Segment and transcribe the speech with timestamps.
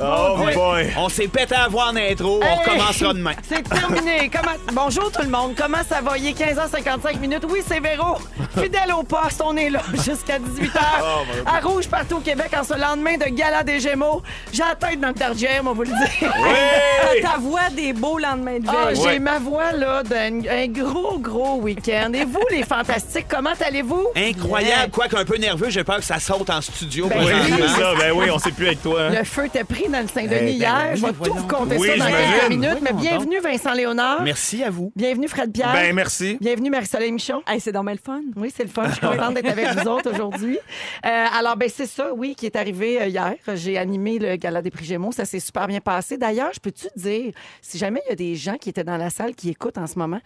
[0.00, 0.92] Oh boy.
[0.96, 3.32] On s'est pété à voir en intro, on recommencera demain.
[3.48, 4.30] C'est terminé.
[4.30, 4.56] Comment...
[4.72, 5.54] Bonjour tout le monde.
[5.56, 6.16] Comment ça va?
[6.18, 7.44] Il est 15h55 minutes.
[7.50, 8.18] Oui, c'est Véro.
[8.60, 10.70] Fidèle au poste, on est là jusqu'à 18h.
[11.02, 14.22] Oh, à Rouge, partout au Québec, en ce lendemain de Gala des Gémeaux.
[14.52, 16.08] J'ai la tête dans le tardière, on vous le dire.
[16.22, 17.20] Oui!
[17.22, 18.96] Ta voix des beaux lendemains de Ah, veille.
[18.96, 19.18] J'ai Ouais.
[19.18, 22.12] ma voix là d'un un gros, gros week-end.
[22.14, 24.08] Et vous, les fantastiques, comment allez-vous?
[24.16, 27.08] Incroyable, quoique un peu nerveux, j'ai peur que ça saute en studio.
[27.08, 27.32] Ben Oui,
[27.78, 27.94] ça.
[27.98, 29.02] Ben oui, on sait plus avec toi.
[29.04, 29.10] hein.
[29.18, 30.96] Le feu était pris dans le Saint-Denis Eh ben hier.
[30.96, 32.78] Je vais tout vous compter Oui, ça dans quelques minutes.
[32.82, 34.22] Mais bienvenue, Vincent Léonard.
[34.22, 34.92] Merci à vous.
[34.96, 35.72] Bienvenue, Fred Pierre.
[35.72, 36.38] Ben merci.
[36.40, 37.42] Bienvenue, Marie-Soleil Michon.
[37.46, 38.20] Hey, c'est dommage le fun.
[38.42, 38.88] Oui, c'est le fun.
[38.88, 40.58] Je suis contente d'être avec vous autres aujourd'hui.
[41.06, 43.36] Euh, alors, ben c'est ça, oui, qui est arrivé euh, hier.
[43.54, 45.12] J'ai animé le Gala des prix Gémeaux.
[45.12, 46.18] Ça s'est super bien passé.
[46.18, 48.96] D'ailleurs, je peux-tu te dire, si jamais il y a des gens qui étaient dans
[48.96, 50.18] la salle qui écoutent en ce moment,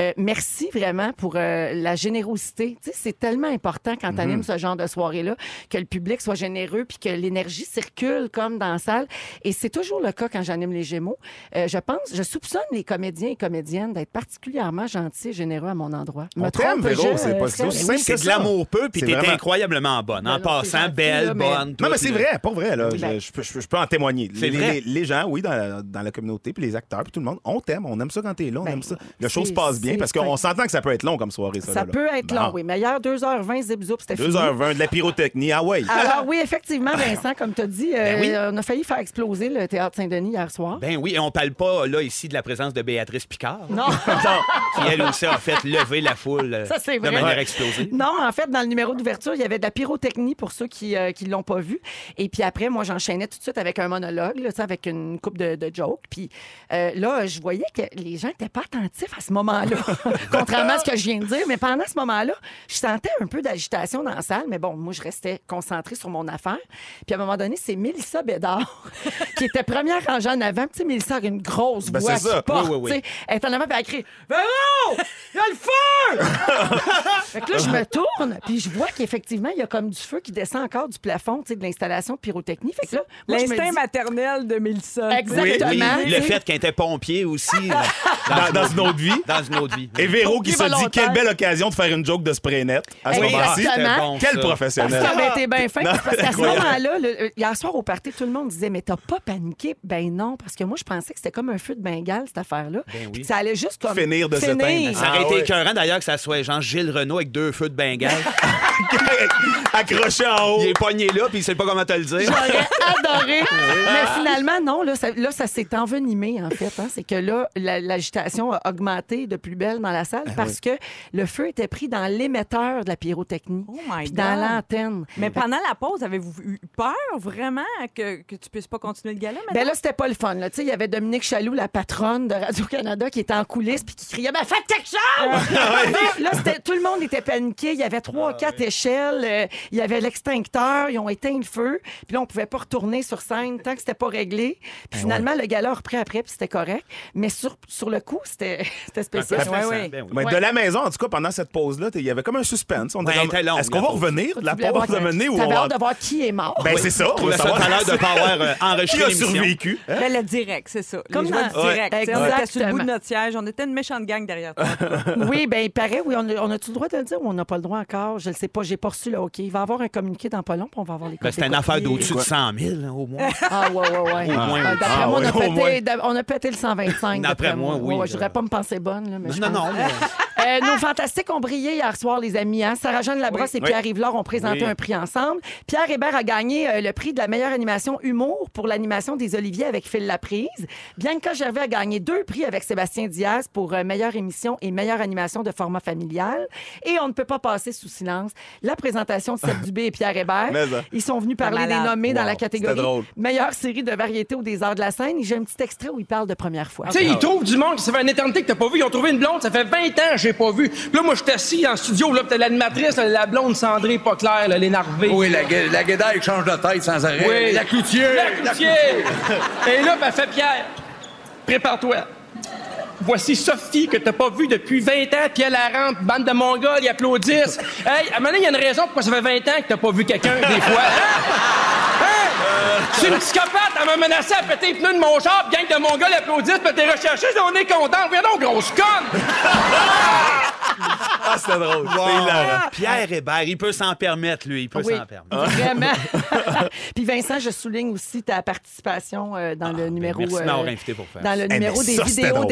[0.00, 2.78] euh, merci vraiment pour euh, la générosité.
[2.80, 5.34] Tu sais, c'est tellement important quand tu animes ce genre de soirée-là
[5.68, 9.08] que le public soit généreux puis que l'énergie circule comme dans la salle.
[9.42, 11.18] Et c'est toujours le cas quand j'anime les Gémeaux.
[11.52, 15.92] Je pense, je soupçonne les comédiens et comédiennes d'être particulièrement gentils et généreux à mon
[15.92, 16.28] endroit.
[16.36, 17.94] On Me t'aime, trompe-je, Véro, c'est pas euh, si Fred?
[17.96, 20.26] aussi simple C'est que de l'amour peu, puis C'est t'es vraiment- incroyablement bonne.
[20.28, 21.76] En c'est passant, gentil, belle, bonne.
[21.80, 22.76] Non, mais c'est vrai, pas vrai.
[22.76, 22.88] Là.
[22.90, 24.30] Je, je peux- je peux- je peux en témoigner.
[24.34, 24.72] C'est Les, vrai.
[24.74, 27.26] les- les gens, oui, dans la, dans la communauté, puis les acteurs, puis tout le
[27.26, 28.96] monde, on t'aime, on aime ça quand t'es là, on Ben, aime ça.
[29.20, 31.16] Le show c'est- se passe bien c'est parce qu'on s'entend que ça peut être long
[31.16, 31.72] comme soirée, ça.
[31.72, 31.92] Ça là, là.
[31.92, 32.62] peut être long, oui.
[32.64, 34.28] Mais hier, 2h20, zip zoup, c'était fini.
[34.28, 35.82] 2h20, de la pyrotechnie, ah ouais.
[35.88, 38.32] Alors oui, effectivement, Vincent, comme tu as dit, euh, Ben oui.
[38.54, 40.78] on a failli faire exploser le Théâtre Saint-Denis hier soir.
[40.78, 43.84] Ben oui, et on parle pas là ici de la présence de Béatrice Picard, non,
[44.76, 47.10] qui elle aussi a fait lever la foule euh, Ça, c'est de vrai.
[47.12, 47.38] manière
[47.92, 50.66] Non, en fait, dans le numéro d'ouverture, il y avait de la pyrotechnie pour ceux
[50.66, 51.80] qui ne l'ont pas vu.
[52.18, 55.38] Et puis après, moi, j'enchaînais tout de suite avec un monologue, là, avec une coupe
[55.38, 56.04] de, de jokes.
[56.10, 56.28] Puis
[56.72, 59.76] euh, là, je voyais que les gens n'étaient pas attentifs à ce moment-là,
[60.32, 61.44] contrairement à ce que je viens de dire.
[61.48, 62.34] Mais pendant ce moment-là,
[62.68, 64.44] je sentais un peu d'agitation dans la salle.
[64.48, 66.58] Mais bon, moi, je restais concentrée sur mon affaire.
[67.06, 68.90] Puis à un moment donné, c'est Mélissa Bédard
[69.36, 70.64] qui était première rangée en avant.
[70.64, 72.36] Tu sais, Mélissa a une grosse Ben, voix c'est ça.
[72.36, 72.68] qui porte.
[72.68, 72.90] Oui, oui, oui.
[72.90, 73.02] tu sais.
[73.28, 75.02] Elle est en avant, puis elle crie «Véro!
[75.34, 79.58] Il y a le feu!» que là, je me tourne, puis je vois qu'effectivement, il
[79.58, 82.18] y a comme du feu qui descend encore du plafond, tu sais, de l'installation de
[82.20, 82.72] pyrotechnie.
[82.72, 85.18] Fait que là, moi, je me L'instinct dis- maternel de Mélissa.
[85.18, 85.70] Exactement.
[85.70, 87.56] Oui, oui, tu le fait qu'elle était pompier aussi.
[88.26, 89.12] Dans, dans une autre vie.
[89.26, 89.90] Dans une autre vie.
[89.98, 90.90] Et Véro qui se dit volontaire.
[90.90, 93.60] quelle belle occasion de faire une joke de spray net à ce Oui, moment-ci.
[93.60, 93.88] exactement.
[93.88, 94.34] c'était bon, Quel ça.
[94.36, 95.02] Parce professionnel.
[95.02, 95.82] qu'elle avait été bien fin.
[95.82, 98.70] Non, Parce qu'à ce moment-là, le- euh, hier soir au party, tout le monde disait
[98.70, 99.76] Mais t'as pas paniqué?
[99.84, 102.38] Ben non, parce que moi, je pensais que c'était comme un feu de Bengale, cette
[102.38, 102.80] affaire-là.
[103.12, 103.94] Ben Ça allait juste comme.
[103.94, 104.96] Finir de s'éteindre.
[104.96, 105.40] Ça aurait Ah été ouais.
[105.40, 108.12] écœurant d'ailleurs que ça soit genre Gilles Renault avec deux feux de Bengale.
[109.72, 110.58] Accroché en haut.
[110.60, 112.20] il est pogné là, puis il sait pas comment te le dire.
[112.20, 112.66] J'aurais
[112.98, 113.40] adoré.
[113.52, 116.72] Mais finalement, non, là, ça, là, ça s'est envenimé, en fait.
[116.78, 116.86] hein.
[116.88, 120.70] C'est que là, la- l'agitation a augmenté de plus belle dans la salle parce que
[121.12, 123.64] le feu était pris dans l'émetteur de la pyrotechnie.
[123.68, 124.42] Oh my puis dans God.
[124.48, 125.04] l'antenne.
[125.16, 127.62] Mais pendant la pause, avez-vous eu peur vraiment
[127.96, 129.54] que, que tu puisses pas continuer le gala maintenant?
[129.54, 130.34] Ben là, c'était pas le fun.
[130.34, 130.50] là.
[130.50, 133.82] Tu sais, Il y avait Dominique Chaloux, la patronne de Radio-Canada, qui était en coulisses
[133.82, 135.58] puis qui criait Ben, faites quelque chose!
[136.20, 137.72] là, c'était- tout le monde était paniqué.
[137.72, 139.22] Il y avait trois, quatre échelles.
[139.24, 140.90] Euh, il y avait l'extincteur.
[140.90, 141.80] Ils ont éteint le feu.
[142.06, 144.58] Puis là, on pouvait pas retourner sur scène tant que c'était pas réglé.
[144.90, 146.84] Puis finalement, le gala a repris après, puis c'était correct.
[147.14, 148.64] Mais sur, sur le coup, c'était
[149.02, 149.48] spécial.
[149.48, 149.88] Ouais, ouais.
[149.88, 150.10] ben oui.
[150.12, 150.32] Mais Ouais.
[150.32, 152.94] de la maison, en tout cas, pendant cette pause-là, il y avait comme un suspense.
[152.94, 154.40] On était comme, Est-ce qu'on la va revenir?
[154.40, 155.56] De la voir de mener ou on va...
[155.64, 156.60] hâte de voir qui est mort.
[156.64, 157.06] Ben, c'est ça.
[157.18, 159.78] On savoir l'heure de pas avoir euh, enregistré qui a survécu.
[159.88, 159.96] Hein?
[160.00, 161.02] Ben, le direct, c'est ça.
[161.12, 161.54] Comme direct.
[161.54, 161.70] On
[162.26, 163.34] était sur le bout de notre siège.
[163.36, 164.64] On était une méchante gang derrière toi.
[165.28, 166.14] Oui, bien, il paraît, oui.
[166.16, 167.78] On a- on a-tu le droit de le dire ou on n'a pas le droit
[167.78, 168.18] encore?
[168.18, 168.62] Je ne sais pas.
[168.62, 169.38] J'ai pas reçu le OK.
[169.38, 171.30] Il va y avoir un communiqué dans pas long, puis on va avoir les Ben,
[171.30, 173.28] C'était une affaire d'au-dessus de 100 000, hein, au moins.
[173.42, 174.30] Ah, ouais, ouais, ouais.
[174.30, 174.74] Au moins, Ah.
[174.74, 175.80] D'après Ah, moi, on, a pété, moins.
[175.80, 177.22] d'a- on a pété le 125.
[177.22, 177.94] D'après moi, oui.
[177.94, 179.10] Ouais, je voudrais pas me penser bonne.
[179.10, 179.84] Là, mais je Non, non, mais-
[180.46, 182.62] Euh, nos fantastiques ont brillé hier soir, les amis.
[182.64, 182.74] Hein?
[182.74, 183.66] Sarah-Jeanne Labrosse et Oui.
[183.66, 184.70] Pierre Rivlard ont présenté Oui.
[184.70, 185.40] un prix ensemble.
[185.66, 189.34] Pierre Hébert a gagné euh, le prix de la meilleure animation humour pour l'animation des
[189.34, 190.48] Oliviers avec Phil Laprise.
[190.98, 195.00] Bianca Gervais a gagné deux prix avec Sébastien Diaz pour euh, meilleure émission et meilleure
[195.00, 196.46] animation de format familial.
[196.84, 198.32] Et on ne peut pas passer sous silence
[198.62, 200.50] la présentation de Seb Dubé et Pierre Hébert.
[200.52, 200.82] Mais, hein.
[200.92, 204.62] Ils sont venus parler des nommés dans la catégorie meilleure série de variété ou des
[204.62, 205.18] arts de la scène.
[205.18, 206.86] Et J'ai un petit extrait où ils parlent de première fois.
[206.88, 208.78] Tu sais, ils trouvent du monde, ça fait une éternité que t'as pas vu.
[208.78, 210.68] Ils ont trouvé une blonde, ça fait 20 ans que j'ai pas vu.
[210.68, 214.16] Puis là, moi, je suis assis en studio, là, t'as l'animatrice, la blonde cendrée, pas
[214.16, 215.08] claire, là, l'énervée.
[215.12, 215.40] Oui, la,
[215.70, 217.26] la guédaille change de tête sans arrêt.
[217.28, 217.52] Oui.
[217.52, 218.02] La cloutier.
[218.14, 218.68] La cloutier!
[219.66, 220.66] Et là, ben, fait Pierre,
[221.46, 221.96] prépare-toi.
[223.06, 226.32] Voici Sophie que t'as pas vue depuis 20 ans, puis elle, elle rentre, bande de
[226.32, 227.58] mongols, ils applaudissent.
[227.86, 229.62] Hey, à un moment donné, il y a une raison pourquoi ça fait 20 ans
[229.62, 230.80] que t'as pas vu quelqu'un, des fois.
[230.80, 232.02] Hein?
[232.02, 232.84] Hein?
[232.94, 235.78] C'est une psychopathe, elle m'a menacé à péter les pneus de mon char, puis gang
[235.78, 238.08] de mongols applaudissent, puis t'es recherché, on est content.
[238.10, 239.20] Viens donc, grosse conne!
[241.26, 241.88] Ah, c'était drôle.
[241.88, 242.68] C'était hilarant.
[242.70, 244.64] Pierre Hébert, il peut s'en permettre, lui.
[244.64, 244.94] Il peut Oui.
[244.96, 245.50] s'en permettre.
[245.56, 245.92] Vraiment.
[246.94, 251.22] Puis Vincent, je souligne aussi ta participation euh, dans le numéro euh, invité pour faire
[251.22, 252.46] dans le numéro des vidéos drôle.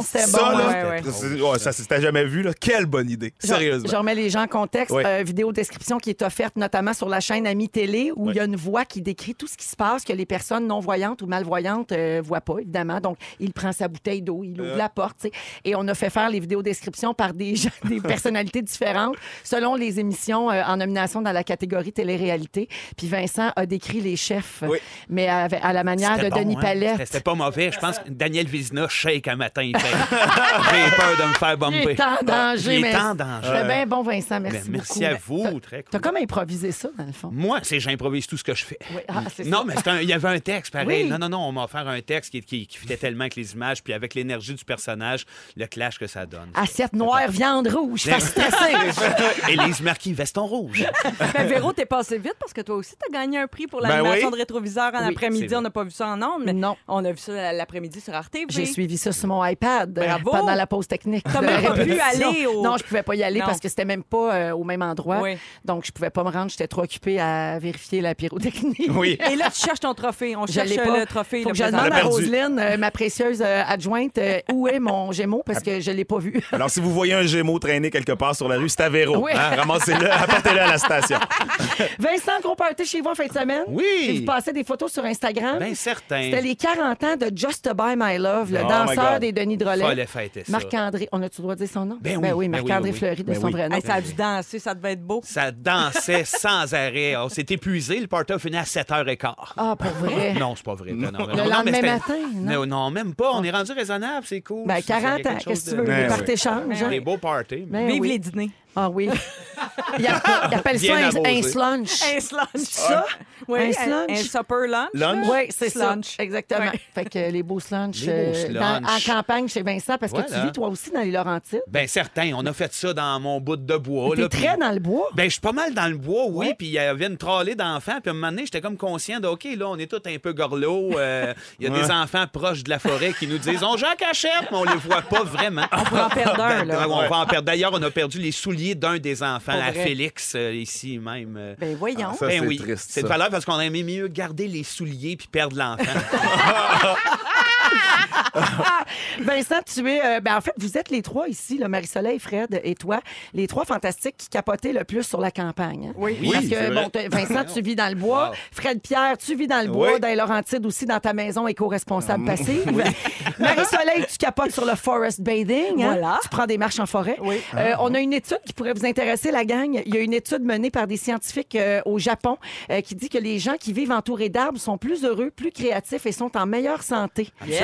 [0.00, 0.58] Ça, C'était Ça, bon.
[0.58, 1.12] là, ouais, ouais.
[1.12, 3.32] c'est- ouais, ça, jamais vu, là, quelle bonne idée.
[3.42, 3.88] Je- Sérieusement.
[3.90, 4.94] Je remets les gens en contexte.
[4.94, 5.02] Oui.
[5.04, 8.40] Euh, vidéo description qui est offerte notamment sur la chaîne Ami Télé où il y
[8.40, 11.26] a une voix qui décrit tout ce qui se passe que les personnes non-voyantes ou
[11.26, 13.00] malvoyantes ne voient pas, évidemment.
[13.00, 15.16] Donc, il prend sa bouteille d'eau, il ouvre la porte.
[15.20, 15.32] tu sais.
[15.64, 19.74] Et on a fait faire les vidéos descriptions par des gens, des personnalités différentes selon
[19.74, 22.68] les émissions euh, en nomination dans la catégorie télé-réalité.
[22.96, 24.78] Puis Vincent a décrit les chefs, Oui.
[25.08, 26.60] mais à la manière de C'était bon, Denis hein?
[26.60, 26.90] Palette.
[26.92, 27.70] C'était- C'était pas mauvais.
[27.72, 29.51] Je pense que Daniel Vizina shake matin.
[29.60, 31.92] Il fait J'ai peur de me faire Il bomber.
[31.92, 33.48] est en danger, Il est mais en danger.
[33.52, 34.40] C'était bien bon, Vincent.
[34.40, 35.12] Merci Ben, merci beaucoup.
[35.12, 35.18] à
[35.50, 35.60] vous.
[35.60, 35.90] Très cool.
[35.90, 37.30] T'as comme improvisé ça, dans le fond.
[37.32, 38.78] Moi, c'est j'improvise tout ce que je fais.
[38.94, 39.64] Oui, ah, c'est Non, ça.
[39.66, 41.04] mais c'est un- il y avait un texte pareil.
[41.04, 41.10] Oui.
[41.10, 43.52] Non, non, non, on m'a offert un texte qui, qui, qui fitait tellement avec les
[43.52, 45.24] images, puis avec l'énergie du personnage,
[45.56, 46.50] le clash que ça donne.
[46.54, 48.76] Assiette noire, viande rouge, stressée.
[49.48, 50.84] Élise Marquis, veston rouge.
[51.34, 53.88] Ben, Véro, t'es passé vite parce que toi aussi, t'as gagné un prix pour Ben
[53.88, 54.32] l'animation oui.
[54.32, 55.46] de rétroviseur en Oui, après-midi.
[55.48, 56.76] c'est On n'a pas vu ça en ondes, mais Non.
[56.88, 58.36] on a vu ça l'après-midi sur Arte.
[58.48, 60.30] J'ai suivi ça sur mon iPad euh, Bravo.
[60.30, 61.24] pendant la pause technique.
[61.24, 63.46] Pas pu aller au- Non, je pouvais pas y aller Non.
[63.46, 65.20] parce que c'était même pas euh, au même endroit.
[65.22, 65.36] Oui.
[65.64, 66.50] Donc, je pouvais pas me rendre.
[66.50, 68.88] J'étais trop occupée à vérifier la pyrotechnie.
[68.90, 69.18] Oui.
[69.32, 70.36] Et là, tu cherches ton trophée.
[70.36, 70.98] On Je cherche pas.
[70.98, 71.42] le trophée.
[71.42, 72.00] Faut le que je demande à.
[72.02, 76.04] Roselyne, euh, ma précieuse euh, adjointe, euh, où est mon Gémeaux parce que je l'ai
[76.04, 76.42] pas vu.
[76.52, 79.16] Alors, si vous voyez un gémeau traîner quelque part sur la rue, c'est à Véro.
[79.18, 79.32] Oui.
[79.34, 79.56] Hein?
[79.56, 81.18] Ramassez-le, apportez-le à la station.
[81.98, 83.62] Vincent, gros party chez vous en fin de semaine?
[83.68, 83.84] Oui.
[84.06, 85.58] J'ai vu passer des photos sur Instagram?
[85.58, 86.22] Bien certain.
[86.22, 89.24] C'était les 40 ans de Just to Buy My Love, le Oh danseur God.
[89.32, 90.06] Des Denis Drolet.
[90.48, 91.98] Marc-André, on a-tu le droit de dire son nom?
[92.00, 92.98] Ben oui, ben oui, Marc-André oui, oui.
[92.98, 93.52] Fleury de Ben son oui.
[93.52, 93.76] vrai nom.
[93.76, 95.20] Hey, ça a dû danser, ça devait être beau.
[95.24, 97.16] Ça dansait sans arrêt.
[97.16, 98.00] On s'est épuisé.
[98.00, 99.34] Le party a fini à 7h15.
[99.56, 100.34] Ah, pour vrai?
[100.38, 100.92] Non, c'est pas vrai.
[100.92, 102.52] Non, non, Le non, lendemain matin, non?
[102.52, 103.30] Non, non, même pas.
[103.34, 104.66] On est rendu raisonnable, c'est cool.
[104.66, 105.84] Ben, C'est- 40 il y a ans, qu'est-ce que tu veux?
[105.84, 106.82] Ben Les parties changent.
[106.82, 106.88] hein?
[106.88, 107.64] Des beaux parties.
[107.68, 108.50] Ben Vive les dîners.
[108.74, 109.08] Ah oui.
[109.98, 110.20] Il a-
[110.50, 112.02] il appelle ça Bien un, slunch.
[112.02, 112.46] Un slunch.
[112.68, 113.04] Ça?
[113.46, 114.10] Oui, Un un, slunch?
[114.10, 114.88] un supper lunch.
[114.94, 115.26] Lunch?
[115.30, 115.94] Oui, c'est ça.
[116.18, 116.60] Exactement.
[116.70, 116.80] Ouais.
[116.94, 120.34] Fait que les beaux slunchs, Les beaux euh, en campagne chez Vincent, parce que tu
[120.46, 121.62] vis toi aussi dans les Laurentides.
[121.68, 124.16] Ben certain, on a fait ça dans mon bout de bois.
[124.16, 125.08] T'es très dans le bois.
[125.14, 126.54] Ben, je suis pas mal dans le bois, oui.
[126.58, 128.00] Puis il y avait une trollée d'enfants.
[128.00, 130.18] Puis à un moment donné, j'étais comme conscient de, OK, là, on est tous un
[130.18, 130.98] peu gorlots.
[130.98, 133.86] euh, Il y a des enfants proches de la forêt qui nous disent, on joue
[133.86, 135.66] à cachette, mais on les voit pas vraiment.
[135.72, 136.88] On pourrait en perdre un, là.
[136.88, 137.44] On va en perdre.
[137.46, 139.72] D'ailleurs, on a perdu les souliers d'un des enfants, à.
[139.72, 141.36] Félix, euh, ici même.
[141.36, 141.54] euh.
[141.58, 142.08] Ben voyons.
[142.12, 144.62] Ah, ça, Ben c'est oui, triste, c'est de valeur parce qu'on aimait mieux garder les
[144.64, 145.84] souliers puis perdre l'enfant.
[149.20, 150.00] Vincent, tu es.
[150.04, 153.00] euh, ben, en fait, vous êtes les trois ici, Marie-Soleil, Fred et toi,
[153.34, 155.88] les trois fantastiques qui capotaient le plus sur la campagne.
[155.90, 155.94] hein.
[155.96, 156.18] Oui.
[156.32, 158.28] Parce Oui, que, bon, t'as- Vincent, tu vis dans le bois.
[158.30, 158.34] Wow.
[158.52, 159.94] Fred Pierre, tu vis dans le bois.
[159.94, 160.00] Oui.
[160.00, 162.64] Dans les Laurentides aussi, dans ta maison éco-responsable passive.
[163.38, 165.82] Marie-Soleil, tu capotes sur le forest bathing.
[165.82, 165.92] hein?
[165.92, 166.18] Voilà.
[166.22, 167.16] Tu prends des marches en forêt.
[167.22, 167.36] Oui.
[167.56, 169.80] Euh, on a une étude qui pourrait vous intéresser, la gang.
[169.86, 172.36] Il y a une étude menée par des scientifiques euh, au Japon
[172.70, 176.06] euh, qui dit que les gens qui vivent entourés d'arbres sont plus heureux, plus créatifs
[176.06, 177.28] et sont en meilleure santé.
[177.40, 177.54] Depuis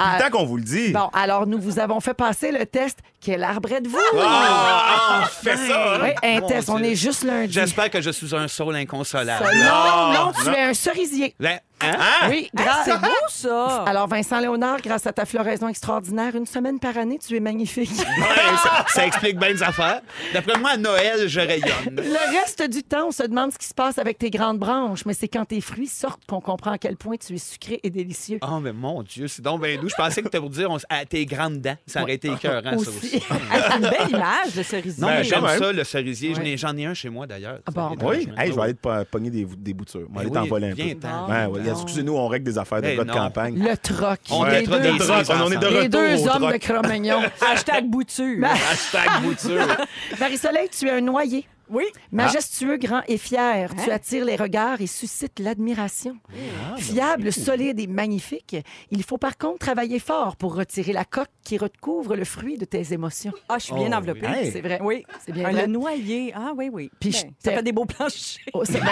[0.00, 0.92] Ah, le temps qu'on vous le dit.
[0.92, 2.98] Bon, alors nous vous avons fait passer le test.
[3.24, 3.98] Quel arbre êtes-vous?
[4.20, 5.98] Ah, on fait ça!
[6.02, 6.68] Oui, un Mon test.
[6.68, 6.86] On Dieu.
[6.86, 7.52] est juste lundi.
[7.52, 9.44] J'espère que je suis un saule inconsolable.
[9.54, 10.52] Non, non, Non, tu non.
[10.52, 11.34] es un cerisier.
[11.40, 11.92] Ben, hein?
[12.28, 12.84] Oui, Ah, grâce.
[12.84, 13.84] c'est beau, ça.
[13.86, 17.90] Alors, Vincent Léonard, grâce à ta floraison extraordinaire, une semaine par année, tu es magnifique.
[18.24, 20.00] Ouais, ça, ça explique bien des affaires.
[20.32, 21.96] D'après moi, à Noël, je rayonne.
[21.96, 25.04] Le reste du temps, on se demande ce qui se passe avec tes grandes branches,
[25.06, 27.90] mais c'est quand tes fruits sortent qu'on comprend à quel point tu es sucré et
[27.90, 28.38] délicieux.
[28.42, 29.88] Oh, mais mon Dieu, c'est donc bien doux.
[29.88, 31.76] Je pensais que tu pour dire on s- à tes grandes dents.
[31.86, 32.88] Ça aurait été écœurant, ça Aussi.
[32.88, 33.13] aussi.
[33.50, 35.00] Hey, c'est une belle image de cerisier.
[35.02, 36.34] Non, Ben, mais j'aime ça, le cerisier.
[36.34, 36.56] Ouais.
[36.56, 37.58] J'en ai un chez moi, d'ailleurs.
[37.66, 40.06] Ah bon, Oui, hey, je vais aller te po- pogner des, des boutures.
[40.10, 40.94] On va Ben aller t'en oui, voler un peu.
[41.28, 43.58] Ben, ouais, Excusez-nous, on règle des affaires de Ben gars de campagne.
[43.62, 44.20] Le troc.
[44.30, 46.52] On les mettra deux, des Le troc, on, on est de les retour deux hommes
[46.52, 47.20] de Cro-Magnon.
[47.40, 48.44] Hashtag bouture.
[48.44, 49.66] Hashtag bouture.
[50.20, 51.46] Marie-Soleil, tu es un noyer.
[51.70, 51.84] Oui.
[52.12, 53.94] Majestueux, grand et fier, tu Hein?
[53.94, 56.16] attires les regards et suscites l'admiration.
[56.30, 58.56] Ah, ben Fiable, solide et magnifique,
[58.90, 62.64] il faut par contre travailler fort pour retirer la coque qui recouvre le fruit de
[62.64, 63.32] tes émotions.
[63.48, 64.26] Ah, je suis bien Oh, enveloppée.
[64.26, 64.36] oui.
[64.46, 64.50] Hey.
[64.52, 64.78] C'est vrai.
[64.82, 65.04] Oui.
[65.24, 65.62] C'est bien Un vrai.
[65.62, 66.32] le noyer.
[66.36, 66.90] Ah, oui, oui.
[67.00, 68.44] Puis Ben, je ça fait des beaux planchers.
[68.52, 68.86] Oh, c'est ben,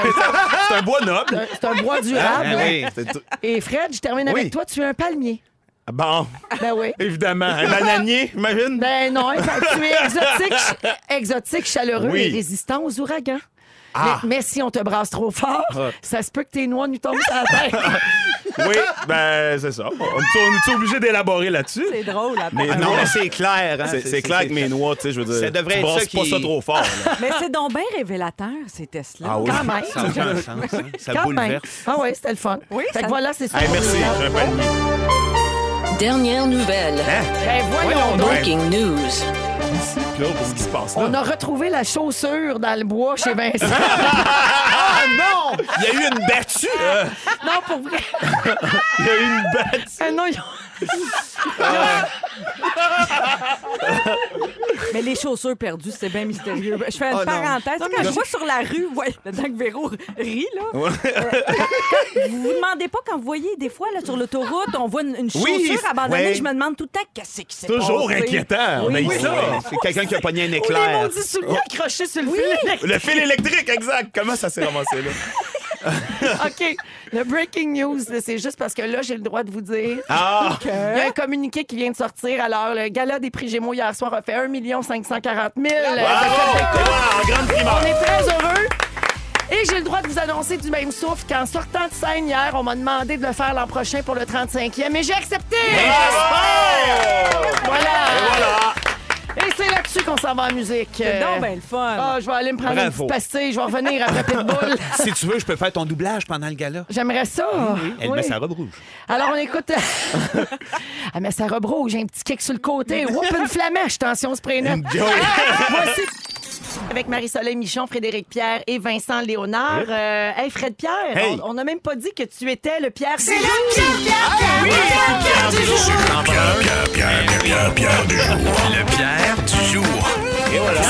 [0.69, 1.47] C'est un bois noble.
[1.53, 2.47] c'est un bois durable.
[2.53, 2.85] Ah, oui.
[2.95, 3.09] C'est
[3.43, 4.41] Et Fred, je termine Oui.
[4.41, 5.43] avec toi, tu es un palmier.
[5.93, 6.27] Bon,
[6.61, 6.93] Ben oui.
[6.99, 7.47] évidemment.
[7.47, 8.79] Un bananier, imagine?
[8.79, 10.55] Ben non, tu es exotique,
[11.09, 12.23] exotique, chaleureux Oui.
[12.23, 13.41] et résistant aux ouragans.
[13.95, 14.21] Ah.
[14.23, 15.91] Mais, mais si on te brasse trop fort, Ah.
[16.01, 17.75] ça se peut que tes noix nous tombent sur la tête.
[18.59, 18.77] Oui,
[19.09, 19.85] ben c'est ça.
[19.99, 20.21] On, on
[20.71, 21.87] est obligé d'élaborer là-dessus.
[21.91, 22.37] C'est drôle.
[22.37, 22.51] là.
[22.53, 23.79] Mais non, c'est clair.
[23.81, 23.87] hein.
[23.91, 25.41] c'est c'est clair que mes noix, tu sais, je veux dire.
[25.41, 26.77] Ça devrait tu être ça pas ça trop fort.
[27.07, 27.13] là.
[27.23, 29.29] Mais c'est donc bien révélateur, ces tests-là.
[29.31, 29.49] Ah oui.
[29.51, 29.85] Quand même.
[29.85, 30.59] Ça hein.
[30.99, 31.35] Ça Quand même.
[31.37, 31.83] bouleverse.
[31.87, 32.59] Ah oui, c'était le fun.
[32.71, 33.59] Oui, Fait que voilà, c'est ça.
[33.59, 35.52] Hey, merci, j'ai un palmier.
[36.03, 36.99] Dernière nouvelle.
[36.99, 37.23] Hein?
[37.47, 38.27] Ben voyons Voyons donc.
[38.27, 39.07] Breaking news.
[39.07, 39.25] ici.
[40.17, 41.03] Puis là, qu'est-ce qui se passe là?
[41.07, 43.67] On a retrouvé la chaussure dans le bois chez Vincent.
[44.85, 45.65] Ah non!
[45.79, 46.67] Il y a eu une battue.
[47.47, 47.99] non, pour vrai.
[48.99, 49.89] Il y a eu une bête.
[50.01, 50.43] Ah non, ils ont-
[54.93, 56.79] Mais les chaussures perdues, c'est bien mystérieux.
[56.91, 57.25] Je fais une Oh, non.
[57.25, 57.81] parenthèse.
[57.81, 60.63] Non, quand mais je vois sur la rue, ouais, le temps que Véro rit, là.
[60.75, 64.89] euh, quand- vous vous demandez pas quand vous voyez des fois là, sur l'autoroute, on
[64.89, 66.35] voit une, une chaussure Oui, abandonnée, ouais.
[66.35, 67.79] je me demande tout le temps qu'est-ce qui s'est passé?
[67.81, 68.85] Toujours inquiétant.
[68.87, 69.35] On a eu Oui, ça.
[69.69, 71.03] C'est quelqu'un qui a pogné un Ou les éclair.
[71.03, 72.89] maudits souliers accrochés sur le fil.
[72.89, 74.11] Le fil électrique, exact.
[74.15, 75.11] Comment ça s'est ramassé là?
[76.47, 76.77] OK.
[77.13, 79.99] Le breaking news, c'est juste parce que là, j'ai le droit de vous dire.
[80.09, 80.59] Ah!
[80.65, 82.43] Il y a un communiqué qui vient de sortir.
[82.43, 84.49] Alors, le gala des prix Gémeaux hier soir a fait 1
[84.83, 86.25] 540 000 euh, de Bravo!
[86.25, 86.93] codes d'écoute.
[87.15, 87.81] En grande primeur.
[87.81, 88.69] On est très heureux.
[89.51, 92.53] Et j'ai le droit de vous annoncer du même souffle qu'en sortant de scène hier,
[92.55, 95.57] on m'a demandé de le faire l'an prochain pour le 35e et j'ai accepté!
[95.75, 97.47] Bravo!
[97.67, 97.83] Voilà!
[97.85, 98.92] Et voilà!
[99.37, 100.89] Et c'est là-dessus qu'on s'en va en musique.
[100.95, 101.97] C'est donc ben le fun.
[101.99, 102.89] Ah, je vais aller me prendre Bravo.
[102.91, 103.53] une petite pastille.
[103.53, 104.77] Je vais revenir après Pitbull.
[104.97, 106.85] Si tu veux, je peux faire ton doublage pendant le gala.
[106.91, 107.47] J'aimerais ça.
[108.01, 108.17] Elle Oui.
[108.17, 108.69] met sa robe rouge.
[109.09, 109.71] Alors, on écoute.
[111.15, 113.07] Elle met sa robe rouge, un petit kick sur le côté.
[113.11, 113.99] Whoop, une flamèche.
[113.99, 114.81] Tension, spray net.
[114.91, 116.03] Voici.
[116.93, 119.85] Avec Marie-Soleil Michon, Frédéric Pierre et Vincent Léonard.
[119.89, 121.41] Euh, hey, Fred Pierre, Hey.
[121.43, 123.15] on n'a même pas dit que tu étais le Pierre.
[123.17, 123.33] C'est
[128.71, 130.02] Le Pierre du jour.
[130.55, 130.81] Et voilà.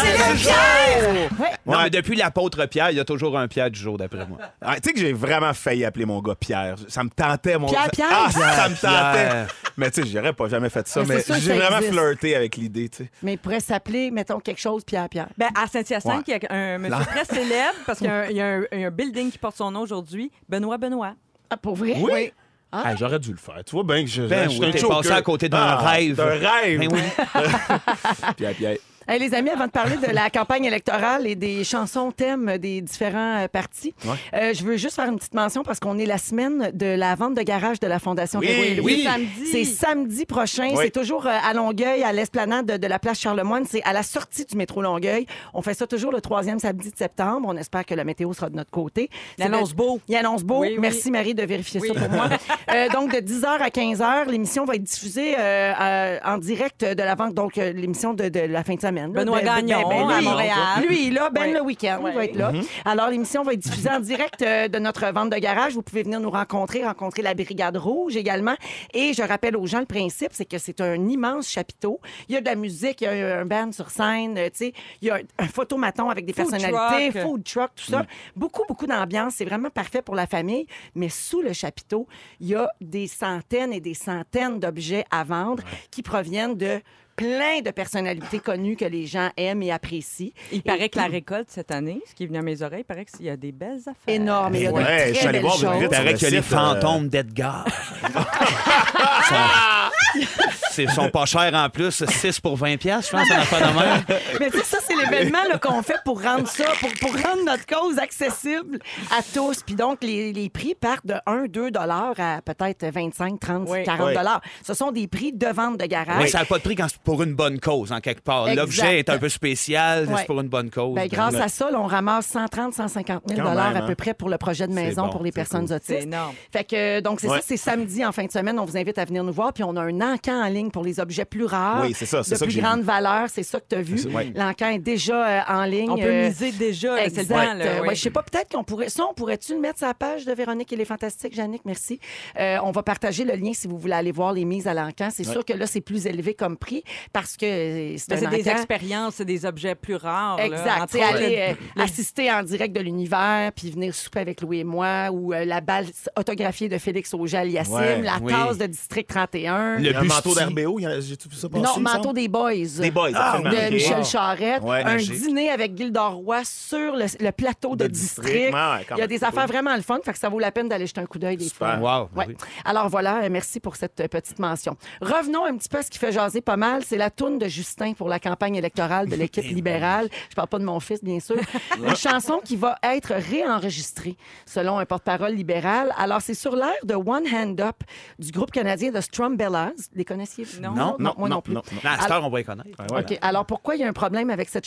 [1.64, 1.84] Non, Ouais.
[1.84, 4.38] mais depuis l'apôtre Pierre, il y a toujours un Pierre du jour, d'après moi.
[4.60, 6.74] Ah, tu sais que j'ai vraiment failli appeler mon gars Pierre.
[6.88, 8.08] Ça me tentait, mon Pierre, ça- Pierre?
[8.10, 9.28] Ah, ça me tentait.
[9.28, 9.46] Pierre.
[9.76, 11.00] Mais tu sais, j'aurais pas jamais fait ça.
[11.00, 11.92] Mais c'est Mais sûr que j'ai ça vraiment existe.
[11.98, 13.10] flirté avec l'idée, tu sais.
[13.22, 15.28] Mais il pourrait s'appeler, mettons, quelque chose Pierre Pierre.
[15.38, 16.38] Ben, à Saint-Hyacinthe, Ouais.
[16.40, 18.46] il y a un monsieur très célèbre parce qu'il y a un, il y a
[18.46, 21.14] un- il y a un building qui porte son nom aujourd'hui, Benoît Benoît.
[21.50, 21.94] Ah, pour vrai?
[22.00, 22.32] Oui.
[22.72, 23.62] Ah, j'aurais dû le faire.
[23.64, 24.96] Tu vois bien que je, Ben je suis oui, un t'es choker.
[24.98, 26.16] passé à côté d'un Ah, rêve.
[26.16, 26.80] D'un rêve.
[26.80, 27.00] Ben oui.
[28.36, 28.76] Pierre, Pierre.
[29.08, 32.80] Hey, les amis, avant de parler de la campagne électorale et des chansons thèmes des
[32.80, 34.12] différents euh, partis, Ouais.
[34.34, 37.14] euh, je veux juste faire une petite mention parce qu'on est la semaine de la
[37.16, 38.94] vente de garage de la Fondation Oui, Véro et Louis.
[38.94, 39.02] oui.
[39.04, 39.46] Samedi.
[39.50, 40.68] C'est samedi prochain.
[40.72, 40.78] Oui.
[40.84, 43.64] C'est toujours euh, à Longueuil, à l'esplanade de, de la place Charlemagne.
[43.68, 45.26] C'est à la sortie du métro Longueuil.
[45.52, 47.48] On fait ça toujours le troisième samedi de septembre.
[47.50, 49.10] On espère que la météo sera de notre côté.
[49.38, 50.00] Il annonce beau.
[50.08, 50.60] Il annonce beau.
[50.60, 50.78] Oui, oui.
[50.78, 51.88] Merci, Marie, de vérifier Oui.
[51.92, 52.28] ça pour moi.
[52.72, 57.02] Euh, donc, de 10h à 15h, l'émission va être diffusée euh, euh, en direct de
[57.02, 57.34] la vente.
[57.34, 58.91] Donc, euh, l'émission de, de la fin de semaine.
[58.92, 60.56] Benoît Ben, ben, Gagnon, ben, à lui, Montréal.
[60.88, 62.52] Lui, là, Ben le week-end, il va être là.
[62.84, 65.74] Alors, l'émission va être diffusée en direct euh, de notre vente de garage.
[65.74, 68.54] Vous pouvez venir nous rencontrer, rencontrer la Brigade Rouge également.
[68.92, 72.00] Et je rappelle aux gens, le principe, c'est que c'est un immense chapiteau.
[72.28, 74.66] Il y a de la musique, il y a un band sur scène, euh, tu
[74.66, 77.22] sais, il y a un, un photomaton avec des Food personnalités, truck.
[77.22, 78.04] food truck, tout ça.
[78.36, 79.34] Beaucoup, beaucoup d'ambiance.
[79.36, 80.66] C'est vraiment parfait pour la famille.
[80.94, 82.06] Mais sous le chapiteau,
[82.40, 86.80] il y a des centaines et des centaines d'objets à vendre qui proviennent de
[87.22, 90.32] plein de personnalités connues que les gens aiment et apprécient.
[90.50, 92.84] Il paraît que la récolte cette année, ce qui est venu à mes oreilles, il
[92.84, 93.94] paraît qu'il y a des belles affaires.
[94.08, 94.56] Énorme.
[94.56, 95.76] Il y a Ouais, très je suis allé belles voir choses.
[95.80, 97.64] Il paraît sur qu'il y a le les euh, fantômes d'Edgar.
[100.78, 103.60] Ils sont pas chers en plus, 6 pour 20 pièces, je pense, on a pas
[103.60, 104.20] de même.
[104.40, 107.98] Mais ça, c'est l'événement là, qu'on fait pour rendre ça, pour, pour rendre notre cause
[107.98, 108.78] accessible
[109.10, 109.62] à tous.
[109.64, 113.82] Puis donc, les, les prix partent de 1, 2 dollars à peut-être 25, 30, Oui.
[113.84, 114.14] 40 Oui.
[114.14, 114.40] dollars.
[114.62, 116.22] Ce sont des prix de vente de garage.
[116.22, 118.48] Mais ça n'a pas de prix quand c'est pour une bonne cause, en quelque part.
[118.48, 118.60] Exact.
[118.60, 120.14] L'objet est un peu spécial, Ouais.
[120.18, 120.94] c'est pour une bonne cause.
[120.94, 123.94] Ben, grâce à ça, là, on ramasse 130, 150 000 Quand même, à peu hein.
[123.96, 125.78] près pour le projet de maison bon, pour les c'est personnes cool.
[125.82, 126.06] C'est autistes.
[126.06, 126.34] énorme.
[126.52, 127.38] Fait que, donc, c'est Ouais.
[127.38, 128.58] ça, c'est samedi en fin de semaine.
[128.58, 129.52] On vous invite à venir nous voir.
[129.52, 131.82] Puis on a un encan en ligne pour les objets plus rares.
[131.84, 132.86] Oui, c'est ça, c'est De ça que plus j'ai grande vu.
[132.86, 133.28] valeur.
[133.32, 133.98] C'est ça que tu as vu.
[133.98, 134.32] C'est ouais.
[134.34, 135.90] L'encan est déjà euh, en ligne.
[135.90, 137.36] On peut Euh, miser déjà, là, c'est le temps.
[137.54, 137.88] là, oui.
[137.88, 138.88] ouais, je sais pas, peut-être qu'on pourrait.
[138.88, 141.62] Ça, on pourrait-tu le mettre sur la page de Véronique et les Fantastiques, Jannick?
[141.64, 141.98] Merci.
[142.38, 145.08] Euh, on va partager le lien si vous voulez aller voir les mises à l'encan.
[145.10, 146.82] C'est sûr que là, c'est plus élevé comme prix
[147.12, 150.36] parce que c'est c'est des expériences, c'est des objets plus rares.
[150.36, 150.44] là.
[150.46, 150.82] Exact.
[150.82, 154.60] Autres, aller le- euh, le- assister en direct de l'univers, puis venir souper avec Louis
[154.60, 155.86] et moi, ou euh, la balle
[156.18, 158.32] autographiée de Félix Auger-Aliassime, Ouais, la oui.
[158.32, 159.78] tasse de District 31.
[159.78, 162.52] Le manteau d'RBO, j'ai-tu vu ça passer, non, manteau des boys.
[162.78, 163.50] Des boys, absolument.
[163.50, 163.72] De.
[163.74, 164.62] Michel Charette.
[164.62, 168.26] Ouais, un dîner avec Gilda Roy sur le, le plateau de, De District.
[168.28, 168.54] District.
[168.54, 169.52] Ouais, ouais, Il y a des affaires cool.
[169.52, 171.44] vraiment le fun, fait que ça vaut la peine d'aller jeter un coup d'œil des
[171.48, 171.78] Super.
[171.78, 171.98] fois.
[172.00, 172.26] Wow, Ouais.
[172.28, 172.36] oui.
[172.64, 174.76] Alors voilà, euh, merci pour cette euh, petite mention.
[175.00, 176.82] Revenons un petit peu à ce qui fait jaser pas mal.
[176.84, 180.08] C'est la toune de Justin pour la campagne électorale de l'équipe libérale.
[180.30, 181.36] Je parle pas de mon fils, bien sûr.
[181.78, 185.92] Une chanson qui va être réenregistrée selon un porte-parole libéral.
[185.98, 187.76] Alors, c'est sur l'air de One Hand Up
[188.18, 189.72] du groupe canadien de Strumbellas.
[189.94, 190.60] Les connaissiez-vous?
[190.60, 190.72] Non.
[190.72, 191.54] Non, non, moi non, non, plus.
[191.54, 191.78] non, non.
[191.84, 192.70] Non, à cette heure, on va y connaître.
[192.78, 193.04] Ah, voilà.
[193.10, 193.18] OK.
[193.22, 194.66] Alors, pourquoi il y a un problème avec cette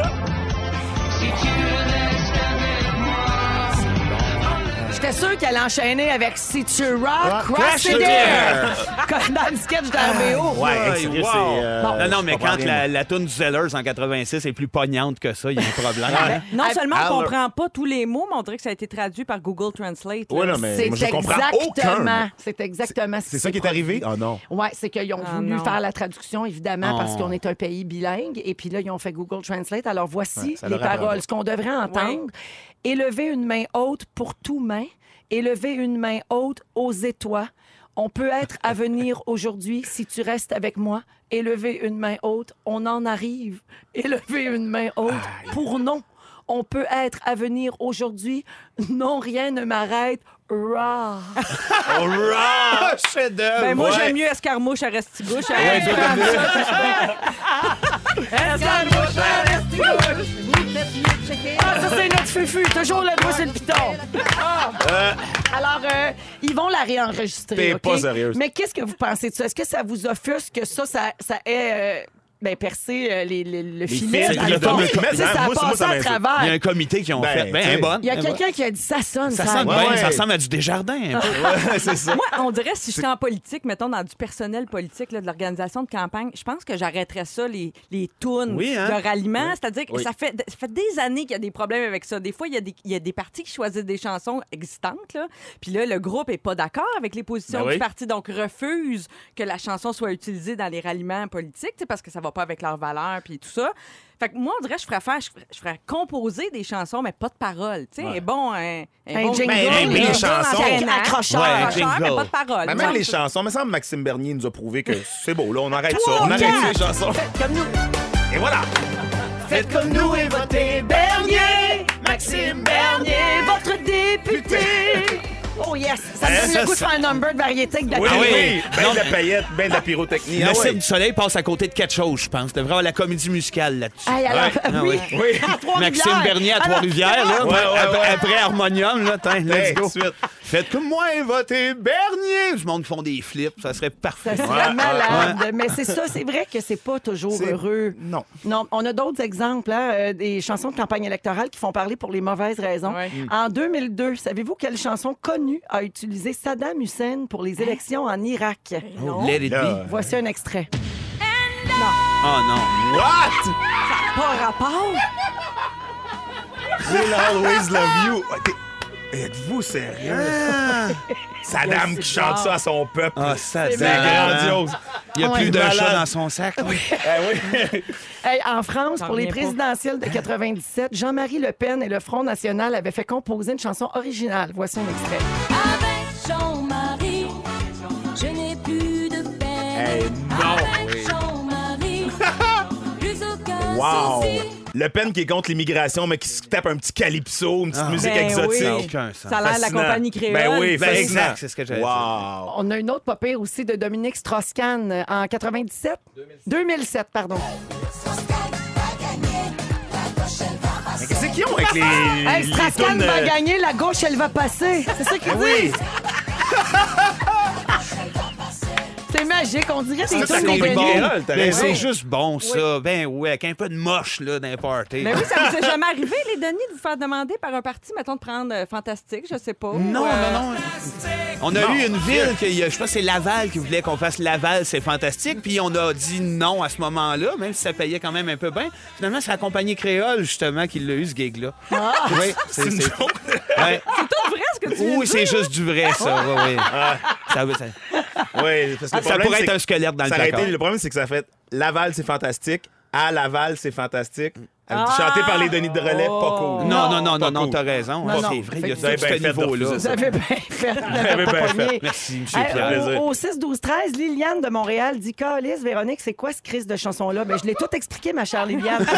[5.11, 5.17] OK.
[5.17, 8.69] sûr qu'elle enchaînait avec Si tu rock, Ah, crash it it there!
[9.07, 10.61] Comme dans le sketch d'RBO.
[10.61, 10.95] Ouais, wow.
[10.95, 11.07] c'est,
[11.63, 15.19] euh, non, non, mais quand la, la toune du Zellers en 86 est plus pognante
[15.19, 16.41] que ça, il y a un problème.
[16.53, 18.69] Non Ah, seulement on alors- comprend pas tous les mots, mais on dirait que ça
[18.69, 20.31] a été traduit par Google Translate.
[20.31, 21.81] Ouais, non, mais C'est moi, je comprends aucun.
[21.81, 24.01] exactement, c'est exactement ce C'est qui ça qui est arrivé?
[24.05, 24.39] Oh non.
[24.49, 25.63] Oui, c'est qu'ils ont Ah, voulu non.
[25.63, 28.41] faire la traduction, évidemment, parce qu'on est un pays bilingue.
[28.43, 29.87] Et puis là, ils ont fait Google Translate.
[29.87, 31.21] Alors, voici les paroles.
[31.21, 32.27] Ce qu'on devrait entendre.
[32.83, 34.85] Élever une main haute pour tout main.
[35.31, 36.61] Élever une main haute
[37.05, 37.49] étoiles.
[37.95, 41.03] On peut être à venir aujourd'hui si tu restes avec moi.
[41.31, 43.61] Élever une main haute, on en arrive.
[43.95, 45.13] Élever une main haute
[45.53, 46.03] pour non.
[46.47, 48.43] On peut être à venir aujourd'hui.
[48.89, 50.21] Non, rien ne m'arrête.
[50.49, 51.19] Rah.
[52.01, 52.97] Hurrah!
[53.13, 53.61] Chef-d'œuvre!
[53.61, 53.95] Ben, moi, Ouais.
[53.97, 55.47] j'aime mieux escarmouche à restigouche.
[55.49, 56.37] Ouais, à- toi, t'aimes mieux.
[61.59, 62.63] Ah, ça, c'est notre fufu.
[62.63, 63.73] Toujours le doigt sur le piton.
[64.39, 64.71] Ah.
[65.55, 66.11] Alors, euh,
[66.41, 67.55] ils vont la réenregistrer.
[67.55, 68.35] T'es pas sérieuse.
[68.37, 69.45] Mais qu'est-ce que vous pensez de ça?
[69.45, 72.01] Est-ce que ça vous offusque que ça, ça, ça euh,
[72.41, 74.27] ben, percé euh, les, les- le filet?
[74.27, 74.61] fils, dans le le fond?
[74.69, 75.17] fameux Tu sais, commerce.
[75.17, 76.43] ça a Moi, ça- moi, passé ça à.
[76.43, 77.51] Il y a un comité qui ont Ben, fait.
[77.51, 77.73] Ben, tu sais.
[77.73, 77.99] elle est bonne.
[78.03, 79.31] Il y a quelqu'un qui a dit ça sonne.
[79.31, 79.97] Ça ça sonne bien, Ouais.
[79.97, 80.93] ça ressemble à du Desjardins.
[81.15, 81.27] un peu.
[81.71, 82.15] Ouais, c'est ça.
[82.15, 85.83] Moi, on dirait si j'étais en politique, mettons dans du personnel politique, là, de l'organisation
[85.83, 88.87] de campagne, je pense que j'arrêterais ça, les, les tunes Oui, hein?
[88.89, 89.51] de ralliement.
[89.51, 90.03] C'est-à-dire que Oui.
[90.03, 92.19] ça, fait, ça fait des années qu'il y a des problèmes avec ça.
[92.19, 94.41] Des fois, il y, a des, il y a des partis qui choisissent des chansons
[94.51, 95.27] existantes, là.
[95.59, 97.73] puis là, le groupe est pas d'accord avec les positions Ben oui.
[97.73, 101.85] du parti, donc refuse que la chanson soit utilisée dans les ralliements politiques, tu sais,
[101.85, 103.71] parce que ça va pas avec leurs valeurs, puis tout ça.
[104.19, 106.63] Fait que moi, on dirait que je ferais faire, je ferais, je ferais composer des
[106.63, 107.87] chansons, mais pas de paroles.
[107.93, 109.71] Tu sais, un bon, un, Un bon jingle, Ben, là.
[109.71, 110.87] mais les jingle chansons-.
[110.99, 111.41] Accrocheur.
[111.41, 112.65] Ouais, un Accrocheur, mais pas de paroles.
[112.67, 114.93] Mais Moi, même les chansons, il me semble Maxime Bernier nous a prouvé que
[115.25, 116.11] c'est beau, là, on arrête ça.
[116.21, 117.11] On arrête ces chansons.
[117.41, 117.63] Comme nous.
[118.33, 118.61] Et voilà!
[119.47, 125.10] Faites comme nous et votez Bernier, Maxime Bernier, votre député.
[125.71, 126.01] Oh yes!
[126.15, 127.99] Ça me Hein, donne le goût de faire un number de variété avec de la
[127.99, 128.61] Oui, Ah oui.
[128.75, 130.39] Ben de la paillette, ben de la pyrotechnie.
[130.39, 132.51] Le Ah Cirque du Soleil passe à côté de quelque chose, je pense.
[132.53, 134.09] Devrait avoir la comédie musicale là-dessus.
[134.09, 134.51] Hey, alors, Ouais.
[134.63, 134.99] Ah oui.
[135.13, 135.17] oui.
[135.21, 135.39] Oui.
[135.53, 135.79] À Trois-Rivières.
[135.91, 137.45] Maxime Bernier à Alors, Trois-Rivières, là.
[137.45, 138.07] Ouais, ouais, après, ouais.
[138.07, 139.17] après Harmonium, là.
[139.21, 139.89] Tiens, let's Hey, go.
[139.89, 140.13] suite.
[140.43, 142.57] Faites comme moi et votez Bernier.
[142.57, 144.35] Du monde font des flips, ça serait parfait.
[144.35, 145.51] Ça serait malade.
[145.53, 147.93] Mais c'est ça, c'est vrai que c'est pas toujours C'est- heureux.
[147.99, 148.23] Non.
[148.43, 151.95] Non, on a d'autres exemples, hein, euh, des chansons de campagne électorale qui font parler
[151.95, 152.93] pour les mauvaises raisons.
[152.93, 153.09] Ouais.
[153.31, 158.73] En 2002, savez-vous quelle chanson connue a utilisé Saddam Hussein pour les élections en Irak?
[159.05, 159.87] Oh, let it be.
[159.89, 160.69] Voici un extrait.
[162.23, 162.97] Oh non.
[162.97, 163.53] What?
[164.15, 164.93] Pas rapport.
[166.91, 168.23] We'll always love you.
[168.43, 168.51] T'es-
[169.13, 170.15] Êtes-vous sérieux?
[171.43, 173.13] Saddam qui chante ça à son peuple.
[173.17, 174.71] Ah, ça, c'est grandiose.
[175.15, 175.39] Il y a Ouais.
[175.41, 175.75] plus d'un Malade.
[175.77, 176.53] chat dans son sac.
[176.57, 176.77] Ah oui.
[178.23, 179.41] Hey, en France, pour les reviens pas.
[179.73, 183.89] présidentielles de 97, Jean-Marie Le Pen et le Front national avaient fait composer une chanson
[183.95, 184.51] originale.
[184.53, 185.17] Voici un extrait.
[185.49, 187.25] Avec Jean-Marie,
[188.15, 189.49] je n'ai plus de peine.
[189.75, 190.55] Hey, non.
[190.85, 192.11] Avec Jean-Marie,
[192.99, 194.21] plus aucun Wow!
[194.21, 194.60] souci.
[194.73, 197.89] Le Pen qui est contre l'immigration, mais qui se tape un petit calypso, une petite
[197.89, 198.49] musique Ben exotique.
[198.51, 198.57] oui.
[198.59, 199.29] Ça n'a aucun sens.
[199.29, 200.33] Ça a l'air de la compagnie créole.
[200.33, 201.89] Ben oui, Ben, exact, c'est ce que j'allais dire.
[201.89, 202.53] wow.
[202.57, 205.93] On a une autre pas pire aussi de Dominique Strauss-Kahn euh, en 97?
[206.47, 207.35] 2007, pardon.
[210.99, 211.81] Mais qu'est-ce qu'ils ont avec les.
[211.81, 214.85] Hey, les Strauss-Kahn tunes, va gagner, la gauche, elle va passer.
[214.97, 215.61] C'est ça qu'ils Ben oui!
[215.63, 215.73] disent.
[219.13, 220.91] C'est magique, on dirait des C'est trucs ça, des compagnie Benny.
[220.91, 222.79] créole, t'as Ben, c'est juste bon, ça.
[222.79, 225.01] Ben ouais, avec un peu de moche, là, les parties.
[225.03, 227.61] Mais oui, ça vous est jamais arrivé, les Denis, de vous faire demander par un
[227.61, 229.73] parti, mettons, de prendre euh, Fantastique, je sais pas.
[229.73, 230.57] Non, ou, euh, non, non.
[231.43, 231.73] On a Non.
[231.73, 234.79] eu une ville, que, je pense que c'est Laval qui voulait qu'on fasse Laval, c'est
[234.81, 235.41] fantastique.
[235.41, 238.37] Puis on a dit non à ce moment-là, même si ça payait quand même un
[238.37, 238.69] peu bien.
[238.97, 241.51] Finalement, c'est la compagnie créole, justement, qui l'a eu, ce gig-là.
[241.71, 241.77] Oui,
[242.49, 243.81] c'est C'est une ouais.
[243.97, 246.23] C'est tout vrai ce que tu viens Oui, c'est juste du vrai, ça.
[246.27, 246.57] oui, oui.
[247.33, 247.65] Ça, ça-
[248.43, 250.27] Oui, parce que le ça problème, pourrait être un que squelette dans le ça aurait
[250.27, 250.51] été- placard.
[250.51, 252.69] Le problème, c'est que ça fait Laval, c'est fantastique.
[252.93, 254.35] À Laval, c'est fantastique.
[254.71, 254.85] Ah!
[254.97, 256.67] Chanté par les Denis de relais, pas cool.
[256.67, 257.49] Non, non, non, Pas non, non, cool.
[257.51, 258.05] t'as raison.
[258.05, 258.29] Non, non.
[258.31, 259.65] c'est vrai, il y a Vous avez tout ce bien fait de niveau-là.
[259.69, 259.91] refuser Vous ça.
[259.91, 260.41] avez bien fait.
[260.49, 261.79] Vous avez bien fait.
[261.81, 262.67] Merci, monsieur Euh, Pierre.
[262.67, 263.03] plaisir.
[263.03, 266.65] au, au 6, 12, 13, Liliane de Montréal dit Calice, Véronique, c'est quoi ce crise
[266.67, 267.25] de chanson-là?
[267.25, 268.85] Ben, je l'ai tout expliqué, ma chère Liliane.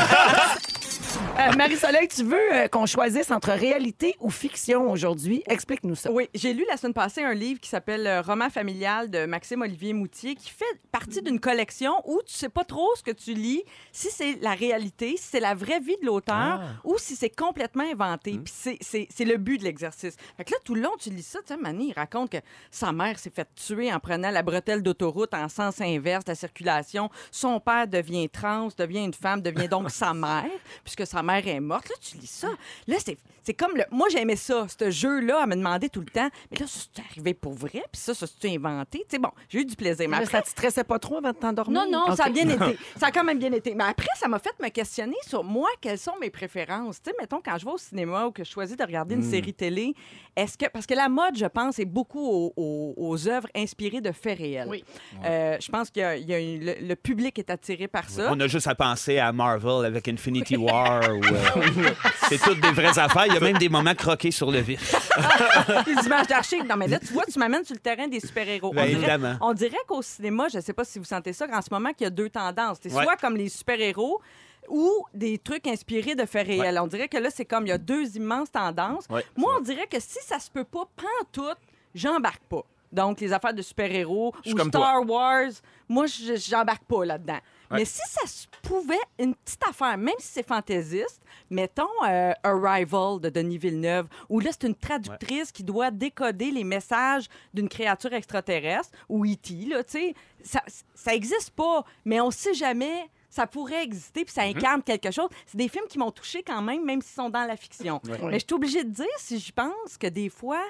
[1.40, 5.44] Euh, Marie-Soleil, tu veux euh, qu'on choisisse entre réalité ou fiction aujourd'hui?
[5.48, 6.12] Explique-nous ça.
[6.12, 9.62] Oui, j'ai lu la semaine passée un livre qui s'appelle euh, Roman familial de Maxime
[9.62, 13.34] Olivier Moutier qui fait partie d'une collection où tu sais pas trop ce que tu
[13.34, 17.30] lis, si c'est la réalité, si c'est la vraie vie de l'auteur ou si c'est
[17.30, 18.38] complètement inventé.
[18.44, 20.16] Puis c'est- le but de l'exercice.
[20.38, 22.38] Fait que là, tout le long, tu lis ça, tu sais, Mani, il raconte que
[22.70, 26.36] sa mère s'est fait tuer en prenant la bretelle d'autoroute en sens inverse de la
[26.36, 27.10] circulation.
[27.32, 30.46] Son père devient trans, devient une femme, devient donc sa mère,
[30.84, 31.88] puisque sa mère est morte.
[31.90, 32.50] Là, tu lis ça.
[32.88, 33.84] Là, c'est, c'est comme le.
[33.92, 36.30] Moi, j'aimais ça, ce jeu-là, à me demander tout le temps.
[36.52, 37.84] Mais là, ça, c'est arrivé pour vrai.
[37.92, 39.00] Puis ça, ça, c'est inventé.
[39.00, 40.08] Tu sais, bon, j'ai eu du plaisir.
[40.10, 41.82] Mais Mais après, ça te stressait pas trop avant de t'endormir?
[41.86, 42.78] non, non, ça a bien été.
[42.98, 43.76] Ça a quand même bien été.
[43.76, 47.02] Mais après, ça m'a fait me questionner sur moi, quelles sont mes préférences.
[47.02, 49.24] Tu sais, mettons, quand je vais au cinéma ou que je choisis de regarder une
[49.24, 49.94] série télé,
[50.36, 50.66] est-ce que.
[50.70, 54.38] Parce que la mode, je pense, est beaucoup aux, aux- aux œuvres inspirées de faits
[54.38, 54.68] réels.
[54.70, 54.84] Oui.
[55.26, 58.30] Euh, je pense que le, le public est attiré par ça.
[58.32, 61.02] On a juste à penser à Marvel avec Infinity War.
[61.14, 61.90] ou, euh,
[62.30, 63.33] c'est toutes des vraies affaires.
[63.34, 64.94] Il y a même des moments croqués sur le vif.
[65.86, 66.64] des images d'archives.
[66.68, 68.72] Non, mais là, tu vois, tu m'amènes sur le terrain des super-héros.
[68.74, 69.36] Ben, on, dirait, évidemment.
[69.42, 71.92] on dirait qu'au cinéma, je ne sais pas si vous sentez ça, qu'en ce moment,
[71.94, 72.78] qu'il y a deux tendances.
[72.82, 73.04] C'est Ouais.
[73.04, 74.22] soit comme les super-héros
[74.70, 76.80] ou des trucs inspirés de faits réels.
[76.80, 79.06] On dirait que là, c'est comme il y a deux immenses tendances.
[79.10, 81.58] Ouais, Moi, on dirait que si ça se peut pas, pantoute,
[81.96, 82.62] j'embarque pas.
[82.92, 85.50] Donc, les affaires de super-héros Je suis ou comme Star Wars,
[85.90, 87.40] moi, je- j'embarque pas là-dedans.
[87.72, 87.80] Ouais.
[87.80, 93.20] Mais si ça se pouvait, une petite affaire, même si c'est fantaisiste, mettons euh, Arrival
[93.20, 98.14] de Denis Villeneuve, où là, c'est une traductrice qui doit décoder les messages d'une créature
[98.14, 100.62] extraterrestre, ou E.T., là, tu sais, ça,
[100.94, 103.10] ça existe pas, mais on sait jamais.
[103.30, 105.28] Ça pourrait exister, puis ça incarne quelque chose.
[105.48, 108.00] C'est des films qui m'ont touché quand même, même s'ils sont dans la fiction.
[108.06, 110.62] Mais je suis obligée de dire, si je pense, que des fois,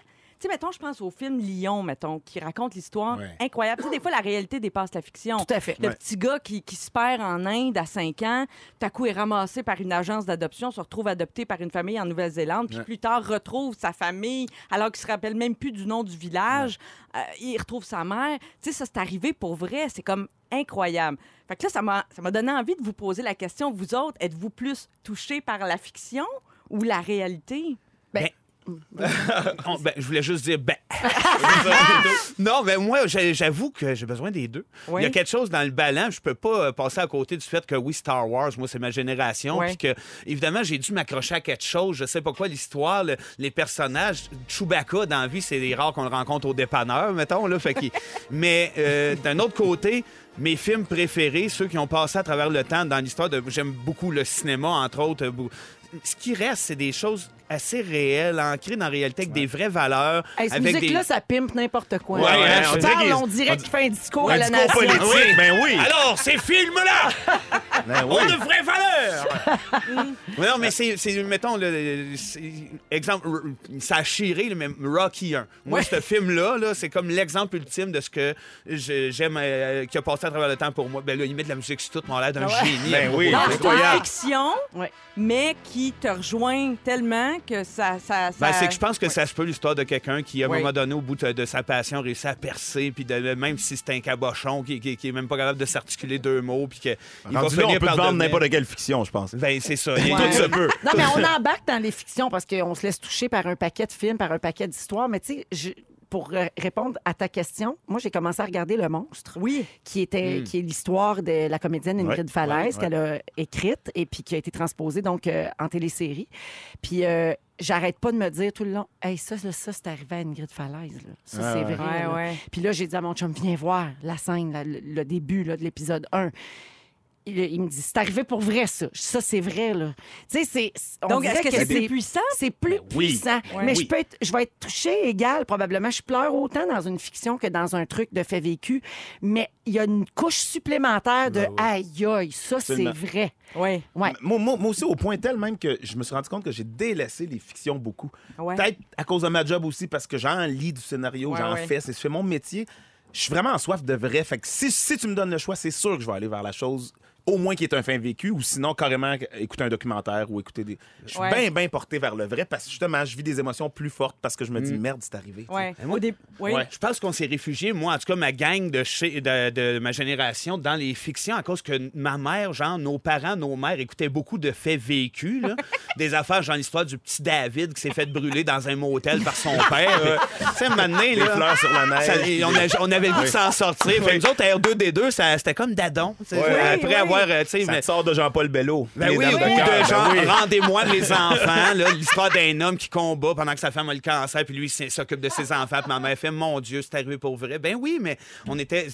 [0.44, 3.36] sais, mettons, je pense au film Lyon, mettons, qui raconte l'histoire Ouais.
[3.42, 3.82] incroyable.
[3.82, 5.38] Tu sais, des fois, la réalité dépasse la fiction.
[5.38, 5.78] Tout à fait.
[5.80, 5.96] Le Ouais.
[5.96, 8.46] petit gars qui, qui se perd en Inde à 5 ans,
[8.80, 12.00] tout à coup est ramassé par une agence d'adoption, se retrouve adopté par une famille
[12.00, 12.84] en Nouvelle-Zélande, puis Ouais.
[12.84, 16.78] plus tard retrouve sa famille alors qu'il se rappelle même plus du nom du village.
[17.16, 18.40] Euh, il retrouve sa mère.
[18.62, 19.88] Tu sais, ça, c'est arrivé pour vrai.
[19.90, 21.18] C'est comme incroyable.
[21.48, 23.96] Fait que là, ça m'a ça m'a donné envie de vous poser la question, vous
[23.96, 26.26] autres, êtes-vous plus touchés par la fiction
[26.70, 27.76] ou la réalité?
[29.66, 30.76] On- ben, je voulais juste dire ben.
[32.40, 34.66] non, mais moi, j'ai- j'avoue que j'ai besoin des deux.
[34.88, 35.02] Oui.
[35.02, 36.10] Il y a quelque chose dans le ballon.
[36.12, 38.80] Je peux pas euh, passer à côté du fait que oui, Star Wars, moi, c'est
[38.80, 39.58] ma génération.
[39.60, 39.68] Oui.
[39.68, 39.96] Puis que,
[40.26, 41.98] évidemment, j'ai dû m'accrocher à quelque chose.
[41.98, 44.24] Je sais pas quoi, l'histoire, le- les personnages.
[44.48, 47.48] Chewbacca, dans la vie, c'est des rares qu'on le rencontre au dépanneur, mettons.
[47.48, 47.74] Là, fait
[48.32, 50.04] mais euh, d'un autre côté,
[50.38, 53.44] mes films préférés, ceux qui ont passé à travers le temps dans l'histoire de.
[53.48, 55.28] J'aime beaucoup le cinéma, entre autres.
[55.28, 55.54] beaucoup-
[56.04, 59.70] Ce qui reste, c'est des choses assez réelles, ancrées dans la réalité, avec des vraies
[59.70, 60.24] valeurs.
[60.38, 61.06] Hey, cette avec musique-là, des...
[61.06, 62.20] ça pimpe n'importe quoi.
[62.20, 62.26] Ouais,
[62.76, 64.98] on parle, on dirait qu'il fait un discours à la discours nation.
[65.00, 65.34] politique, Oui.
[65.38, 65.78] ben oui.
[65.86, 67.38] Alors, ces films-là
[67.88, 68.28] Ben ont oui.
[68.32, 69.28] de vraies valeurs!
[70.38, 72.16] Mais non, mais c'est, mettons, le,
[72.92, 73.28] exemple,
[73.80, 75.48] ça a chiré, le même Rocky 1.
[75.66, 78.36] Moi, ce film-là, là, c'est comme l'exemple ultime de ce que
[78.68, 81.02] j'aime, euh, qui a passé à travers le temps pour moi.
[81.06, 82.92] Ben là, il met de la musique sur tout, mon l'air d'un génie.
[82.92, 83.34] Ben oui.
[83.52, 84.92] C'est une fiction, Ouais.
[85.18, 87.98] mais qui te rejoint tellement que ça...
[88.00, 88.38] ça, ça...
[88.40, 90.50] Ben, c'est que je pense que ça se peut l'histoire de quelqu'un qui, à un
[90.50, 93.78] moment donné, au bout de, de sa passion, réussit à percer, puis de- même si
[93.78, 96.80] c'est un cabochon qui, qui, qui est même pas capable de s'articuler deux mots, puis
[96.80, 99.36] qu'il va Rendu là, on peut te vendre devenir- n'importe quelle fiction, je pense.
[99.36, 99.96] Ben, c'est ça.
[99.98, 100.26] Il y a- Ouais.
[100.32, 100.70] Tout se peut.
[100.86, 103.86] Non, mais on embarque dans les fictions parce qu'on se laisse toucher par un paquet
[103.86, 105.10] de films, par un paquet d'histoires.
[105.10, 105.72] Mais tu sais, je-
[106.10, 109.40] pour répondre à ta question, moi, j'ai commencé à regarder Le Monstre.
[109.42, 109.66] Oui.
[109.84, 113.90] Qui, était, qui est l'histoire de la comédienne Ingrid Ouais, Falaise ouais, qu'elle a écrite
[113.96, 116.28] et puis qui a été transposée donc euh, en télésérie.
[116.84, 119.88] Puis euh, j'arrête pas de me dire tout le long, hey, ça, là, ça, c'est
[119.88, 120.94] arrivé à Ingrid Falaise.
[121.04, 121.14] là.
[121.26, 121.84] Ça, Ah c'est vrai.
[121.84, 122.14] Ouais, là.
[122.14, 122.36] ouais.
[122.52, 125.44] Puis là, j'ai dit à mon chum, viens voir la scène, la- le, le début
[125.44, 126.30] là, de l'épisode 1.
[127.26, 128.88] Il, il me dit, c'est arrivé pour vrai, ça.
[128.94, 129.94] Ça, c'est vrai, là.
[130.30, 130.74] Tu sais, c'est.
[131.04, 132.20] on Donc, est-ce que c'est c'est plus puissant?
[132.38, 133.08] c'est plus oui.
[133.08, 133.40] puissant.
[133.56, 133.64] Ouais.
[133.64, 133.84] Mais Oui.
[133.84, 135.90] je peux être, je vais être touchée égale, probablement.
[135.90, 138.82] Je pleure autant dans une fiction que dans un truc de fait vécu.
[139.22, 143.34] Mais il y a une couche supplémentaire de aïe aïe, ça, c'est vrai.
[143.56, 143.82] Oui.
[143.96, 144.14] Ouais.
[144.22, 146.52] Moi, moi- moi aussi, au point tel même que je me suis rendu compte que
[146.52, 148.10] j'ai délaissé les fictions beaucoup.
[148.38, 148.56] Ouais.
[148.56, 151.54] Peut-être à cause de ma job aussi, parce que j'en lis du scénario, Ouais, j'en
[151.54, 151.68] ouais.
[151.68, 152.66] fais, c'est mon métier.
[153.14, 154.24] Je suis vraiment en soif de vrai.
[154.24, 156.28] Fait que si, si tu me donnes le choix, c'est sûr que je vais aller
[156.28, 156.92] vers la chose
[157.26, 160.64] au moins qui est un fin vécu, ou sinon carrément écouter un documentaire ou écouter
[160.64, 160.78] des.
[161.06, 161.30] Je suis Ouais.
[161.30, 164.18] bien, bien porté vers le vrai parce que justement, je vis des émotions plus fortes
[164.22, 165.46] parce que je me dis merde, c'est arrivé.
[165.50, 165.74] Ouais.
[165.86, 166.52] moi- dé- oui.
[166.52, 166.68] Ouais.
[166.70, 169.80] Je pense qu'on s'est réfugié, moi, en tout cas, ma gang de, chez, de, de
[169.80, 173.80] ma génération, dans les fictions, à cause que ma mère, genre, nos parents, nos mères
[173.80, 175.56] écoutaient beaucoup de faits vécus, là.
[175.98, 179.36] des affaires, genre l'histoire du petit David qui s'est fait brûler dans un motel par
[179.36, 180.02] son père.
[180.06, 182.06] Euh, tu sais, maintenant, Les là, fleurs sur la neige.
[182.06, 184.04] ça- on, a- on avait le goût de s'en sortir.
[184.04, 186.16] Fait nous autres, à R2D2, ça- c'était comme Dadon.
[186.22, 188.88] Après Oui, avoir, euh, tu sais, Ça mais- te sort de Jean-Paul Bello.
[188.96, 189.38] ben oui, ou de.
[189.38, 190.26] Ben genre, oui.
[190.26, 194.46] rendez-moi les enfants, l'histoire d'un homme qui combat pendant que sa femme a le cancer,
[194.46, 197.18] puis lui, il s'occupe de ses enfants, puis ma mère fait, mon Dieu, c'est arrivé
[197.18, 197.60] pour vrai.
[197.60, 198.88] Ben oui, mais on était,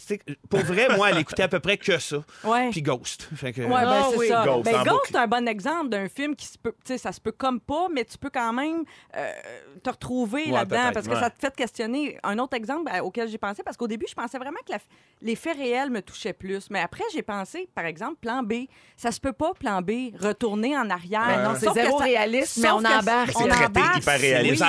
[0.50, 2.18] pour vrai, moi, elle écoutait à peu près que ça.
[2.44, 2.70] Ouais.
[2.70, 3.30] Puis Ghost.
[3.36, 4.28] Fait que, Ouais, ben, Ah c'est oui.
[4.28, 4.44] ça.
[4.46, 6.98] Ghost, Ben, en Ghost, c'est un bon exemple d'un film qui se peut, tu sais,
[6.98, 8.84] ça se peut comme pas, mais tu peux quand même
[9.16, 9.32] euh,
[9.84, 11.20] te retrouver Ouais, là-dedans parce que ouais.
[11.20, 12.18] ça te fait te questionner.
[12.24, 14.80] Un autre exemple euh, auquel j'ai pensé, parce qu'au début, je pensais vraiment que la-
[15.22, 16.70] les faits réels me touchaient plus.
[16.70, 18.68] Mais après, j'ai pensé, par exemple, exemple, plan B.
[18.98, 21.26] Ça se peut pas, plan B, retourner en arrière.
[21.28, 23.30] Ben non, c'est zéro ça- réaliste, mais on que embarque.
[23.36, 24.64] on C'est traité hyper réaliste.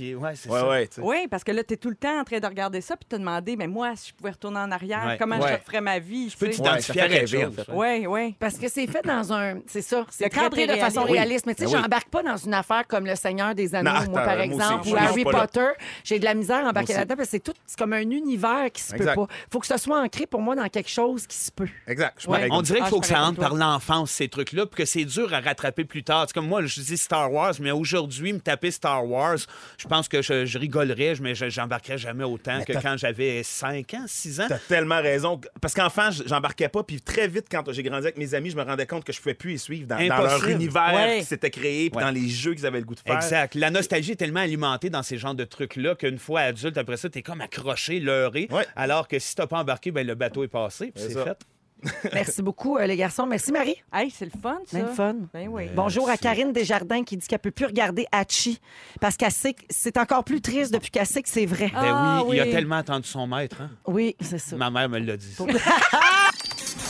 [0.00, 0.14] oui.
[0.14, 0.68] Ouais, Ouais, ça.
[0.68, 1.00] ouais, tu sais.
[1.02, 3.06] Oui, parce que là, tu es tout le temps en train de regarder ça puis
[3.08, 5.16] te demander, mais moi, si je pouvais retourner en arrière, Ouais.
[5.18, 5.58] comment Ouais.
[5.58, 6.28] je ferais ma vie?
[6.30, 7.58] Tu peux t'identifier à rêver, chose.
[7.58, 7.72] en fait.
[7.72, 8.36] Oui, oui.
[8.38, 9.58] Parce que c'est fait dans un.
[9.66, 10.06] C'est ça.
[10.10, 11.46] C'est traité de façon réaliste.
[11.46, 14.22] Mais tu sais, Ben j'embarque pas dans une affaire comme Le Seigneur des Anneaux, moi,
[14.22, 15.24] par exemple, ou je Harry.
[15.24, 15.68] Potter.
[16.04, 16.98] J'ai de la misère à embarquer aussi.
[16.98, 17.52] là-dedans parce que c'est tout.
[17.66, 19.26] C'est comme un univers qui se peut pas.
[19.52, 21.68] faut que ça soit ancré pour moi dans quelque chose qui se peut.
[21.86, 22.14] Exact.
[22.18, 24.82] Je On comme dirait Ah, qu'il faut que ça entre par l'enfance, ces trucs-là, puis
[24.82, 26.24] que c'est dur à rattraper plus tard.
[26.26, 29.36] C'est comme moi, je dis Star Wars, mais aujourd'hui, me taper Star Wars,
[29.78, 33.94] je pense que je, je rigolerais, mais je- j'embarquerais jamais autant que quand j'avais 5
[33.94, 34.46] ans, 6 ans.
[34.48, 35.40] T'as tellement raison.
[35.60, 36.82] Parce qu'enfant, j'embarquais pas.
[36.82, 39.20] Puis très vite, quand j'ai grandi avec mes amis, je me rendais compte que je
[39.20, 41.18] pouvais plus les suivre dans, dans leur univers Ouais.
[41.20, 42.02] qui s'était créé, puis Ouais.
[42.04, 43.16] dans les jeux qu'ils avaient le goût de faire.
[43.16, 43.54] Exact.
[43.54, 47.08] La nostalgie est tellement alimentée dans ces genres de trucs-là qu'une fois adulte, après ça,
[47.08, 48.48] t'es comme accroché, leurré.
[48.50, 48.66] Ouais.
[48.76, 51.38] Alors que si t'as pas embarqué, ben, le bateau est passé, puis C'est fait.
[52.12, 53.26] Merci beaucoup, euh, les garçons.
[53.26, 53.76] Merci, Marie.
[53.92, 54.76] Hey, c'est le fun, ça.
[54.78, 55.14] Bien le fun.
[55.32, 55.64] Ben oui.
[55.74, 58.60] Bonjour à Karine Desjardins qui dit qu'elle peut plus regarder Hachi
[59.00, 61.70] parce qu'elle sait que c'est encore plus triste depuis qu'elle sait que c'est vrai.
[61.72, 62.50] Ben Ah, oui, il a oui.
[62.50, 63.56] tellement attendu son maître.
[63.60, 63.70] hein.
[63.86, 64.56] Oui, c'est ça.
[64.56, 65.34] Ma mère me l'a dit.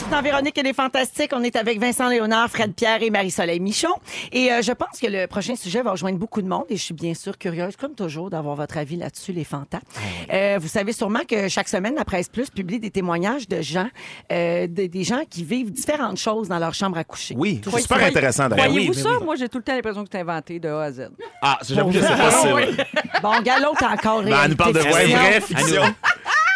[0.09, 1.31] Dans Véronique, elle est fantastique.
[1.35, 3.89] On est avec Vincent Léonard, Fred Pierre et Marie-Soleil Michon.
[4.33, 6.65] Et euh, je pense que le prochain sujet va rejoindre beaucoup de monde.
[6.69, 9.79] Et je suis bien sûr curieuse, comme toujours, d'avoir votre avis là-dessus, les fantas.
[10.33, 13.89] Euh, vous savez sûrement que chaque semaine, la Presse Plus publie des témoignages de gens,
[14.33, 17.35] euh, de- des gens qui vivent différentes choses dans leur chambre à coucher.
[17.39, 18.67] Oui, c'est super intéressant d'ailleurs.
[18.67, 19.11] Croyez-vous oui, ça?
[19.19, 19.25] oui.
[19.25, 21.09] Moi, j'ai tout le temps l'impression que c'est inventé de A à Z.
[21.41, 22.85] Ah, j'avoue que c'est possible.
[23.23, 24.81] Bon, gars, l'autre encore Ben, elle nous parle de
[25.41, 25.83] fiction.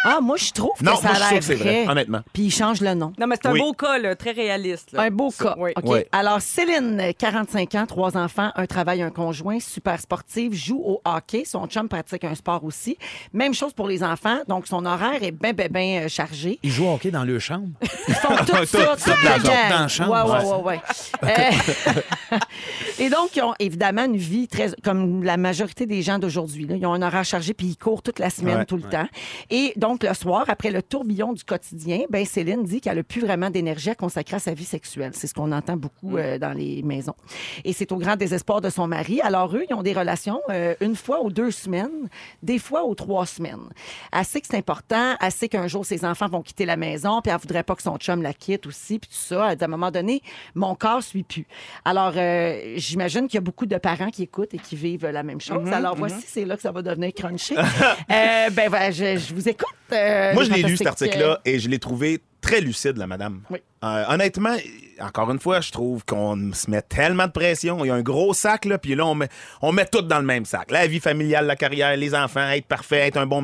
[0.07, 2.19] Ah, moi, je trouve que Non, ça moi, a je l'air que c'est vrai, honnêtement.
[2.31, 3.11] Puis il change le nom.
[3.19, 3.59] Non, mais c'est un Oui.
[3.59, 4.91] beau cas, là, très réaliste.
[4.91, 5.01] là.
[5.01, 5.55] Un beau cas.
[5.57, 5.71] Oui.
[5.75, 5.83] OK.
[5.87, 5.99] Oui.
[6.11, 11.43] Alors, Céline, 45 ans, trois enfants, un travail, un conjoint, super sportive, joue au hockey.
[11.45, 12.97] Son chum pratique un sport aussi.
[13.33, 14.37] Même chose pour les enfants.
[14.47, 16.59] Donc, son horaire est bien, bien, bien chargé.
[16.61, 17.69] Il joue au hockey dans le chambre.
[18.07, 20.63] Ils font tout ça, Tout toute la dans- tout dans la chambre, Ouais, ouais, ouais,
[20.63, 20.81] ouais.
[21.23, 22.39] Euh,
[22.99, 26.65] Et donc, ils ont évidemment une vie très, comme la majorité des gens d'aujourd'hui.
[26.67, 26.75] là.
[26.75, 28.65] Ils ont un horaire chargé puis ils courent toute la semaine, Ouais.
[28.65, 29.07] tout le temps.
[29.49, 33.21] Et donc, le soir, après le tourbillon du quotidien, ben Céline dit qu'elle n'a plus
[33.21, 35.11] vraiment d'énergie à consacrer à sa vie sexuelle.
[35.13, 37.15] C'est ce qu'on entend beaucoup euh, dans les maisons.
[37.63, 39.21] Et c'est au grand désespoir de son mari.
[39.21, 42.09] Alors, eux, ils ont des relations euh, une fois ou deux semaines,
[42.43, 43.69] des fois aux trois semaines.
[44.11, 45.15] Elle sait que c'est important.
[45.21, 47.83] Elle sait qu'un jour, ses enfants vont quitter la maison, puis elle voudrait pas que
[47.83, 49.51] son chum la quitte aussi, puis tout ça.
[49.51, 50.21] Elle dit, à un moment donné,
[50.53, 51.47] mon corps suit plus.
[51.83, 55.23] Alors, euh, j'imagine qu'il y a beaucoup de parents qui écoutent et qui vivent la
[55.23, 55.67] même chose.
[55.71, 57.55] Alors, voici, c'est là que ça va devenir crunchy.
[58.09, 59.65] ben, je, je vous écoute.
[59.91, 63.41] Euh, Moi, je l'ai lu, cet article-là, et je l'ai trouvé très lucide, la madame.
[63.49, 63.59] Oui.
[63.85, 64.55] Euh, honnêtement,
[64.99, 67.83] encore une fois, je trouve qu'on se met tellement de pression.
[67.83, 69.27] Il y a un gros sac, là, puis là, on met,
[69.61, 70.71] on met tout dans le même sac.
[70.71, 73.43] La vie familiale, la carrière, les enfants, être parfait, être un bon,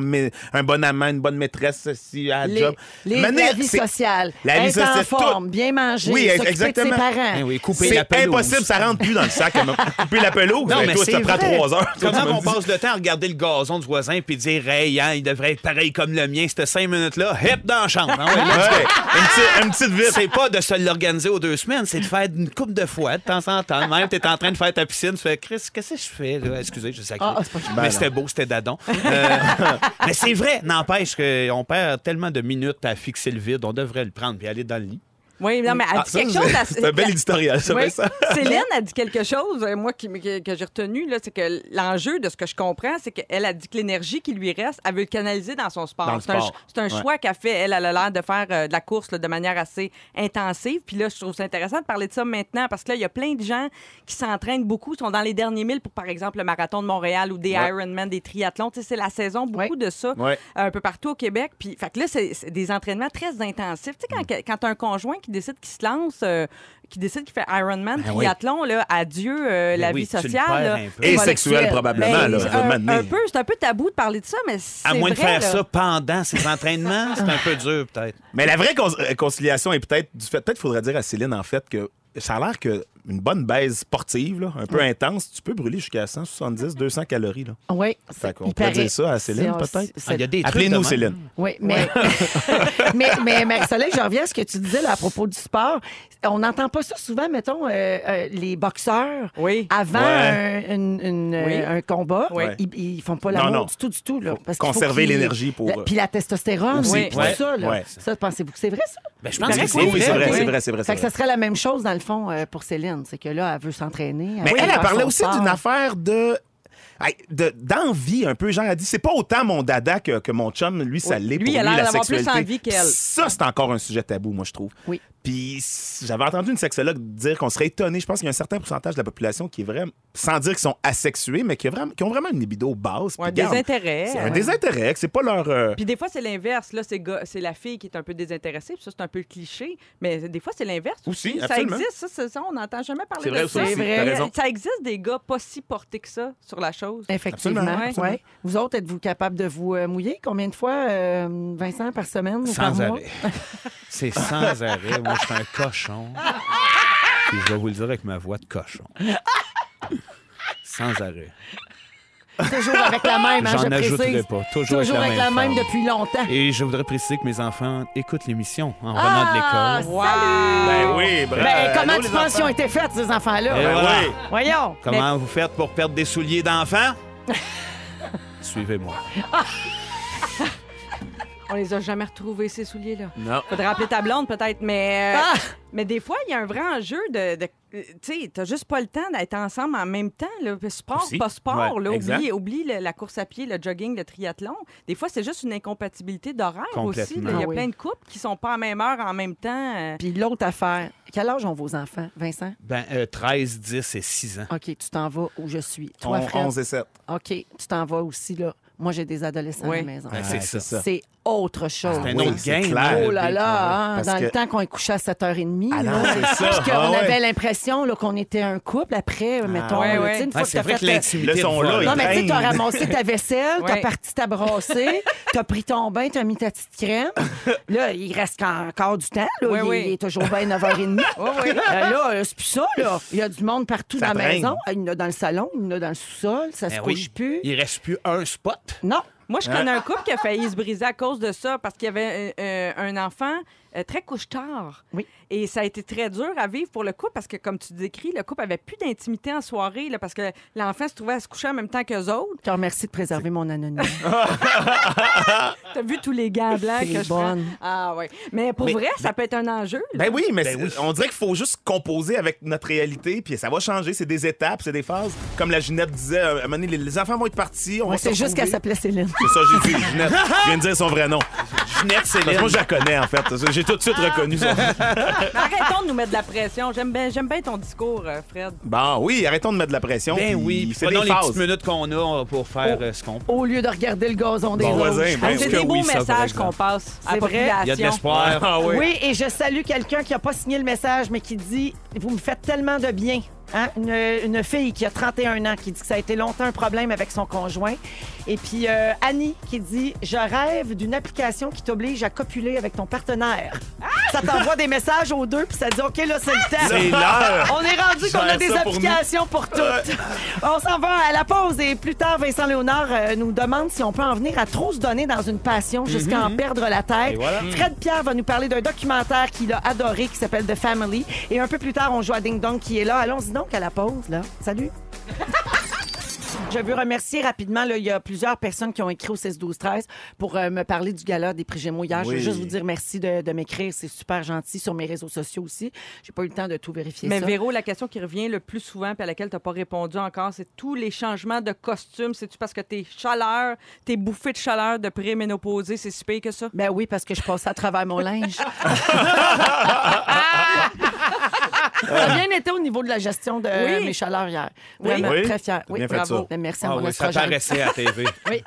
[0.54, 2.74] un bon amant, une bonne maîtresse, si, à la Les, job.
[3.04, 5.50] les- Maintenant, la vie sociale, La vie être en sociale, forme, tout.
[5.50, 6.88] bien manger, Oui, exactement.
[6.88, 7.32] de ses parents.
[7.38, 8.24] Eh oui, couper C'est la pelouse.
[8.34, 9.52] impossible, ça rentre plus dans le sac.
[9.98, 11.92] Couper la pelouse, Non, mais toi, c'est ça prend trois heures.
[12.00, 14.98] Comment me on passe le temps à regarder le gazon du voisin puis dire Hey,
[14.98, 18.16] hein, il devrait être pareil comme le mien, cette cinq minutes-là, hep dans la chambre.
[18.18, 18.24] Ouais.
[18.24, 18.84] Ouais,
[19.20, 20.12] une, petite, une petite vite.
[20.14, 23.18] C'est pas de se l'organiser aux deux semaines, c'est de faire une coupe de fois
[23.18, 23.86] de temps en temps.
[23.88, 26.38] Même, t'es en train de faire ta piscine, tu fais Chris, qu'est-ce que je fais?
[26.38, 26.60] Là?
[26.60, 27.78] Excusez, je sais Ah, c'est pas grave.
[27.82, 28.78] Mais c'était beau, c'était dadon.
[28.88, 29.28] Euh,
[30.06, 34.04] mais c'est vrai, n'empêche qu'on perd tellement de minutes à fixer le vide, on devrait
[34.04, 35.00] le prendre puis aller dans le lit.
[35.42, 36.54] Oui, non, mais elle Ah, dit ça, quelque chose.
[36.54, 37.90] à- C'est un bel éditorial, ça Oui.
[37.90, 38.08] ça.
[38.34, 41.60] Céline a dit quelque chose, euh, moi, qui, que, que j'ai retenu, là, c'est que
[41.74, 44.80] l'enjeu de ce que je comprends, c'est qu'elle a dit que l'énergie qui lui reste,
[44.84, 46.18] elle veut le canaliser dans son sport.
[46.20, 47.00] C'est un, un Ouais.
[47.02, 47.50] choix qu'elle fait.
[47.50, 50.80] Elle, elle a l'air de faire euh, de la course là, de manière assez intensive.
[50.86, 53.00] Puis là, je trouve ça intéressant de parler de ça maintenant parce que là, il
[53.00, 53.68] y a plein de gens
[54.06, 57.32] qui s'entraînent beaucoup, sont dans les derniers milles pour, par exemple, le marathon de Montréal
[57.32, 57.68] ou des Ouais.
[57.68, 58.70] Ironman, des triathlons.
[58.70, 60.38] Tu sais, c'est la saison, beaucoup de ça, Ouais.
[60.54, 61.52] un peu partout au Québec.
[61.58, 63.96] Puis, fait que là, c'est des entraînements très intensifs.
[63.98, 66.46] Tu sais, quand, quand tu as un conjoint qui décide qu'il se lance, euh,
[66.88, 68.16] qui décide qu'il fait Ironman, Ben oui.
[68.26, 70.44] triathlon, là, adieu euh, la Ben oui, vie tu le sociale.
[70.46, 70.74] perds là.
[70.74, 71.04] un peu.
[71.04, 72.12] Et Voilà, sexuel, c'est- probablement.
[72.12, 72.64] Ben, là, c'est à
[72.96, 75.14] un peu, c'est un peu tabou de parler de ça, mais c'est À moins de
[75.14, 75.46] faire là.
[75.50, 78.16] ça pendant ses entraînements, c'est un peu dur, peut-être.
[78.34, 80.40] Mais la vraie con- conciliation est peut-être du fait.
[80.42, 83.78] Peut-être faudrait dire à Céline, en fait, que ça a l'air que une bonne baise
[83.78, 87.42] sportive, là, un peu intense, tu peux brûler jusqu'à 170, 200 calories.
[87.42, 87.54] Là.
[87.72, 87.96] Oui.
[88.16, 88.72] Fait qu'on pourrait paraît.
[88.82, 89.92] dire ça à Céline, peut-être?
[90.06, 90.84] Ah, Il y a des trucs Appelez-nous.
[90.84, 91.16] Céline.
[91.36, 91.88] Oui, mais,
[92.94, 95.80] mais, mais Marie-Soleil, je reviens à ce que tu disais là, à propos du sport.
[96.24, 99.66] On n'entend pas ça souvent, mettons, euh, euh, les boxeurs, Oui.
[99.70, 100.64] avant Ouais.
[100.68, 101.54] un, une- une, euh, Oui.
[101.56, 102.44] un combat, Oui.
[102.60, 103.64] ils, ils font pas l'amour non.
[103.64, 104.20] du tout, du tout.
[104.20, 106.92] Là, parce qu'il faut conserver l'énergie pour, La- Puis la testostérone, aussi.
[106.92, 107.34] oui, tout Ouais.
[107.34, 107.56] ça.
[107.56, 107.68] Là.
[107.68, 107.84] Ouais.
[107.86, 109.00] Ça, pensez-vous que c'est vrai, ça?
[109.22, 110.36] Ben, je pense paraît que c'est oui, c'est vrai, oui.
[110.38, 110.84] c'est vrai, c'est vrai.
[110.84, 113.04] Fait c'est que ça serait la même chose, dans le fond, euh, pour Céline.
[113.06, 114.40] C'est que là, elle veut s'entraîner.
[114.42, 116.36] Mais elle, parlait son aussi d'une affaire de.
[117.56, 120.82] D'envie un peu, genre, elle dit, c'est pas autant mon dada que, que mon chum,
[120.82, 121.22] lui, ça Oui.
[121.26, 122.40] l'est Lui, pour il a lui, l'air la d'avoir plus sexualité.
[122.44, 122.84] envie qu'elle.
[122.84, 124.70] Ça, c'est encore un sujet tabou, moi, je trouve.
[124.86, 125.00] Oui.
[125.22, 125.64] Puis
[126.04, 128.00] j'avais entendu une sexologue dire qu'on serait étonné.
[128.00, 130.40] Je pense qu'il y a un certain pourcentage de la population qui est vraiment, sans
[130.40, 133.14] dire qu'ils sont asexués, mais qui, a vraiment, qui ont vraiment une libido basse.
[133.18, 134.06] Ouais, des intérêts.
[134.10, 134.24] C'est ouais.
[134.24, 135.48] un désintérêt, c'est pas leur.
[135.48, 136.72] euh, Puis des fois, c'est l'inverse.
[136.72, 138.74] Là, c'est gars- c'est la fille qui est un peu désintéressée.
[138.74, 139.76] Puis ça, c'est un peu le cliché.
[140.00, 140.98] Mais des fois, c'est l'inverse.
[141.06, 141.76] Aussi, ça absolument.
[141.76, 142.42] existe, ça, c'est ça.
[142.48, 143.64] On n'entend jamais parler C'est vrai, de ça ça.
[143.64, 144.16] aussi, vrai.
[144.34, 146.91] Ça existe des gars pas si portés que ça sur la chose.
[147.08, 147.60] Effectivement.
[147.60, 148.12] Absolument, absolument.
[148.12, 148.22] ouais.
[148.44, 150.18] Vous autres, êtes-vous capable de vous euh, mouiller?
[150.22, 153.04] Combien de fois, euh, Vincent, par semaine ou par Sans arrêt.
[153.88, 155.00] C'est sans arrêt.
[155.04, 156.08] Moi, je suis un cochon.
[157.28, 158.84] Puis je vais vous le dire avec ma voix de cochon.
[160.64, 161.32] Sans arrêt.
[162.50, 164.26] Toujours avec la même, hein, J'en je ajouterai précise.
[164.26, 164.42] pas.
[164.52, 166.26] Toujours, Toujours avec la même depuis longtemps.
[166.28, 170.04] Et je voudrais préciser que mes enfants écoutent l'émission en Ah, revenant de l'école.
[170.04, 170.66] salut!
[170.66, 171.42] Ben oui, bravo.
[171.44, 173.54] Ben, comment Allô, tu les penses qu'ils ont été faits, ces enfants-là?
[173.54, 173.90] Ben voilà.
[174.00, 174.12] oui.
[174.30, 174.76] Voyons.
[174.82, 176.92] Comment vous faites pour perdre des souliers d'enfants?
[178.40, 178.94] Suivez-moi.
[181.52, 183.10] On les a jamais retrouvés, ces souliers-là.
[183.16, 183.42] Non.
[183.48, 184.60] Faudrait appeler ta blonde, peut-être.
[184.62, 185.38] Mais, euh, Ah!
[185.72, 187.36] mais des fois, il y a un vrai enjeu de.
[187.36, 190.26] de- euh, tu sais, t'as juste pas le temps d'être ensemble en même temps.
[190.42, 190.56] Là.
[190.68, 191.18] Sport, Aussi.
[191.18, 191.74] pas sport.
[191.76, 191.90] Ouais, là.
[191.92, 194.54] Oublie, oublie le- la course à pied, le jogging, le triathlon.
[194.86, 197.14] Des fois, c'est juste une incompatibilité d'horaire aussi.
[197.16, 197.54] Il y a Ah oui.
[197.56, 199.74] plein de couples qui sont pas à même heure en même temps.
[199.76, 199.96] euh.
[199.98, 202.54] Puis l'autre affaire, quel âge ont vos enfants, Vincent?
[202.60, 204.46] Ben, euh, 13, 10 et 6 ans.
[204.50, 205.90] OK, tu t'en vas où je suis.
[206.00, 206.46] Toi, On- Fred?
[206.46, 206.84] 11 et 7.
[207.08, 208.54] OK, tu t'en vas aussi, là.
[208.78, 209.76] Moi, j'ai des adolescents à Oui.
[209.78, 210.08] la maison.
[210.10, 210.80] Ben, c'est ça.
[210.82, 212.00] C'est autre chose.
[212.02, 212.70] C'est un Oui, autre c'est game.
[212.70, 212.98] clair.
[213.06, 215.70] Oh là le là, hein, Parce dans que- le temps qu'on est couché à 7h30.
[215.72, 216.48] Ah non, c'est ça.
[216.64, 216.96] Qu'on Ah ouais.
[216.96, 219.80] avait l'impression qu'on était un couple après, mettons.
[219.80, 220.24] ouais, ouais.
[220.24, 220.86] une fois que c'est t'as vrai que fait...
[220.86, 221.82] euh, l'intimité Le son de là, vol.
[221.82, 222.58] il Non, mais tu sais, t'as traîne.
[222.58, 226.76] ramassé ta vaisselle, t'as parti ta brassée, t'as pris ton bain, t'as mis ta petite
[226.76, 227.10] crème.
[227.68, 229.28] Là, il reste encore du temps.
[229.40, 229.48] Là.
[229.48, 229.82] Oui, il, oui.
[229.86, 231.00] il est toujours bien 9h30.
[231.18, 231.50] Oui, oui.
[231.50, 233.00] Euh, là, euh, c'est plus ça, là.
[233.12, 234.56] Il y a du monde partout Ça dans la maison.
[234.70, 236.68] Il y en a dans le salon, il y en a dans le sous-sol, ça
[236.68, 237.10] se Ben couche oui.
[237.14, 237.40] plus.
[237.44, 238.58] Il reste plus un spot.
[238.82, 239.00] Non.
[239.28, 241.74] Moi, je connais un couple qui a failli se briser à cause de ça parce
[241.76, 243.34] qu'il y avait euh, euh, un enfant
[243.76, 244.84] euh, très couche-tard.
[244.92, 245.06] Oui.
[245.30, 247.72] Et ça a été très dur à vivre pour le couple parce que, comme tu
[247.72, 251.20] décris, le couple avait plus d'intimité en soirée là, parce que l'enfant se trouvait à
[251.20, 252.34] se coucher en même temps qu'eux autres.
[252.40, 253.82] Je te remercie de préserver mon anonymat.
[255.74, 257.44] T'as vu tous les gants blancs C'est que je bonne.
[257.44, 257.56] prends?
[257.60, 258.06] Ah oui.
[258.32, 259.78] Mais pour Mais- vrai, ça peut être un enjeu.
[259.94, 260.04] là.
[260.06, 260.70] Ben oui, mais Ben oui.
[260.78, 263.94] on dirait qu'il faut juste composer avec notre réalité, puis ça va changer.
[263.94, 265.12] C'est des étapes, c'est des phases.
[265.36, 267.80] Comme la Ginette disait, euh, à un moment donné, les, enfants vont être partis.
[267.82, 269.08] On va c'est juste qu'elle s'appelait Céline.
[269.18, 270.12] C'est ça, j'ai dit, Ginette.
[270.42, 271.18] Je viens de dire son vrai nom.
[271.80, 273.22] Ginette, c'est Parce que moi, je la connais, en fait.
[273.62, 276.72] J'ai tout de suite reconnu son Mais arrêtons de nous mettre de la pression.
[276.72, 278.52] J'aime bien, j'aime bien ton discours, euh, Fred.
[278.64, 280.16] Bon, oui, arrêtons de mettre de la pression.
[280.16, 281.26] Ben puis oui, puis c'est prenons des les phases.
[281.26, 282.82] petites minutes qu'on a pour faire Oh.
[282.82, 283.32] euh, ce qu'on peut.
[283.32, 284.78] Au lieu de regarder le gazon des Bon autres.
[284.94, 286.46] voisin, ben Hey, c'est des beaux oui, ça, par messages exemple.
[286.46, 287.50] qu'on passe à C'est vrai.
[287.62, 288.40] Il y a de l'espoir.
[288.42, 288.74] Ah oui.
[288.78, 292.10] Oui, et je salue quelqu'un qui n'a pas signé le message, mais qui dit Vous
[292.10, 293.20] me faites tellement de bien.
[293.54, 293.68] Hein?
[293.76, 296.52] Une, une fille qui a 31 ans qui dit que ça a été longtemps un
[296.52, 297.74] problème avec son conjoint.
[298.26, 302.74] Et puis euh, Annie qui dit Je rêve d'une application qui t'oblige à copuler avec
[302.74, 303.58] ton partenaire.
[304.12, 306.66] Ça t'envoie des messages aux deux, puis ça dit OK, là, c'est le temps.
[306.68, 307.58] C'est l'heure.
[307.58, 309.96] On est rendu qu'on a des ça pour applications pour, toutes.
[310.42, 313.82] On s'en va à la pause et plus tard, Vincent Léonard euh, nous demande si
[313.82, 316.82] on peut en venir à trop se donner dans une passion jusqu'à en perdre la
[316.82, 317.16] tête.
[317.16, 317.40] Voilà.
[317.50, 321.04] Fred Pierre va nous parler d'un documentaire qu'il a adoré qui s'appelle The Family.
[321.30, 322.98] Et un peu plus tard, on joue à Ding Dong qui est là.
[322.98, 324.20] Allons-y donc à la pause, là.
[324.40, 324.70] Salut.
[326.52, 329.38] Je veux remercier rapidement, là, il y a plusieurs personnes qui ont écrit au 16
[329.38, 329.86] 12 13
[330.18, 332.04] pour euh, me parler du gala des prix Gémeaux hier.
[332.04, 335.08] Je veux juste vous dire merci de, de m'écrire, c'est super gentil sur mes réseaux
[335.08, 335.72] sociaux aussi.
[336.04, 337.26] J'ai pas eu le temps de tout vérifier Mais ça.
[337.26, 339.96] Véro, la question qui revient le plus souvent puis à laquelle tu n'as pas répondu
[339.96, 342.14] encore, c'est tous les changements de costume.
[342.14, 346.30] C'est-tu parce que tes chaleurs, tes bouffées de chaleur de préménopausée, c'est si pire que
[346.30, 346.48] ça?
[346.54, 348.36] Ben oui, parce que je passe à travers mon linge.
[351.86, 353.84] ça a bien été au niveau de la gestion de Oui.
[353.86, 354.50] mes chaleurs hier.
[354.80, 354.90] Oui.
[354.90, 355.22] Vraiment, Oui.
[355.22, 355.62] très fière.
[355.66, 356.26] T'as bien fait bravo.
[356.30, 356.36] ça.
[356.36, 358.04] Merci à Ah mon oui, ça paraissait à TV.
[358.30, 358.42] Oui,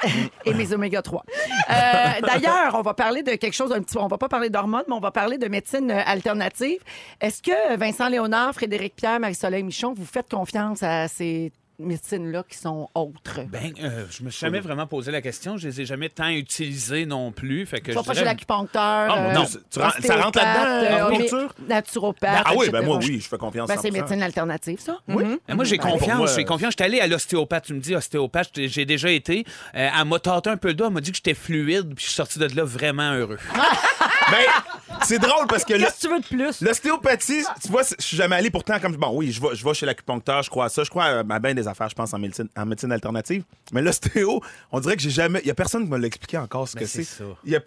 [0.46, 1.24] et mes oméga 3.
[1.70, 1.74] Euh,
[2.22, 4.02] D'ailleurs, on va parler de quelque chose un petit peu.
[4.02, 6.80] On va pas parler d'hormones, mais on va parler de médecine euh, alternative.
[7.22, 12.58] Est-ce que Vincent Léonard, Frédéric Pierre, Marie-Soleil Michon, vous faites confiance à ces médecines-là qui
[12.58, 13.42] sont autres?
[13.50, 15.58] Ben, euh, je me suis jamais vraiment posé la question.
[15.58, 17.66] Je les ai jamais tant utilisées non plus.
[17.66, 18.82] Fait que Tu vas je pas chez l'acupuncteur.
[18.84, 21.38] Ah, mon euh, tu ça rentre là-dedans, euh, acupuncture?
[21.60, 22.44] homé- Naturopathe.
[22.46, 23.68] Ah oui, ben moi, oui, je fais confiance.
[23.68, 23.94] Ben, c'est 100%.
[23.94, 24.98] médecine alternative, ça.
[25.08, 25.24] Oui.
[25.48, 26.36] Ben, moi, j'ai Ben, confiance.
[26.36, 26.72] J'ai confiance.
[26.72, 27.66] J'étais allé à l'ostéopathe.
[27.66, 29.46] Tu me dis ostéopathe, j'ai- j'ai déjà été.
[29.76, 30.88] Euh, elle m'a tâté un peu le doigt.
[30.88, 31.94] Elle m'a dit que j'étais fluide.
[31.96, 33.38] Puis je suis sorti de là vraiment heureux.
[34.32, 34.40] Ben,
[35.04, 36.62] c'est drôle parce que là, Qu'est-ce que tu veux de plus?
[36.62, 39.74] L'ostéopathie, tu vois, je suis jamais allé pourtant comme bon oui, je vais, je vais
[39.74, 42.14] chez l'acupuncteur, je crois à ça, je crois à, à bien des affaires, je pense
[42.14, 43.44] en médecine, en médecine alternative.
[43.72, 46.38] Mais l'ostéo, on dirait que j'ai jamais, il y a personne qui me l'a expliqué
[46.38, 47.06] encore ce Mais que c'est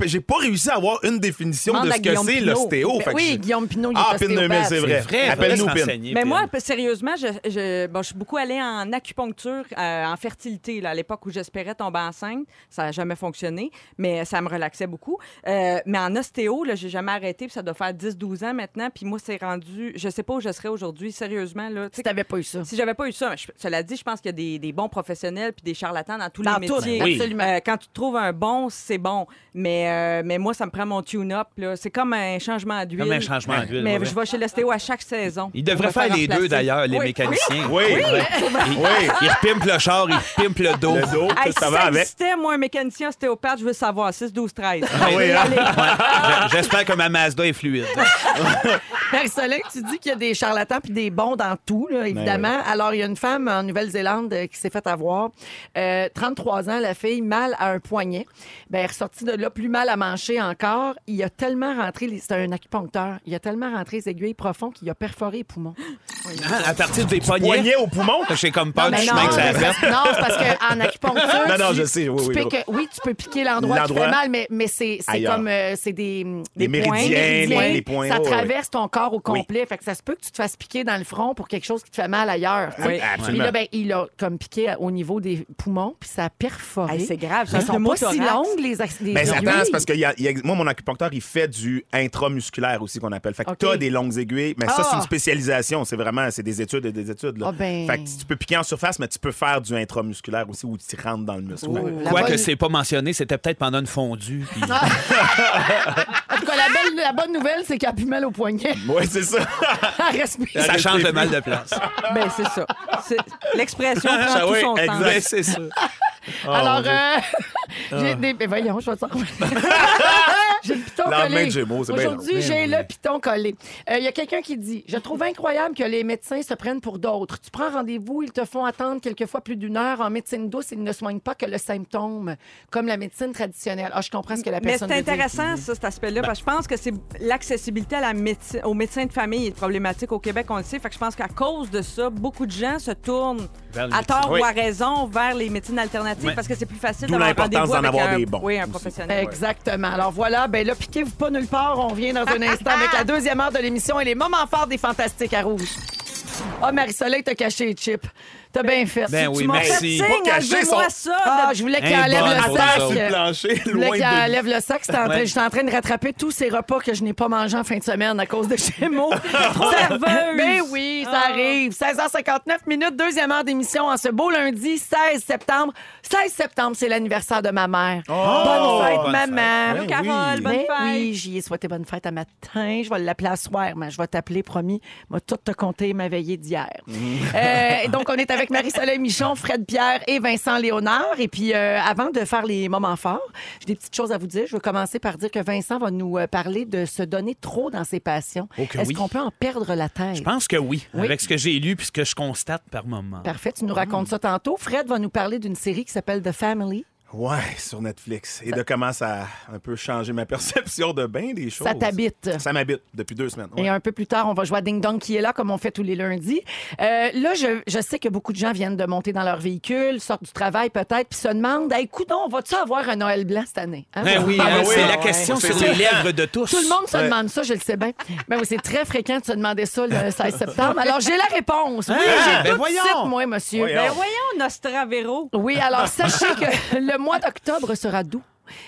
[0.06, 2.52] J'ai pas réussi à avoir une définition Demande de ce que Guillaume c'est Pinot.
[2.54, 2.98] l'ostéo.
[3.04, 4.48] Ben oui, Guillaume Pinot, il est Ah, Pin ostéopathe.
[4.48, 5.00] 2000, c'est vrai.
[5.00, 6.12] vrai, Appelle-nous Pin.
[6.14, 10.80] Mais moi, sérieusement, je, je- bon, je suis beaucoup allée en acupuncture, euh, en fertilité,
[10.80, 12.46] là, à l'époque où j'espérais tomber enceinte.
[12.70, 15.18] Ça n'a jamais fonctionné, mais ça me relaxait beaucoup.
[15.46, 18.88] Euh, mais en ostéo, là, j'ai jamais arrêté, puis ça doit faire 10-12 ans maintenant.
[18.94, 19.92] Puis moi, c'est rendu...
[19.96, 21.68] Je sais pas où je serais aujourd'hui, sérieusement.
[21.68, 22.64] Là, Si t'avais pas eu ça.
[22.64, 24.72] si j'avais pas eu ça, je- cela dit, je pense qu'il y a des, des
[24.72, 27.02] bons professionnels puis des charlatans dans tous Dans les tout, métiers.
[27.02, 27.14] oui.
[27.14, 27.44] absolument.
[27.44, 29.26] Euh, quand tu trouves un bon, c'est bon.
[29.54, 31.48] Mais, euh, mais moi, ça me prend mon tune-up.
[31.56, 31.76] là.
[31.76, 33.00] C'est comme un changement d'huile.
[33.04, 33.82] Comme un changement d'huile.
[33.82, 34.04] Mais ouais.
[34.04, 35.50] je vais chez l'ostéo à chaque saison.
[35.54, 37.06] Ils devraient faire les deux, d'ailleurs, les Oui.
[37.06, 37.66] mécaniciens.
[37.70, 40.94] Oui, Ils, ils repimpent le char, ils pimpent le dos.
[40.96, 42.00] le dos, Hey, tout si ça va avec.
[42.02, 44.12] existait, moi, un mécanicien ostéopathe, je veux savoir.
[44.12, 44.84] 6, 12, 13.
[45.00, 45.44] Ah oui, hein?
[46.50, 47.86] J'espère que ma Mazda est fluide.
[49.12, 52.60] Marie-Soleil, tu dis qu'il y a des charlatans puis des bons dans tout, là, évidemment.
[52.66, 55.30] Alors, il y a une femme en Nouvelle-Zélande euh, qui s'est fait avoir.
[55.76, 58.26] Euh, 33 ans, la fille, mal à un poignet.
[58.68, 60.94] Ben, elle est ressortie de là, plus mal à manger encore.
[61.06, 64.74] Il a tellement rentré, les- c'est un acupuncteur, il a tellement rentré les aiguilles profondes
[64.74, 65.74] qu'il a perforé les poumons.
[66.44, 67.46] Hein, À partir des poignets?
[67.46, 68.20] Poignet au poumon?
[68.34, 69.90] J'ai comme peur du Mais chemin que ça fait.
[69.90, 71.24] non, c'est parce qu'en acupuncture.
[71.48, 72.74] Non, non, tu- je sais, oui, tu oui, piques- oui.
[72.78, 75.36] oui, tu peux piquer l'endroit qui fait mal, mais, mais c'est c'est Ailleurs.
[75.36, 75.48] comme.
[75.48, 76.24] euh, c'est des,
[76.56, 79.64] Des points, méridiens, des points, Ça traverse ton corps au complet.
[79.66, 81.64] Fait que ça se peut que tu te fasses piquer dans le front pour quelque
[81.66, 82.72] chose qui te fait mal ailleurs.
[82.80, 83.44] Oui, Puis absolument.
[83.44, 86.94] là, ben, il a comme piqué au niveau des poumons, puis ça a perforé.
[86.96, 87.60] Hey, c'est grave, ça.
[87.60, 89.16] sont pas si longues, les, aiguilles.
[89.18, 93.34] attends, c'est parce que moi, mon acupuncteur, il fait du intramusculaire aussi, qu'on appelle.
[93.34, 94.86] Fait que t'as des longues aiguilles, mais ça, Ah.
[94.90, 95.84] c'est une spécialisation.
[95.84, 97.38] C'est vraiment, c'est des études et des études.
[97.38, 97.46] Là.
[97.48, 97.86] Ah ben.
[97.86, 100.76] Fait que tu peux piquer en surface, mais tu peux faire du intramusculaire aussi, où
[100.76, 101.68] tu rentres dans le muscle.
[101.68, 101.92] Ouais.
[102.04, 104.46] La Quoi que bonne- c'est pas mentionné, c'était peut-être pendant une fondue.
[104.50, 104.62] puis-
[106.30, 108.74] En tout cas, la, belle- la bonne nouvelle, c'est qu'elle a plus mal au poignet.
[108.88, 109.38] Ouais, c'est ça.
[110.12, 110.62] Respire.
[110.64, 111.70] Ça change le mal de place.
[112.14, 112.66] Ben, c'est ça.
[113.54, 115.00] L'expression prend Ah tout oui, son exact.
[115.02, 115.60] Ben, c'est ça.
[116.46, 116.90] Alors, Dieu.
[116.90, 117.18] euh,
[118.00, 118.34] j'ai des.
[118.34, 119.04] ben voyons, je vais te
[120.64, 121.46] J'ai le piton Lendemain collé.
[121.46, 122.42] de Gémeaux, c'est bien Aujourd'hui, drôle.
[122.42, 123.54] j'ai le piton collé.
[123.88, 126.80] Euh, Il y a quelqu'un qui dit Je trouve incroyable que les médecins se prennent
[126.80, 127.40] pour d'autres.
[127.40, 130.00] Tu prends rendez-vous, ils te font attendre quelquefois plus d'une heure.
[130.00, 132.34] En médecine douce, ils ne soignent pas que le symptôme,
[132.70, 133.90] comme la médecine traditionnelle.
[133.94, 135.12] Ah, je comprends ce que la Mais personne c'est veut dire.
[135.12, 138.74] intéressant, ça, cet aspect-là, parce que je pense que c'est l'accessibilité à la médecine, aux
[138.74, 140.80] médecins de famille est problématique au Québec, on le sait.
[140.80, 143.46] Fait que je pense qu'à cause de ça, beaucoup de gens se tournent
[143.76, 144.40] à tort Oui.
[144.40, 147.72] ou à raison vers les médecines alternatives Parce que c'est plus facile d'avoir l'importance rendez-vous
[147.72, 148.70] d'en avec avoir un, des bons oui, un aussi.
[148.70, 149.24] professionnel.
[149.24, 149.88] Exactement.
[149.88, 151.78] Alors voilà, ben là, piquez-vous pas nulle part.
[151.78, 154.66] On revient dans un instant avec la deuxième heure de l'émission et les moments forts
[154.66, 155.68] des Fantastiques à Rouge.
[156.62, 158.06] Ah, Marie-Soleil, t'as caché les chips.
[158.58, 159.06] T'as bien fait.
[159.08, 159.96] Ben Tu oui, m'as fait merci.
[159.98, 161.16] signe, Pas caché enlevez-moi son- ça.
[161.24, 162.56] Ah, je voulais qu'il Hey, enlève le sac.
[162.56, 162.80] ça.
[162.80, 164.78] sur le plancher, Je voulais loin qu'il de enlève le sac.
[164.82, 165.26] C'était en train- Ouais.
[165.26, 167.76] J'étais en train de rattraper tous ces repas que je n'ai pas mangés en fin
[167.78, 169.12] de semaine à cause de Gémeaux.
[169.78, 170.00] Serveuse.
[170.00, 171.30] Ben oui, ça Ah.
[171.30, 171.72] arrive.
[171.72, 175.72] 16h59 minutes, deuxième heure d'émission en ce beau lundi 16 septembre.
[176.02, 178.02] 16 septembre, c'est l'anniversaire de ma mère.
[178.08, 179.70] bonne fête, bonne maman.
[179.70, 180.06] Allô, Ben Carole,
[180.36, 180.40] oui.
[180.42, 180.68] bonne Ben fête.
[180.84, 182.82] oui, j'y ai souhaité bonne fête à matin.
[182.82, 184.80] Je vais l'appeler à soir, mais je vais t'appeler, promis.
[185.10, 186.68] Moi, tout te compter ma veillée d'hier.
[186.88, 191.18] Euh, donc, on est avec Marie-Soleil Michon, Fred Pierre et Vincent Léonard.
[191.18, 193.20] Et puis, euh, avant de faire les moments forts,
[193.60, 194.44] j'ai des petites choses à vous dire.
[194.46, 197.70] Je veux commencer par dire que Vincent va nous euh, parler de se donner trop
[197.70, 198.48] dans ses passions.
[198.58, 198.94] Oh Est-ce oui.
[198.94, 200.16] qu'on peut en perdre la tête?
[200.16, 201.04] Je pense que oui, Oui.
[201.06, 203.20] avec ce que j'ai lu puis ce que je constate par moment.
[203.20, 204.56] Parfait, tu nous racontes ça tantôt.
[204.58, 206.84] Fred va nous parler d'une série qui s'appelle The Family.
[207.12, 208.42] Ouais, sur Netflix.
[208.44, 211.66] Et de comment ça a un peu changé ma perception de bien des choses.
[211.66, 212.38] Ça t'habite.
[212.38, 213.48] Ça m'habite depuis deux semaines.
[213.56, 213.62] ouais.
[213.64, 215.50] Et un peu plus tard, on va jouer à Ding Dong qui est là, comme
[215.50, 216.42] on fait tous les lundis.
[216.80, 220.00] Euh, là, je, je sais que beaucoup de gens viennent de monter dans leur véhicule,
[220.00, 223.58] sortent du travail peut-être, puis se demandent écoute, on va-tu avoir un Noël blanc cette
[223.58, 224.02] année Hein?
[224.04, 225.02] Ben oui, Ah, hein, ben oui, c'est la ouais.
[225.02, 226.50] question C'est sur les lèvres de tous.
[226.50, 227.04] Tout le monde se Ouais.
[227.04, 227.92] demande ça, je le sais bien.
[228.28, 230.78] Mais oui, c'est très fréquent de se demander ça le 16 septembre.
[230.78, 231.88] Alors, j'ai la réponse.
[231.88, 232.82] Oui, Ah, j'ai ben tout de voyons.
[232.84, 233.60] suite, moi, monsieur.
[233.60, 233.76] Voyons.
[233.82, 235.30] Ben voyons, Nostravero.
[235.32, 238.22] Oui, alors sachez que le mois d'octobre sera doux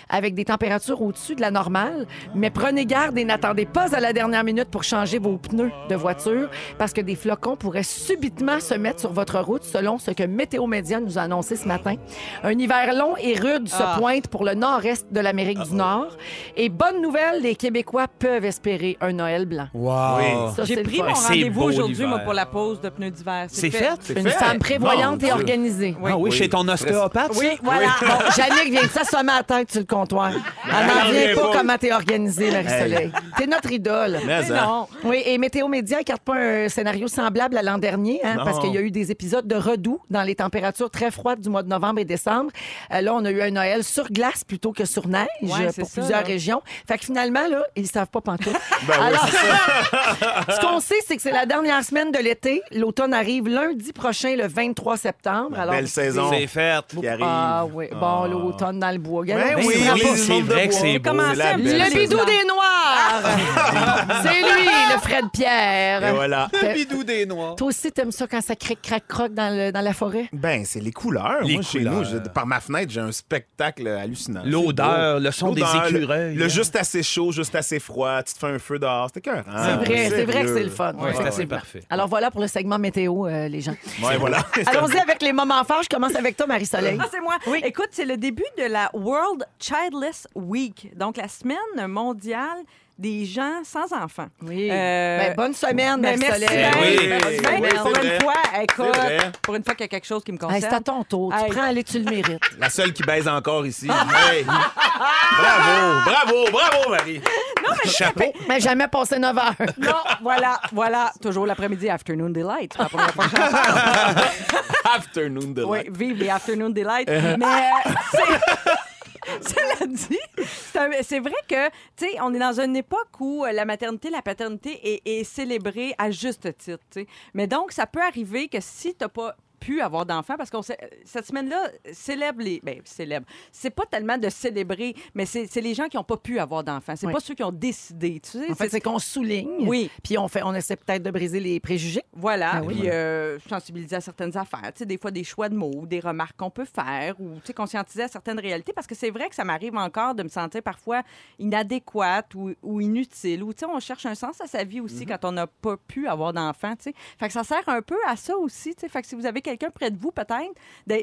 [0.09, 4.13] avec des températures au-dessus de la normale, mais prenez garde et n'attendez pas à la
[4.13, 8.75] dernière minute pour changer vos pneus de voiture parce que des flocons pourraient subitement se
[8.75, 11.95] mettre sur votre route selon ce que Météo Média nous a annoncé ce matin.
[12.43, 13.97] Un hiver long et rude se Ah.
[13.99, 16.17] pointe pour le nord-est de l'Amérique du Nord
[16.57, 19.69] et bonne nouvelle, les Québécois peuvent espérer un Noël blanc.
[19.75, 19.93] Wow.
[20.19, 20.25] Oui.
[20.57, 23.47] Ça, J'ai pris mon rendez-vous aujourd'hui, pour la pause de pneus d'hiver.
[23.49, 23.91] C'est fait?
[24.17, 24.31] Une fait.
[24.31, 25.95] femme prévoyante et organisée.
[25.99, 26.33] Ah oui, Oui.
[26.33, 27.33] chez ton ostéopathe?
[27.39, 27.89] Oui, voilà.
[28.01, 30.31] Bon, Jannick vient de s'assommer à la sur le comptoir.
[30.65, 31.59] Elle n'en revient pas pas.
[31.59, 33.13] comment t'es organisée, Marie-Soleil.
[33.37, 34.19] T'es notre idole.
[34.27, 34.67] Mais, hein.
[34.67, 34.89] non.
[35.05, 38.73] Oui, et Météo Média écarte pas un scénario semblable à l'an dernier, hein, parce qu'il
[38.75, 41.69] y a eu des épisodes de redoux dans les températures très froides du mois de
[41.69, 42.51] novembre et décembre.
[42.93, 45.83] Euh, là, on a eu un Noël sur glace plutôt que sur neige Ouais, c'est
[45.83, 46.27] pour ça, plusieurs là.
[46.27, 46.63] régions.
[46.87, 48.53] Fait que finalement, là, ils savent pas pantoute.
[48.87, 49.29] Ben oui, Alors,
[50.49, 52.63] ce qu'on sait, c'est que c'est la dernière semaine de l'été.
[52.73, 55.59] L'automne arrive lundi prochain, le 23 septembre.
[55.59, 56.83] Alors, Belle saison C'est fait.
[56.99, 57.25] qui arrive.
[57.29, 59.21] Ah oui, bon, l'automne dans le bois.
[59.21, 60.19] Regardez, Ben on oui, oui, oui.
[60.19, 61.11] C'est vrai que c'est beau.
[61.11, 63.23] Comment C'est la ça, belle Le bidou des Noirs!
[64.23, 66.05] c'est lui, le Fred Pierre.
[66.09, 66.49] Et voilà.
[66.53, 67.57] Fait- bidou des noirs.
[67.57, 70.29] Toi aussi, t'aimes ça quand ça cric, crac, croc dans, le- dans la forêt?
[70.33, 71.43] Ben, c'est les couleurs.
[71.43, 71.95] Les Moi, chez couleurs.
[71.95, 74.43] nous, je- par ma fenêtre, j'ai un spectacle hallucinant.
[74.45, 76.35] L'odeur, le son des le- écureuils.
[76.35, 78.23] Le, juste assez chaud, juste assez froid.
[78.23, 79.09] Tu te fais un feu dehors.
[79.09, 79.45] C'était cœur.
[79.47, 80.95] C'est vrai, c'est vrai que c'est le fun.
[80.95, 81.81] Ouais, c'est assez parfait.
[81.91, 83.75] Alors voilà pour le segment météo, euh, les gens.
[84.03, 84.39] Ouais, voilà.
[84.67, 85.83] Allons-y avec les moments forts.
[85.83, 86.99] Je commence avec toi, Marie-Soleil.
[87.01, 87.37] Ah, c'est moi.
[87.65, 91.57] Écoute, c'est le début de la World Childless Week, donc la semaine
[91.89, 92.59] mondiale
[92.99, 94.27] des gens sans enfants.
[94.43, 94.69] Oui.
[94.71, 96.45] Euh, Ben, bonne semaine, Ben, merci.
[96.45, 97.09] Marie-Soleil.
[97.09, 98.21] Ben, Oui, ben, oui, pour une vrai.
[98.21, 100.61] fois, écoute, pour une fois qu'il y a quelque chose qui me Hey, concerne.
[100.61, 101.33] c'est à ton tour.
[101.47, 102.43] Tu prends, allez, tu le mérites.
[102.59, 103.89] La seule qui baise encore ici.
[103.89, 104.45] Hey.
[104.45, 107.23] Bravo, bravo, bravo, Marie.
[107.87, 108.33] Chapeau.
[108.49, 109.55] Mais jamais passé 9 heures.
[109.79, 111.11] Non, voilà, voilà.
[111.23, 112.77] Toujours l'après-midi, Afternoon Delight.
[112.77, 113.25] Pas la première fois.
[114.95, 117.09] Afternoon de Oui, vive les Afternoon Delight.
[117.09, 118.71] Mais euh, c'est-
[119.43, 120.19] Cela dit,
[121.03, 124.23] c'est vrai que, tu sais, on est dans une époque où euh, la maternité, la
[124.23, 127.07] paternité est, célébrée à juste titre.
[127.35, 130.57] Mais donc, ça peut arriver que si tu n'as pas pu avoir d'enfants, parce que
[131.05, 132.61] cette semaine-là célèbre les...
[132.63, 133.27] Ben, célèbre.
[133.53, 136.95] C'est pas tellement de célébrer, mais c'est les gens qui n'ont pas pu avoir d'enfants.
[136.97, 137.13] C'est Oui.
[137.13, 138.51] pas ceux qui ont décidé, tu sais.
[138.51, 139.67] En fait, c'est qu'on souligne.
[139.69, 139.91] Oui.
[140.03, 142.03] Puis on, fait, on essaie peut-être de briser les préjugés.
[142.13, 142.79] Voilà, Ah oui.
[142.81, 144.73] puis euh, sensibiliser à certaines affaires.
[144.73, 147.49] Tu sais, des fois, des choix de mots, des remarques qu'on peut faire ou tu
[147.49, 148.73] sais, conscientiser à certaines réalités.
[148.73, 151.03] Parce que c'est vrai que ça m'arrive encore de me sentir parfois
[151.55, 153.43] inadéquate ou, ou inutile.
[153.43, 155.77] Ou tu sais, on cherche un sens à sa vie aussi quand on n'a pas
[155.77, 156.75] pu avoir d'enfant.
[156.77, 156.95] tu sais.
[157.19, 158.75] Fait que ça sert un peu à ça aussi.
[158.75, 158.89] tu sais.
[158.89, 160.55] Fait que si vous avez quelqu'un près de vous, peut-être,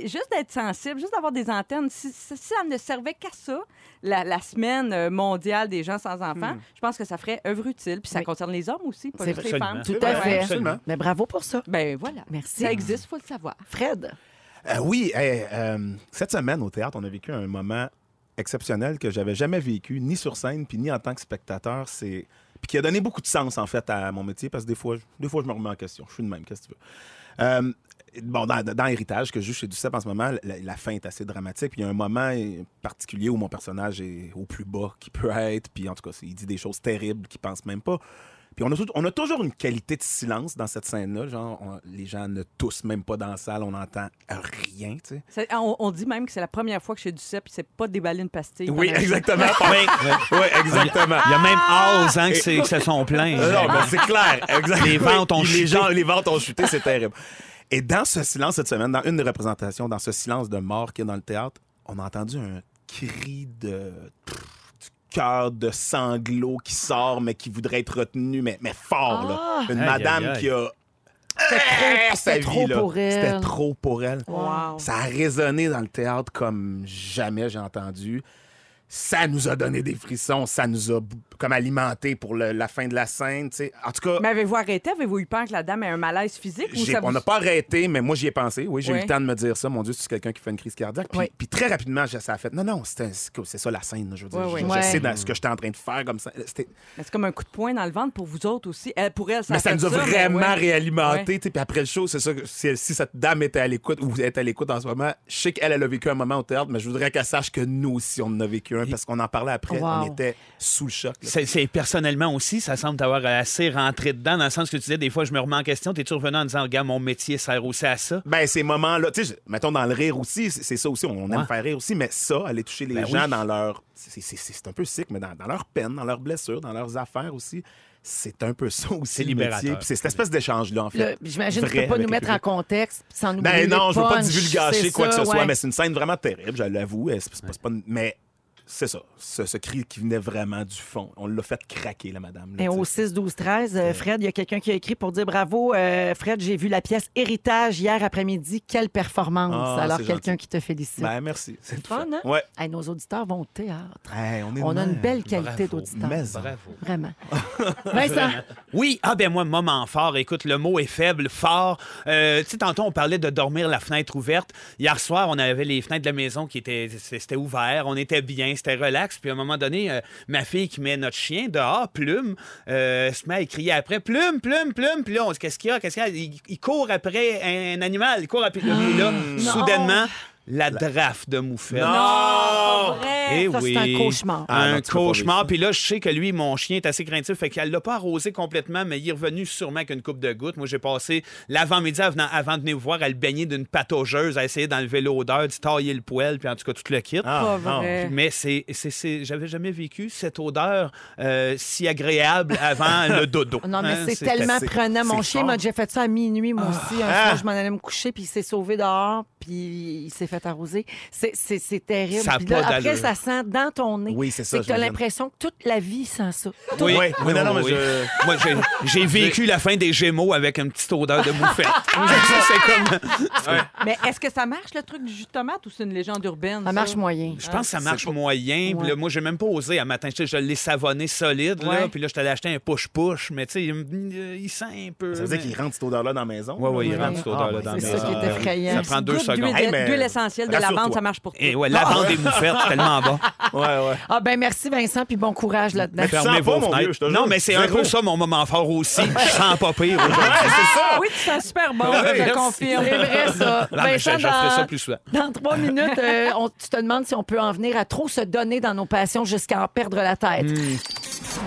[0.07, 1.89] juste d'être sensible, juste d'avoir des antennes.
[1.89, 3.59] Si, si ça ne servait qu'à ça,
[4.03, 7.67] la, la semaine euh, mondiale des gens sans enfants, je pense que ça ferait œuvre
[7.67, 8.01] utile.
[8.01, 8.25] Puis ça Oui.
[8.25, 9.81] concerne les hommes aussi, pas C'est juste les femmes.
[9.85, 10.39] Tout à fait.
[10.39, 10.77] absolument.
[10.87, 11.61] Mais bravo pour ça.
[11.67, 12.21] Ben voilà.
[12.29, 12.61] Merci.
[12.63, 13.55] Ça existe, faut le savoir.
[13.65, 14.11] Fred?
[14.69, 17.87] Euh, oui, hey, euh, cette semaine au théâtre, on a vécu un moment
[18.37, 21.87] exceptionnel que j'avais jamais vécu, ni sur scène, puis ni en tant que spectateur.
[21.87, 22.27] C'est
[22.61, 24.75] puis qui a donné beaucoup de sens en fait à mon métier parce que des
[24.75, 26.05] fois, je- des fois je me remets en question.
[26.09, 27.45] Je suis de même, qu'est-ce que tu veux.
[27.45, 27.71] Euh,
[28.23, 30.91] bon, dans, dans Héritage, que je joue chez Duceppe en ce moment, la, la fin
[30.91, 31.71] est assez dramatique.
[31.71, 32.31] Puis il y a un moment
[32.81, 35.69] particulier où mon personnage est au plus bas qu'il peut être.
[35.73, 37.97] Puis en tout cas, il dit des choses terribles qu'il pense même pas.
[38.55, 41.27] Puis on a, tout- on a toujours une qualité de silence dans cette scène-là.
[41.27, 45.21] Genre, on- les gens ne toussent même pas dans la salle, on n'entend rien, tu
[45.29, 45.47] sais.
[45.53, 47.87] On, on dit même que c'est la première fois que chez Duceppe, il s'est pas
[47.87, 48.71] déballé une pastille.
[48.71, 49.45] Oui, exactement.
[49.61, 51.17] oui, exactement.
[51.27, 53.35] Il y a même Halls hein, que c'est- que se sont plaints.
[53.37, 54.39] Non, mais c'est clair.
[54.49, 54.83] Exact.
[54.85, 55.67] Les ventes ont les chuté.
[55.67, 57.13] gens, les ventes ont chuté, c'est terrible.
[57.71, 60.93] Et dans ce silence cette semaine, dans une des représentations, dans ce silence de mort
[60.93, 63.91] qu'il y a dans le théâtre, on a entendu un cri de
[65.09, 69.27] cœur de sanglot qui sort, mais qui voudrait être retenu, mais, mais fort.
[69.27, 69.65] là.
[69.73, 70.39] Une Aïe, madame aïe, aïe.
[70.39, 70.67] qui a
[72.15, 72.77] C'était trop, vie, trop là.
[72.79, 73.11] pour elle.
[73.13, 74.23] C'était trop pour elle.
[74.27, 74.79] Wow.
[74.79, 78.23] Ça a résonné dans le théâtre comme jamais j'ai entendu.
[78.89, 81.01] Ça nous a donné des frissons, ça nous a
[81.37, 83.49] comme alimenté pour le- la fin de la scène.
[83.85, 84.89] En tout cas, Mais avez-vous arrêté?
[84.91, 86.69] Avez-vous eu peur que la dame ait un malaise physique?
[86.73, 88.65] Ou on vous- n'a pas arrêté, mais moi j'y ai pensé.
[88.65, 89.67] Oui, j'ai eu le temps de me dire ça.
[89.67, 91.09] Mon Dieu, c'est quelqu'un qui fait une crise cardiaque.
[91.09, 91.31] Puis, Oui.
[91.37, 92.53] puis très rapidement, ça a fait.
[92.53, 93.13] Non, non, c'est
[93.57, 94.09] ça la scène.
[94.09, 96.05] là, Je veux dire, Oui, je, sais dans ce que j'étais en train de faire
[96.05, 96.31] comme ça.
[96.55, 96.67] C'est
[97.11, 98.93] comme un coup de poing dans le ventre pour vous autres aussi.
[98.95, 101.39] Elle, pour elle, ça mais a ça fait nous a mais vraiment réalimenté.
[101.39, 102.33] Puis après le show, c'est ça.
[102.33, 105.11] que Si, si cette dame était à l'écoute ou est à l'écoute en ce moment,
[105.27, 107.51] je sais qu'elle elle a vécu un moment au théâtre, mais je voudrais qu'elle sache
[107.51, 109.79] que nous aussi, on en a vécu parce qu'on en parlait après.
[109.79, 109.87] Wow.
[109.87, 111.15] On était sous le choc.
[111.21, 114.97] C'est personnellement aussi, ça semble t'avoir assez rentré dedans, dans le sens que tu disais,
[114.97, 115.93] des fois, je me remets en question.
[115.93, 118.21] T'es-tu revenu en disant, regarde, mon métier sert aussi à ça?
[118.25, 121.39] Ben, ces moments-là, tu sais, mettons dans le rire aussi, c'est ça aussi, on aime
[121.41, 121.45] Ouais.
[121.45, 123.29] faire rire aussi, mais ça, aller toucher les Ben gens oui.
[123.29, 123.83] dans leur.
[123.95, 126.73] c'est- C'est c'est un peu sick, mais dans, dans leur peine, dans leurs blessures, dans
[126.73, 127.63] leurs affaires aussi,
[128.03, 129.63] c'est un peu ça aussi C'est le libérateur.
[129.71, 129.77] métier.
[129.81, 131.17] C'est cette espèce d'échange-là, en fait.
[131.21, 134.07] J'imagine que tu peux pas nous mettre en contexte sans nous Ben non, je veux
[134.07, 137.09] pas divulgacher quoi que ce soit, mais c'est une scène vraiment terrible, je l'avoue.
[137.85, 138.15] Mais
[138.69, 141.11] c'est ça, ce, ce cri qui venait vraiment du fond.
[141.15, 142.55] On l'a fait craquer, la madame.
[142.57, 144.95] là, Et au 6, 12, 13, euh, Fred, il y a quelqu'un qui a écrit
[144.95, 145.73] pour dire bravo.
[145.73, 148.61] euh, Fred, j'ai vu la pièce Héritage hier après-midi.
[148.61, 149.53] Quelle performance.
[149.79, 151.01] Ah, Alors, quelqu'un qui te félicite.
[151.01, 151.57] Ben merci.
[151.61, 152.19] C'est fun, hein?
[152.23, 152.43] Ouais.
[152.57, 154.13] Hey, nos auditeurs vont au théâtre.
[154.13, 156.09] Hey, on est On de a une belle qualité d'auditeurs.
[156.09, 156.57] Bravo.
[156.81, 157.13] Vraiment.
[157.85, 158.29] Vincent,
[158.73, 160.17] Oui, ah ben moi, moment fort.
[160.17, 161.77] Écoute, le mot est faible, fort.
[162.07, 164.51] Euh, tu sais, tantôt, on parlait de dormir la fenêtre ouverte.
[164.79, 167.87] Hier soir, on avait les fenêtres de la maison qui étaient c'était ouvert.
[167.87, 169.17] On était bien, c'était relax.
[169.17, 172.35] Puis à un moment donné, euh, ma fille qui met notre chien dehors, Plume,
[172.67, 175.03] euh, se met à crier après Plume, Plume, Plume.
[175.05, 175.79] Puis là, on se dit Qu'est-ce qu'il y a?
[175.79, 176.09] Qu'est-ce qu'il y a?
[176.09, 177.41] Il, il court après
[177.75, 178.19] un animal.
[178.21, 178.59] Il court après.
[178.59, 180.05] Puis là, soudainement,
[180.47, 181.81] la draft de Moufette.
[181.81, 182.95] Non!
[183.33, 183.73] Eh Ça, oui.
[183.73, 184.45] c'est un cauchemar.
[184.47, 185.35] Ah, un tu peux pas cauchemar.
[185.39, 185.47] vivre.
[185.47, 187.95] Puis là, je sais que lui, mon chien est assez craintif, fait qu'elle l'a pas
[187.95, 190.55] arrosé complètement, mais il est revenu sûrement avec une coupe de gouttes.
[190.55, 194.37] Moi, j'ai passé l'avant-midi avant, avant de venir vous voir à le baigner d'une pataugeuse,
[194.37, 197.19] à essayer d'enlever l'odeur, de tailler le poêle, puis en tout cas, tout le kit.
[197.25, 197.77] Ah, Pas non.
[197.79, 198.07] vrai.
[198.09, 203.59] Mais c'est, c'est, c'est- j'avais jamais vécu cette odeur euh, si agréable avant le dodo.
[203.67, 205.03] Non, mais Hein, c'est tellement prenant.
[205.03, 205.47] Mon c'est chien fort.
[205.47, 207.01] m'a déjà fait ça à minuit, moi aussi.
[207.01, 207.23] Un Ah.
[207.25, 210.36] soir, je m'en allais me coucher, puis il s'est sauvé dehors, puis il s'est fait
[210.45, 210.85] arroser.
[211.11, 212.21] C'est, c'est, c'est terrible.
[212.21, 212.99] Ça a Puis pas là, après, d'allure.
[213.01, 214.13] ça sent dans ton nez.
[214.15, 214.91] Oui, c'est ça, C'est que tu as j'imagine.
[214.93, 216.49] l'impression que toute la vie sent ça.
[216.77, 217.71] Tout- Oui, Oui, oui, non, non, mais oui.
[217.71, 218.55] je- Moi, j'ai,
[218.99, 221.65] j'ai vécu la fin des Gémeaux avec une petite odeur de moufette.
[221.65, 222.99] ça, c'est comme...
[223.85, 226.23] Mais est-ce que ça marche, le truc du jus de tomate, ou c'est une légende
[226.25, 226.63] urbaine?
[226.63, 227.35] Ça marche moyen.
[227.39, 228.73] Je pense que ça marche pas- moyen.
[228.77, 230.09] Puis là, moi, j'ai même pas osé à matin.
[230.15, 231.63] Je, je l'ai savonné solide.
[231.63, 231.87] Là, Ouais.
[231.89, 233.31] puis là, je t'allais acheter un push-push.
[233.31, 235.13] Mais tu sais, il, me- il sent un peu.
[235.15, 236.55] Ça veut dire mais- qu'il rentre cette odeur-là dans la maison?
[236.57, 237.97] Ouais, ouais, il rentre cette odeur-là Ah, dans la C'est maison.
[238.05, 238.75] ça qui est effrayant.
[238.75, 239.37] Ça prend deux Goutte secondes.
[239.53, 240.75] d'huile, Hey, mais- d'huile essentielle de rassure-toi.
[240.77, 241.39] lavande, ça marche pour tout.
[241.41, 243.19] Et ouais, la vente des moufettes, tellement bon.
[243.53, 243.95] Ouais, ouais.
[244.09, 246.03] Ah ben merci Vincent, puis bon courage là-dedans.
[246.03, 246.77] Mais tu Fermez sens pas, vos mon fenêtres.
[246.79, 247.77] vieux, je te Non, mais c'est un Zéro.
[247.77, 249.01] peu ça mon moment fort aussi.
[249.01, 250.15] Je sens pas pire aujourd'hui.
[250.43, 250.99] C'est ça!
[250.99, 252.83] Oui, tu sens super bon, je te confirme.
[252.85, 253.67] C'est vrai ça.
[253.71, 254.97] Non, mais je, Vincent, je ferai ça dans, plus souvent.
[255.13, 258.07] dans trois minutes, euh, on- tu te demandes si on peut en venir à trop
[258.07, 260.45] se donner dans nos passions jusqu'à en perdre la tête.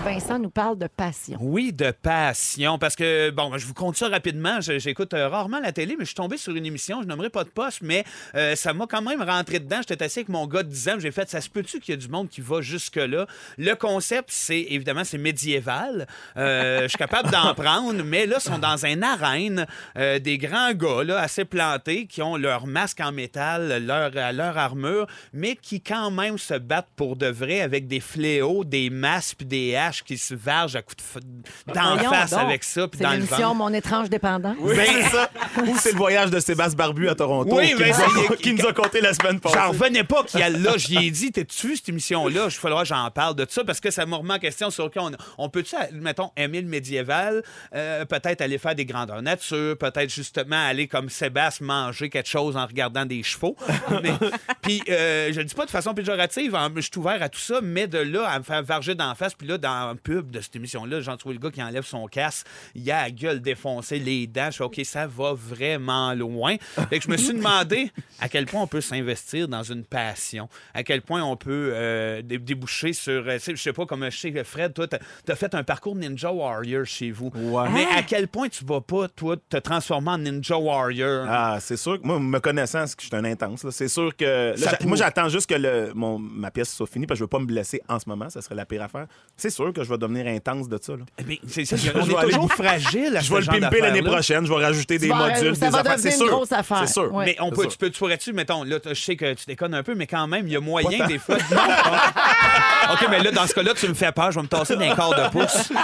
[0.03, 1.37] Vincent nous parle de passion.
[1.41, 2.77] Oui, de passion.
[2.77, 4.59] Parce que, bon, je vous compte ça rapidement.
[4.61, 7.01] J'écoute euh, rarement la télé, mais je suis tombé sur une émission.
[7.01, 8.03] Je nommerai pas de poste, mais
[8.35, 9.77] euh, ça m'a quand même rentré dedans.
[9.87, 10.95] J'étais assis avec mon gars de 10 ans.
[10.99, 13.27] J'ai fait, ça se peut-tu qu'il y a du monde qui va jusque-là?
[13.57, 16.07] Le concept, c'est évidemment, c'est médiéval.
[16.37, 19.65] Euh, je suis capable d'en prendre, mais là, ils sont dans une arène.
[19.95, 25.07] des grands gars, là, assez plantés, qui ont leur masque en métal, leur, leur armure,
[25.33, 29.45] mais qui quand même se battent pour de vrai avec des fléaux, des masses puis
[29.45, 32.39] des qui se vargent à coups de f- d'en face donc.
[32.39, 33.55] avec ça puis C'est dans le ventre.
[33.55, 34.55] Mon étrange dépendant.
[34.59, 35.29] Oui, c'est ça.
[35.65, 38.53] Ou c'est le voyage de Sébastien Barbu à Toronto Oui, qui, mais nous a, qui
[38.53, 39.57] nous a conté la semaine passée.
[39.59, 40.77] J'en revenais pas qu'il y a là.
[40.77, 42.45] J'y ai dit, t'es-tu vu cette émission-là?
[42.45, 44.85] Il faudra que j'en parle de ça parce que ça me remet en question sur
[44.85, 47.43] lequel on, on peut-tu, mettons, aimer le médiéval,
[47.75, 52.55] euh, peut-être aller faire des grandeurs nature, peut-être justement aller comme Sébastien manger quelque chose
[52.57, 53.55] en regardant des chevaux.
[54.03, 54.13] Mais-
[54.61, 57.39] Puis euh, je le dis pas de façon péjorative, hein, je suis ouvert à tout
[57.39, 60.31] ça, mais de là à me faire varger d'en face, puis là, dans un pub
[60.31, 62.45] de cette émission-là, j'en trouve le gars qui enlève son casque,
[62.75, 64.49] il a la gueule défoncée, les dents.
[64.51, 66.55] Je fais, OK, ça va vraiment loin.
[66.89, 70.49] Fait que je me suis demandé à quel point on peut s'investir dans une passion,
[70.73, 74.17] à quel point on peut euh, dé- déboucher sur, euh, je sais pas, comme je
[74.17, 74.97] sais que Fred, toi, t'as
[75.29, 77.31] as fait un parcours Ninja Warrior chez vous.
[77.35, 77.69] Ouais.
[77.71, 81.25] Mais à quel point tu vas pas, toi, te transformer en Ninja Warrior?
[81.29, 83.65] Ah, c'est sûr que moi, me connaissant, c'est que je suis un intense.
[83.69, 84.55] C'est sûr que.
[84.59, 87.29] là, moi, j'attends juste que le, mon, ma pièce soit finie parce que je veux
[87.29, 88.29] pas me blesser en ce moment.
[88.29, 89.05] Ça serait la pire affaire.
[89.37, 90.93] C'est sûr que je vais devenir intense de ça.
[90.93, 91.03] là.
[91.19, 94.01] Eh bien, c'est ça, Je est aller- toujours fragile à Je vais le pimper l'année
[94.01, 94.45] prochaine.
[94.45, 95.95] Je vais rajouter des vas- modules, ça des va affaires.
[95.97, 96.35] devenir C'est une sûr.
[96.35, 96.83] grosse affaire.
[96.87, 97.13] C'est sûr.
[97.13, 97.25] Ouais.
[97.25, 97.71] Mais on C'est peut, sûr.
[97.71, 100.25] tu peux, tu pourrais-tu, mettons, là, je sais que tu déconnes un peu, mais quand
[100.27, 101.37] même, il y a moyen des fois.
[101.51, 101.57] Non.
[102.93, 104.95] OK, mais là, dans ce cas-là, tu me fais peur, je vais me tasser d'un
[104.95, 105.71] quart de pouce.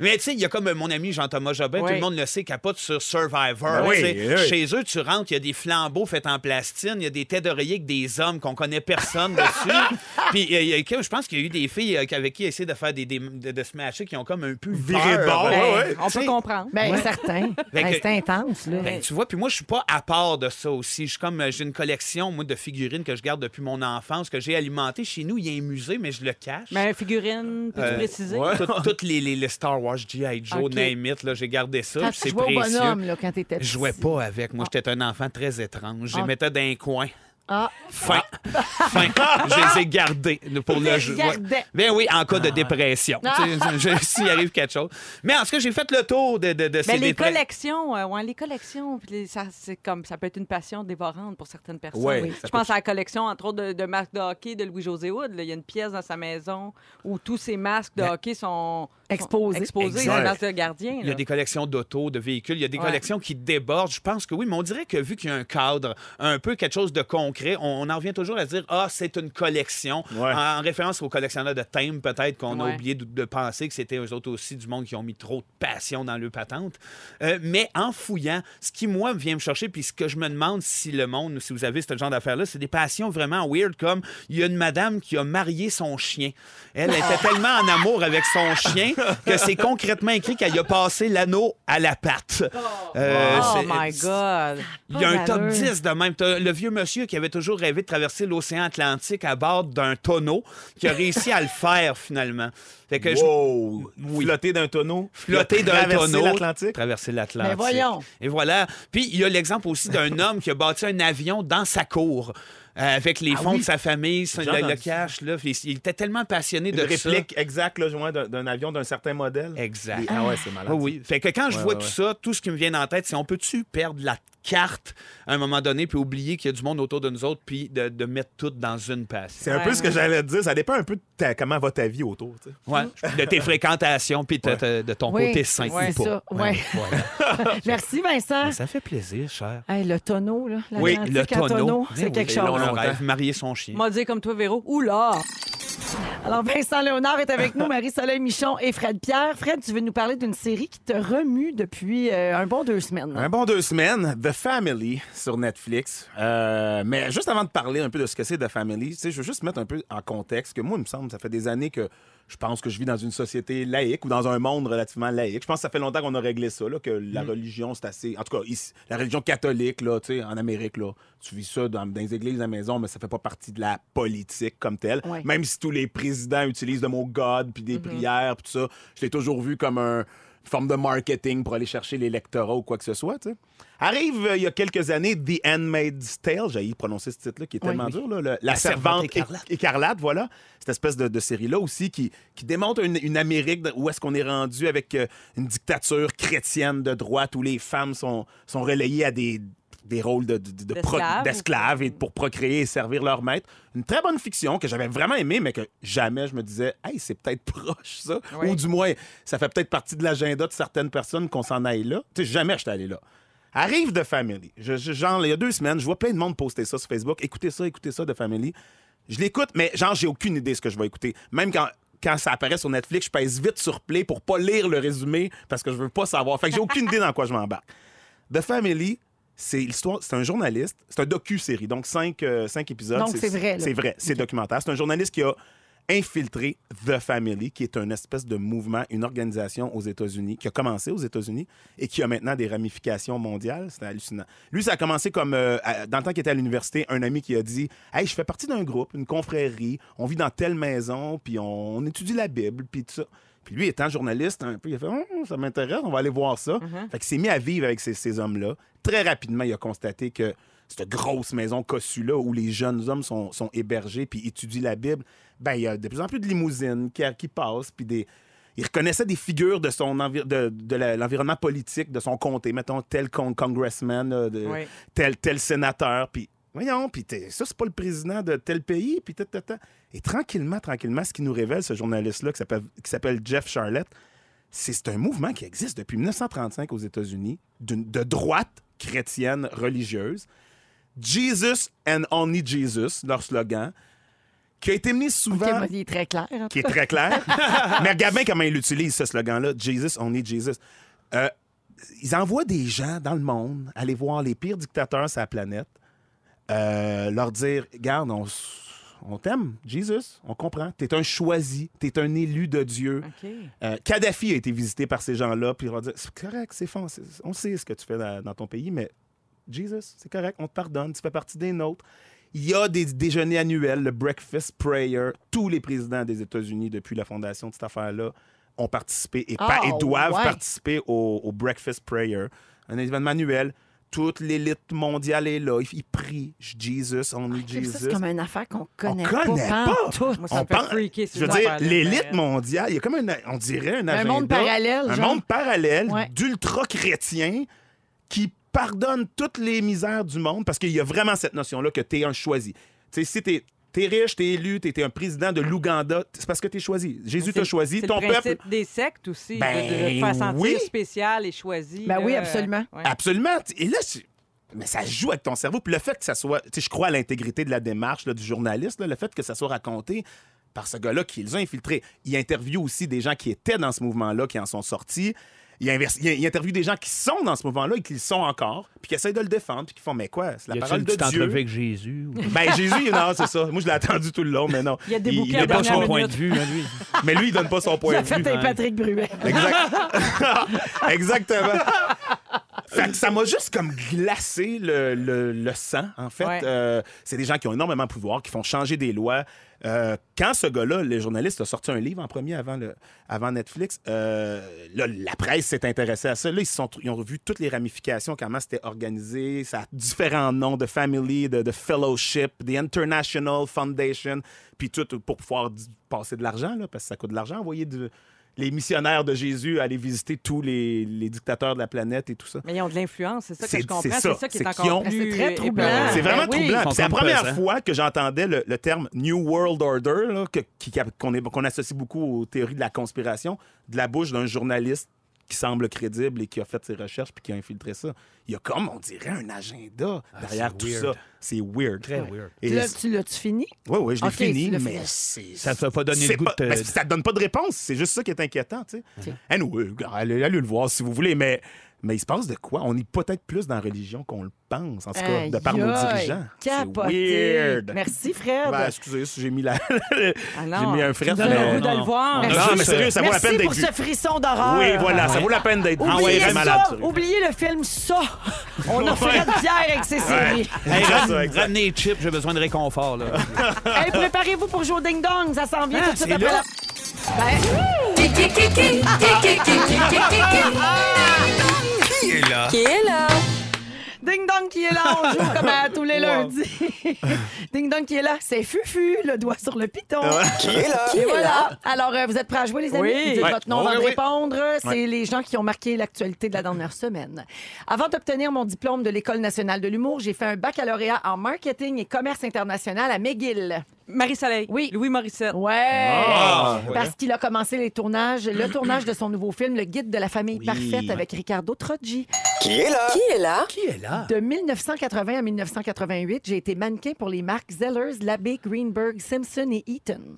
[0.00, 2.24] Mais tu sais, il y a comme mon ami Jean-Thomas Jobin, tout le monde le
[2.24, 3.82] sait, capote sur Survivor.
[3.82, 4.48] Ben oui, oui.
[4.48, 7.10] Chez eux, tu rentres, il y a des flambeaux faits en plastine, il y a
[7.10, 9.76] des têtes d'oreiller avec des hommes qu'on connaît personne dessus.
[10.30, 12.32] Puis euh, il y a- je pense qu'il y a eu des filles euh, avec
[12.32, 14.70] qui essaient de faire des, des- de, de se matcher qui ont comme un peu
[14.72, 15.96] Viré de bord, ouais, Ben, ouais.
[16.00, 16.68] On peut comprendre.
[16.72, 17.50] Ben, certain.
[17.72, 18.78] Fait Ben, c'est intense, là.
[18.82, 21.06] Ben, tu vois, puis moi, je suis pas à part de ça aussi.
[21.06, 23.80] Je suis comme, euh, j'ai une collection, moi, de figurines que je garde depuis mon
[23.82, 25.04] enfance, que j'ai alimentées.
[25.04, 26.68] Chez nous, il y a un musée, mais je le cache.
[26.72, 28.38] Mais figurine, peux-tu Euh, préciser?
[28.56, 30.40] Tout- Toutes les, les- les Star Wars, G.I.
[30.44, 30.74] Joe, Ok.
[30.74, 32.00] name it, là, j'ai gardé ça.
[32.00, 32.78] Quand puis tu c'est jouais au précieux.
[32.78, 34.52] bonhomme, là, quand t'étais Je jouais pas avec.
[34.54, 36.08] Moi, j'étais un enfant très étrange.
[36.10, 36.26] Je les Ah.
[36.26, 37.06] mettais dans un coin.
[37.48, 38.20] Ah, Fin.
[38.44, 39.06] fin.
[39.48, 41.14] Je les ai gardés pour le jeu.
[41.14, 41.64] gardais.
[41.74, 43.20] Ben oui, en cas de dépression.
[43.24, 43.36] Ah.
[43.36, 44.90] Sais, je- S'il arrive quelque chose.
[45.22, 47.24] Mais en tout cas, j'ai fait le tour de, de, de ces Mais les dépre-
[47.24, 50.84] collections, euh, ouais, les collections, puis les- ça, c'est comme, ça peut être une passion
[50.84, 52.02] dévorante pour certaines personnes.
[52.04, 52.32] Ouais, Oui.
[52.44, 55.34] Je pense à la collection, entre autres, de, de masques de hockey de Louis-José Wood.
[55.34, 55.42] là.
[55.42, 56.74] Il y a une pièce dans sa maison
[57.04, 59.58] où tous ces masques de Ben, hockey sont Exposés.
[59.58, 60.04] exposés.
[61.02, 62.84] Il y a des collections d'autos, de véhicules, il y a des Ouais.
[62.84, 63.90] collections qui débordent.
[63.90, 66.38] Je pense que oui, mais on dirait que vu qu'il y a un cadre, un
[66.38, 69.30] peu quelque chose de concret, on, on en revient toujours à dire Ah, c'est une
[69.30, 70.04] collection.
[70.14, 70.32] Ouais.
[70.32, 73.74] En, en référence aux collectionneurs de thèmes, peut-être qu'on a oublié de, de penser que
[73.74, 76.74] c'était eux autres aussi du monde qui ont mis trop de passion dans le patente.
[77.22, 80.28] Euh, mais en fouillant, ce qui, moi, vient me chercher, puis ce que je me
[80.28, 83.74] demande si le monde, si vous avez ce genre d'affaires-là, c'est des passions vraiment weird,
[83.76, 86.30] comme il y a une madame qui a marié son chien.
[86.74, 88.92] Elle était tellement en amour avec son chien
[89.26, 92.42] que c'est concrètement écrit qu'elle a passé l'anneau à la patte.
[92.96, 94.64] Euh, Oh c'est- my God.
[94.90, 95.52] Il y a un top d'allure.
[95.52, 96.14] 10 de même.
[96.14, 99.96] T'as le vieux monsieur qui avait toujours rêvé de traverser l'océan Atlantique à bord d'un
[99.96, 100.42] tonneau,
[100.78, 102.48] qui a réussi à le faire finalement.
[102.88, 103.90] Fait que je- Wow!
[104.02, 104.24] Oui.
[104.24, 105.10] Flotter d'un tonneau.
[105.12, 106.72] flotter d'un Traverser tonneau, l'Atlantique.
[106.72, 107.50] traverser l'Atlantique.
[107.50, 108.00] Mais voyons.
[108.20, 108.66] Et voilà.
[108.90, 111.84] Puis il y a l'exemple aussi d'un homme qui a bâti un avion dans sa
[111.84, 112.32] cour.
[112.76, 113.58] Euh, avec les Ah fonds oui.
[113.58, 115.36] de sa famille, le, cash, là.
[115.44, 119.52] Il était tellement passionné Une de réplique exacte là, joint d'un avion d'un certain modèle.
[119.56, 119.62] ça.
[119.62, 120.06] Exact.
[120.08, 120.68] Ah ouais, c'est malade.
[120.72, 121.00] Ah oui.
[121.04, 122.86] Fait que quand je Ouais, vois ouais, tout ça, tout ce qui me vient en
[122.86, 124.16] tête, c'est on peut-tu perdre la
[124.48, 124.94] carte
[125.26, 127.40] à un moment donné puis oublier qu'il y a du monde autour de nous autres
[127.44, 129.38] puis de, de mettre tout dans une passion.
[129.42, 130.42] C'est un peu Ouais, ce que j'allais te dire.
[130.44, 132.34] Ça dépend un peu de ta- comment va ta vie autour.
[132.42, 132.56] tu sais.
[132.66, 132.84] Ouais.
[133.18, 134.82] De tes fréquentations puis de, Ouais.
[134.82, 136.10] de ton Oui, côté sain c'est ou pas.
[136.10, 136.22] ça.
[136.30, 136.58] Ouais.
[137.66, 138.46] Merci, Vincent.
[138.46, 139.62] Mais ça fait plaisir, cher.
[139.68, 140.58] Hey, le tonneau, là.
[140.72, 141.86] Oui, le tonneau.
[141.94, 142.44] c'est quelque chose.
[142.48, 142.72] On longtemps.
[142.80, 143.74] rêve marier son chien.
[143.76, 144.62] M'a dit comme toi, Véro.
[144.66, 145.12] Oula!
[146.26, 149.36] Alors, Vincent Léonard est avec nous, Marie-Soleil Michon et Fred Pierre.
[149.38, 152.80] Fred, tu veux nous parler d'une série qui te remue depuis euh, un bon deux
[152.80, 153.16] semaines.
[153.16, 156.08] Un bon deux semaines, The Family sur Netflix.
[156.16, 158.94] Euh, mais juste avant de parler un peu de ce que c'est The Family, tu
[158.94, 161.18] sais, je veux juste mettre un peu en contexte que moi, il me semble, ça
[161.18, 161.88] fait des années que
[162.28, 165.42] je pense que je vis dans une société laïque ou dans un monde relativement laïque.
[165.42, 167.86] Je pense que ça fait longtemps qu'on a réglé ça, là, que la religion, c'est
[167.86, 168.16] assez.
[168.16, 171.50] En tout cas, ici, la religion catholique, là, tu sais, en Amérique, là, tu vis
[171.50, 173.80] ça dans, dans les églises à la maison, mais ça fait pas partie de la
[173.92, 175.00] politique comme telle.
[175.04, 175.22] Ouais.
[175.24, 178.68] Même si tous les présidents utilisent le mot God puis des prières puis tout ça,
[178.94, 180.04] je l'ai toujours vu comme un
[180.48, 183.18] forme de marketing pour aller chercher l'électorat ou quoi que ce soit.
[183.78, 187.58] Arrive euh, il y a quelques années The Handmaid's Tale, j'ai prononcé ce titre-là qui
[187.58, 187.92] est tellement oui.
[187.92, 190.00] dur, là, le- la, servante servante écarlate.
[190.00, 190.28] voilà,
[190.58, 194.14] cette espèce de, de série-là aussi qui, qui démontre une, une Amérique où est-ce qu'on
[194.14, 199.04] est rendu avec euh, une dictature chrétienne de droite où les femmes sont, sont relayées
[199.04, 199.40] à des
[199.88, 201.82] des rôles de- de- de pro- D'esclaves.
[201.82, 203.48] et pour procréer et servir leur maître.
[203.74, 206.98] Une très bonne fiction que j'avais vraiment aimée, mais que jamais je me disais, hey,
[206.98, 208.20] c'est peut-être proche, ça.
[208.40, 208.50] Oui.
[208.50, 208.92] Ou du moins,
[209.24, 212.02] ça fait peut-être partie de l'agenda de certaines personnes qu'on s'en aille là.
[212.14, 213.00] Tu sais, jamais j'étais allé là.
[213.52, 214.52] Arrive The Family.
[214.58, 216.76] Je, je- genre, il y a deux semaines, je vois plein de monde poster ça
[216.78, 217.18] sur Facebook.
[217.24, 218.52] Écoutez ça, écoutez ça, The Family.
[219.08, 221.14] Je l'écoute, mais genre, j'ai aucune idée de ce que je vais écouter.
[221.32, 221.66] Même quand,
[222.02, 225.30] quand ça apparaît sur Netflix, je pèse vite sur Play pour pas lire le résumé
[225.48, 226.38] parce que je veux pas savoir.
[226.38, 227.64] Fait que j'ai aucune idée dans quoi je m'embarque.
[228.32, 229.00] The Family,
[229.40, 232.98] c'est l'histoire, c'est un journaliste, c'est un docu-série, donc cinq, euh, cinq épisodes.
[233.06, 233.56] Donc, c'est vrai.
[233.60, 234.60] C'est vrai, c'est documentaire.
[234.60, 235.32] C'est un journaliste qui a
[235.90, 240.50] infiltré The Family, qui est un espèce de mouvement, une organisation aux États-Unis, qui a
[240.50, 241.46] commencé aux États-Unis
[241.78, 243.68] et qui a maintenant des ramifications mondiales.
[243.70, 244.24] C'est hallucinant.
[244.52, 247.02] Lui, ça a commencé comme, euh, à- dans le temps qu'il était à l'université, un
[247.02, 250.28] ami qui a dit Hey, je fais partie d'un groupe, une confrérie, on vit dans
[250.30, 253.04] telle maison, puis on, on étudie la Bible, puis tout ça.
[253.44, 256.10] Puis lui, étant journaliste, un peu, il a fait Hum, Ça m'intéresse, on va aller
[256.10, 256.58] voir ça.
[256.90, 258.54] Fait qu'il s'est mis à vivre avec ces, ces hommes-là.
[258.82, 260.34] Très rapidement, il a constaté que
[260.68, 265.02] cette grosse maison cossue-là où les jeunes hommes sont, sont hébergés puis étudient la Bible,
[265.40, 268.06] ben il y a de plus en plus de limousines qui, qui passent, puis des.
[268.58, 273.08] Il reconnaissait des figures de son de, de l'environnement politique de son comté, mettons tel
[273.08, 274.60] con- congressman, là, de- Oui.
[274.94, 276.28] tel tel sénateur, puis
[276.62, 279.14] voyons, puis ça c'est pas le président de tel pays, puis.
[279.92, 283.88] Et tranquillement, tranquillement, ce qui nous révèle ce journaliste-là qui s'appelle Jeff Charlotte,
[284.50, 290.26] c'est un mouvement qui existe depuis 1935 aux États-Unis, de droite chrétienne religieuse.
[291.00, 293.72] Jesus and Only Jesus, leur slogan,
[294.60, 296.26] qui a été mis souvent, ben, il est très clair.
[296.32, 297.24] en qui est très clair.
[297.82, 300.54] Mais regarde bien comment il utilise ce slogan-là, Jesus Only Jesus.
[301.14, 301.28] Euh,
[302.02, 305.68] ils envoient des gens dans le monde aller voir les pires dictateurs sur la planète,
[306.50, 308.24] euh, leur dire, regarde, on,
[309.02, 310.72] on t'aime, Jesus, on comprend.
[310.76, 313.02] T'es un choisi, t'es un élu de Dieu.
[313.06, 313.30] OK.
[313.62, 316.66] Euh, Kadhafi a été visité par ces gens-là, puis ils vont dire c'est correct, c'est
[316.66, 316.86] fond,
[317.24, 318.90] on sait ce que tu fais dans, dans ton pays, mais
[319.48, 321.84] Jesus, c'est correct, on te pardonne, tu fais partie des nôtres.
[322.34, 325.12] Il y a des déjeuners annuels, le Breakfast Prayer.
[325.30, 328.12] Tous les présidents des États-Unis, depuis la fondation de cette affaire-là,
[328.58, 330.22] ont participé et, Ah, et doivent ouais.
[330.24, 332.26] participer au, au Breakfast Prayer,
[332.68, 333.54] un événement annuel.
[333.90, 335.60] Toute l'élite mondiale est là.
[335.72, 337.78] Ils, prient Jesus, only ça, Jesus.
[337.80, 339.64] C'est comme une affaire qu'on connaît on connaît pas.
[339.64, 339.74] pas.
[339.84, 340.18] pantoute.
[340.18, 340.44] Moi, ça On
[341.06, 343.76] ces Je veux dire, affaires-là, l'élite mais- mondiale, il y a comme un, on dirait
[343.78, 345.08] un, Un agenda, monde parallèle, un genre.
[345.08, 346.08] monde parallèle Ouais.
[346.12, 347.44] d'ultra-chrétiens
[348.08, 351.80] qui pardonne toutes les misères du monde parce qu'il y a vraiment cette notion-là que
[351.80, 352.52] tu es un choisi.
[352.52, 352.60] Tu
[352.90, 353.42] sais, si tu
[353.76, 356.56] es, riche, tu es élu, tu es un président de l'Ouganda, c'est parce que tu
[356.56, 357.00] es choisi.
[357.04, 358.20] Jésus t'a choisi, c'est ton le peuple.
[358.20, 360.56] principe des sectes aussi, de- de, Ben te faire sentir oui.
[360.64, 361.84] spécial et choisi.
[361.86, 362.64] Ben oui, là, absolument.
[362.72, 362.82] ouais.
[362.84, 363.36] Absolument.
[363.56, 364.06] Et là, c'est-
[364.54, 365.60] mais ça joue avec ton cerveau.
[365.60, 366.40] Puis le fait que ça soit.
[366.40, 369.14] Tu sais, je crois à l'intégrité de la démarche là, du journaliste, là, le fait
[369.14, 370.04] que ça soit raconté
[370.54, 371.82] par ce gars-là qui les a infiltrés.
[372.06, 375.14] Il interviewe aussi des gens qui étaient dans ce mouvement-là, qui en sont sortis.
[375.60, 377.98] Il, inverse- il- il interviewe des gens qui sont dans ce mouvement-là et qui le
[377.98, 380.54] sont encore, puis qui essayent de le défendre, puis qui font Mais quoi, c'est la
[380.54, 381.04] Y a-tu parole une de Dieu.
[381.06, 382.08] entrevue avec Jésus?
[382.14, 383.46] ou- Ben, Jésus, non, c'est ça.
[383.46, 384.76] Moi, je l'ai attendu tout le long, mais non.
[384.86, 386.64] Il y a des il, bouquets il pas son point de vue, hein, lui.
[387.04, 388.28] Mais lui, il donne pas son point a de fait vue.
[388.28, 389.08] un Patrick Bruet.
[389.24, 389.56] Exact.
[390.88, 391.58] Exactement.
[392.70, 396.26] Fait que ça m'a juste comme glacé le, le- le sang, en fait.
[396.26, 396.40] Ouais.
[396.44, 399.24] Euh, c'est des gens qui ont énormément de pouvoir, qui font changer des lois.
[399.64, 404.40] Euh, quand ce gars-là, le journaliste, a sorti un livre en premier avant, Netflix, euh,
[404.74, 406.30] la presse s'est intéressée à ça.
[406.30, 409.44] Là, ils, sont, ils ont revu toutes les ramifications, comment c'était organisé.
[409.44, 414.20] Ça a différents noms de family, de, fellowship, the International Foundation,
[414.58, 415.50] puis tout pour pouvoir
[415.88, 417.42] passer de l'argent, parce que ça coûte de l'argent,
[418.38, 422.26] les missionnaires de Jésus aller visiter tous les, les dictateurs de la planète et tout
[422.26, 422.40] ça.
[422.44, 423.82] Mais ils ont de l'influence, c'est ça que je comprends.
[423.82, 424.14] c'est ça.
[424.14, 425.64] ça qui est qu'ils encore ont- plus C'est très troublant.
[425.66, 425.90] épeurant.
[425.92, 426.48] C'est vraiment Ben oui.
[426.52, 426.70] troublant.
[426.70, 427.34] C'est la première pesants.
[427.34, 430.06] fois que j'entendais le, le terme New World Order,
[430.38, 434.88] est- qu'on associe beaucoup aux théories de la conspiration, de la bouche d'un journaliste
[435.28, 437.92] qui semble crédible et qui a fait ses recherches puis qui a infiltré ça.
[438.26, 440.94] Il y a comme, on dirait, un agenda derrière c'est tout weird.
[440.94, 441.00] ça.
[441.20, 441.82] C'est weird.
[441.82, 442.30] Très weird.
[442.42, 443.46] Et Là, tu l'as-tu fini?
[443.68, 445.36] oui, oui, je l'ai fini, mais c'est.
[445.36, 447.18] Ça te fait pas donner c'est le goût de te- ça te donne pas de
[447.20, 447.56] réponse.
[447.56, 449.14] C'est juste ça qui est inquiétant, tu sais.
[449.28, 451.40] Anyway, allez, allez le voir si vous voulez, mais,
[451.82, 452.62] mais il se passe de quoi?
[452.64, 455.38] On est peut-être plus dans la religion qu'on le pense, en tout cas, Aïe, de
[455.38, 456.24] par nos dirigeants.
[456.40, 457.34] C'est capoté.
[457.36, 457.70] weird.
[457.74, 458.50] Merci, Fred.
[458.50, 459.54] Ben, excusez si j'ai mis, la...
[460.38, 461.84] Ah non, j'ai mis un le mais- goût de le non.
[461.84, 462.20] voir.
[462.20, 463.62] On a Non, juste, mais sérieux, ça vaut la Merci peine d'être pour vu.
[463.66, 464.56] ce frisson d'horreur.
[464.58, 465.80] Oui, voilà, ça vaut la peine d'être.
[465.80, 466.84] Oubliez C'est ça, malade, sérieux.
[466.84, 468.00] oubliez le film Ça.
[468.70, 470.48] On a Fred Pierre avec ses séries.
[470.66, 471.40] Hey, ça, exact.
[471.42, 472.96] ramenez les chips, j'ai besoin de réconfort.
[472.96, 473.06] Là.
[473.66, 475.34] Hey, préparez-vous pour jouer au Ding Dong.
[475.34, 476.42] Ça s'en vient Ah, tout de suite c'est après là.
[482.00, 482.48] Qui est là?
[482.50, 483.08] Qui est là?
[484.02, 486.42] Ding Dong qui est là, on joue comme à tous les lundis.
[487.52, 490.00] Ding Dong qui est là, c'est Fufu, le doigt sur le piton.
[490.38, 490.86] Qui est là?
[490.96, 491.50] Et voilà.
[491.64, 492.82] Alors, euh, vous êtes prêts à jouer, les amis?
[492.92, 493.04] Oui.
[493.08, 493.30] Vous dites Ouais.
[493.32, 493.86] votre nom Oui, avant de oui.
[493.90, 494.36] répondre.
[494.62, 497.24] C'est les gens qui ont marqué l'actualité de la dernière semaine.
[497.66, 501.78] Avant d'obtenir mon diplôme de l'École nationale de l'humour, j'ai fait un baccalauréat en marketing
[501.78, 503.64] et commerce international à McGill.
[503.90, 504.46] Marie-Soleil.
[504.50, 504.68] Oui.
[504.74, 505.32] Louis Morissette.
[505.34, 505.54] Ouais!
[506.06, 509.88] Ah, Parce qu'il a commencé les tournages, le tournage de son nouveau film, Le Guide
[509.88, 510.44] de la famille Oui.
[510.46, 512.06] parfaite avec Ricardo Troggi.
[512.42, 512.86] Qui est là?
[512.92, 513.44] Qui est là?
[513.48, 513.87] Qui est là?
[514.08, 519.64] De 1980 à 1988, j'ai été mannequin pour les marques Zellers, Labbé, Greenberg, Simpson et
[519.66, 520.16] Eaton.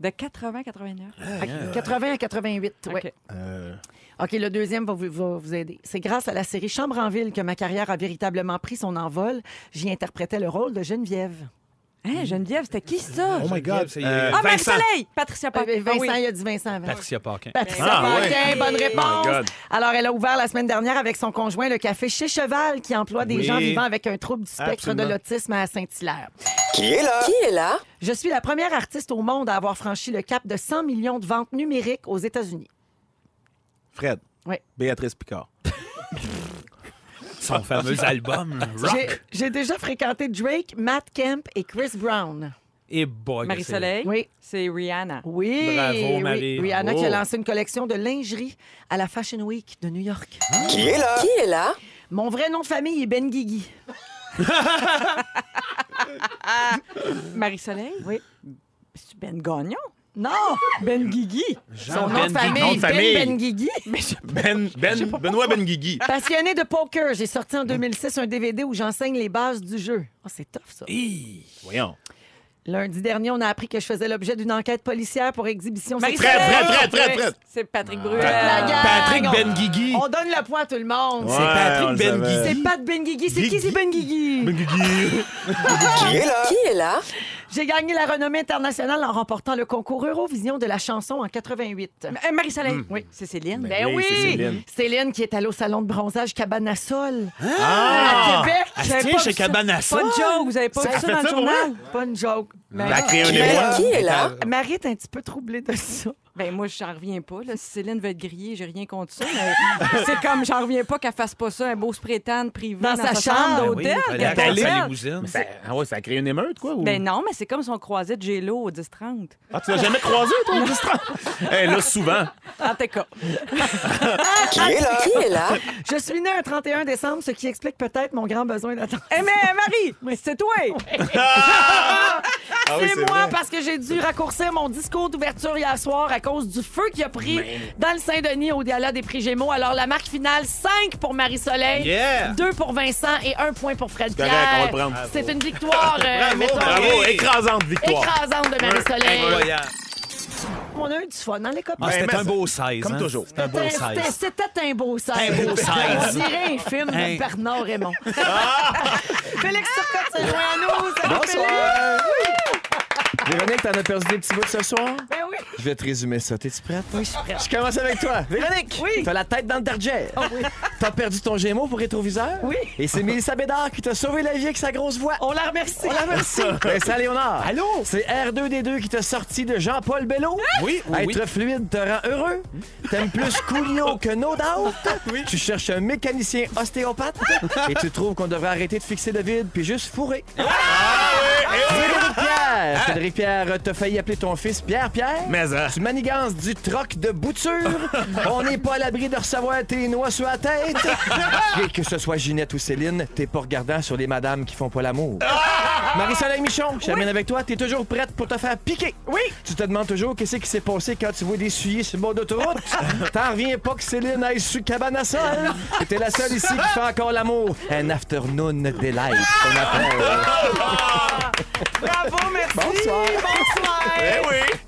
[0.00, 1.72] De 80-89.
[1.72, 2.92] 80 à 88, oui.
[2.94, 3.12] OK.
[3.32, 3.74] Euh,
[4.22, 5.78] OK, le deuxième va vous, va vous aider.
[5.82, 8.96] C'est grâce à la série Chambre en ville que ma carrière a véritablement pris son
[8.96, 9.40] envol.
[9.72, 11.48] J'y interprétais le rôle de Geneviève.
[12.02, 13.40] Hein, Geneviève, c'était qui ça?
[13.44, 13.88] Oh my God.
[13.88, 14.70] C'est, Euh, Ah, Vincent.
[14.72, 15.06] Marie-Soleil!
[15.14, 15.72] Patricia Euh, Paquin.
[15.82, 16.20] Vincent, Ah oui.
[16.22, 16.86] il a dit Vincent avant.
[16.86, 17.50] Patricia Parkin.
[17.50, 19.26] Patricia Ah, Paquin, bonne Oh my réponse.
[19.26, 19.46] God.
[19.68, 22.96] Alors, elle a ouvert la semaine dernière avec son conjoint le café Chez Cheval qui
[22.96, 23.42] emploie des Oui.
[23.44, 25.04] gens vivant avec un trouble du spectre Absolument.
[25.04, 26.30] de l'autisme à Saint-Hilaire.
[26.72, 27.20] Qui est là?
[27.26, 27.78] Qui est là?
[28.00, 31.18] Je suis la première artiste au monde à avoir franchi le cap de 100 millions
[31.18, 32.68] de ventes numériques aux États-Unis.
[33.92, 34.20] Fred.
[34.46, 34.56] Oui.
[34.78, 35.50] Béatrice Picard.
[37.40, 39.22] Son fameux album, Rock.
[39.32, 42.52] J'ai déjà fréquenté Drake, Matt Kemp et Chris Brown.
[42.92, 44.02] Et boy, que Marie-Soleil.
[44.04, 44.28] Oui.
[44.40, 45.22] C'est Rihanna.
[45.24, 46.22] Oui, Bravo, oui.
[46.22, 46.58] Marie.
[46.60, 46.98] Rihanna Bravo.
[46.98, 48.56] qui a lancé une collection de lingerie
[48.88, 50.38] à la Fashion Week de New York.
[50.68, 51.16] Qui est là?
[51.20, 51.72] Qui est là?
[52.10, 53.70] Mon vrai nom de famille est Ben Guigui.
[57.34, 57.92] Marie-Soleil?
[58.04, 58.20] Oui.
[59.18, 59.76] Ben Gagnon?
[60.16, 60.30] Non,
[60.82, 61.44] Ben Guigui.
[61.76, 62.78] Son nom de Ben famille, Guigui.
[62.78, 63.14] Ben famille.
[63.14, 63.68] Ben Guigui.
[64.24, 65.98] Ben, ben, Benoît Benguigui.
[65.98, 70.04] Passionné de poker, j'ai sorti en 2006 un DVD où j'enseigne les bases du jeu.
[70.24, 70.84] Ah, c'est tough, ça.
[71.62, 71.94] Voyons.
[72.66, 76.30] Lundi dernier, on a appris que je faisais l'objet d'une enquête policière pour exhibition Marie-Soleil!
[76.30, 76.54] sexuelle.
[76.54, 77.34] Fred, Fred, Fred, Fred.
[77.48, 78.18] C'est Patrick Bruel.
[78.22, 79.94] La gang, Patrick on- Benguigui.
[79.96, 81.24] On donne le point à tout le monde.
[81.24, 82.34] Ouais, C'est Patrick on le Benguigui.
[82.34, 82.54] savait.
[82.54, 83.30] C'est Pat Ben Guigui.
[83.30, 83.60] C'est qui, Guigui.
[83.62, 84.40] c'est Ben Guigui?
[86.12, 86.44] Est là?
[86.48, 87.00] Qui est là?
[87.52, 91.90] J'ai gagné la renommée internationale en remportant le concours Eurovision de la chanson en 88.
[92.04, 92.80] Euh, Marie-Soleil.
[92.88, 93.04] Oui.
[93.10, 93.60] C'est Céline.
[93.68, 94.62] Ben oui, oui, c'est Céline.
[94.72, 98.42] Céline qui est allée au salon de bronzage Cabane à Sol Ah!
[98.42, 98.66] à Québec.
[98.76, 101.28] Elle tient pas chez à Pas de joke, vous avez pas vu ça dans le
[101.28, 101.72] journal?
[101.92, 102.50] Pas une joke.
[102.72, 103.70] Émoi.
[103.76, 104.30] Qui est là?
[104.46, 106.10] Marie est un petit peu troublée de ça.
[106.36, 107.40] Ben moi, j'en reviens pas.
[107.44, 107.54] Là.
[107.56, 109.24] Si Céline veut être grillée, j'ai rien contre ça.
[109.24, 112.80] mais c'est comme, j'en reviens pas qu'elle fasse pas ça, un beau spray tan privé
[112.80, 113.56] Dans dans, sa sa, chambre.
[113.64, 113.98] chambre Ben d'hôtel.
[114.10, 114.82] oui, attendre sa t'appelle.
[114.84, 115.26] limousine.
[115.26, 116.74] Ça, ah ouais, ça a créé une émeute, quoi?
[116.74, 116.82] Ou...
[116.82, 119.30] Ben non, mais c'est comme son croisé de J-Lo au 10-30.
[119.52, 121.00] Ah, tu l'as jamais croisé, toi, au district?
[121.52, 122.24] Eh, là, souvent.
[122.62, 123.06] En tout cas.
[124.52, 124.98] Qui est là?
[125.02, 125.48] Qui est là?
[125.90, 128.98] Je suis née un 31 décembre, ce qui explique peut-être mon grand besoin d'attention.
[129.10, 130.54] Eh mais Marie, c'est toi!
[132.70, 133.28] Ah oui, c'est moi vrai.
[133.30, 137.02] parce que j'ai dû raccourcir mon discours d'ouverture hier soir à cause du feu qui
[137.02, 137.40] a pris
[137.78, 139.50] dans le Saint-Denis au Diala des prix Gémeaux.
[139.50, 142.28] Alors, la marque finale, 5 pour Marie-Soleil, Yeah!
[142.36, 144.70] 2 pour Vincent et 1 point pour Fred Pierre.
[145.12, 147.06] C'est une victoire, euh, mettons, Bravo, Oui.
[147.10, 148.02] écrasante victoire.
[148.04, 149.20] écrasante de Marie-Soleil.
[150.82, 151.86] On a eu du fun dans les copains?
[151.88, 152.82] Ah, C'était mais un beau 16.
[152.82, 152.98] comme hein?
[152.98, 153.24] toujours.
[153.28, 153.80] C'était un beau C'était- 16.
[154.18, 155.14] c'était- C'était un beau 16.
[155.18, 155.66] Un beau 16.
[155.68, 157.12] On dirait un film Hein.
[157.12, 157.92] de Bernard Raymond.
[158.04, 160.94] Félix Turcotte joint à nous.
[161.02, 162.00] Salut, Bonsoir!
[163.30, 164.96] Véronique, t'en as perdu des petits bouts ce soir?
[165.08, 165.36] Ben oui.
[165.58, 166.36] Je vais te résumer ça.
[166.38, 166.82] T'es-tu prête?
[166.92, 167.36] Oui, je suis prête.
[167.44, 168.22] Je commence avec toi.
[168.28, 168.80] Véronique!
[168.82, 169.02] Oui.
[169.04, 170.08] T'as la tête dans le derrière.
[170.16, 170.42] Oh oui.
[170.78, 172.38] T'as perdu ton gémeau pour rétroviseur?
[172.42, 172.56] Oui.
[172.78, 175.14] Et c'est Mélissa Bédard qui t'a sauvé la vie avec sa grosse voix.
[175.20, 175.74] On la remercie.
[175.84, 176.42] On la remercie.
[176.64, 177.44] Vincent Léonard.
[177.46, 177.64] Allô?
[177.84, 180.36] C'est R2D2 qui t'a sorti de Jean-Paul Bello.
[180.62, 181.14] Oui, oui, oui.
[181.16, 182.42] Être fluide te rend heureux.
[182.90, 184.74] T'aimes plus Coolio que No Doubt.
[185.26, 187.16] Tu cherches un mécanicien ostéopathe.
[187.68, 190.24] Et tu trouves qu'on devrait arrêter de fixer le vide puis juste fourrer.
[190.36, 192.82] Frédéric Pierre.
[192.82, 195.24] Frédéric Pierre, t'as failli appeler ton fils Pierre-Pierre.
[195.28, 197.50] Mais, euh, Tu manigances du troc de bouture?
[198.30, 200.78] On n'est pas à l'abri de recevoir tes noix sur la tête?
[201.62, 204.70] Et que ce soit Ginette ou Céline, t'es pas regardant sur les madames qui font
[204.70, 205.18] pas l'amour.
[205.98, 207.42] Marie-Soleil Michon, je t'amène avec toi.
[207.42, 208.94] T'es toujours prête pour te faire piquer.
[209.06, 209.20] Oui.
[209.44, 212.02] Tu te demandes toujours qu'est-ce qui s'est passé quand tu vois des suyers sur le
[212.02, 212.56] bord d'autoroute?
[213.12, 215.20] T'en reviens pas que Céline aille sur cabane à sol.
[215.78, 217.54] Et T'es la seule ici qui fait encore l'amour.
[217.70, 220.06] Un afternoon delight, qu'on appelle.
[221.80, 222.56] Bravo, merci.
[222.56, 223.84] Bonsoir bonsoir.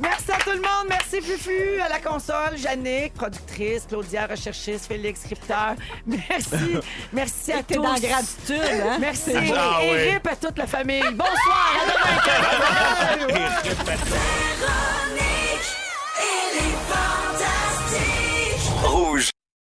[0.00, 0.86] Merci à tout le monde.
[0.88, 5.74] Merci Fufu à la console, Yannick, productrice, Claudia, recherchiste, Félix, scripteur.
[6.06, 6.78] Merci.
[7.12, 7.82] Merci à T'es tous.
[7.82, 8.60] dans gratitude.
[8.60, 8.98] Hein?
[9.00, 9.32] Merci.
[9.56, 11.02] Ah, et, rip à toute la famille.
[11.12, 11.72] Bonsoir.
[11.76, 14.02] À Véronique,
[16.54, 18.70] est fantastique.
[18.84, 19.31] Rouge.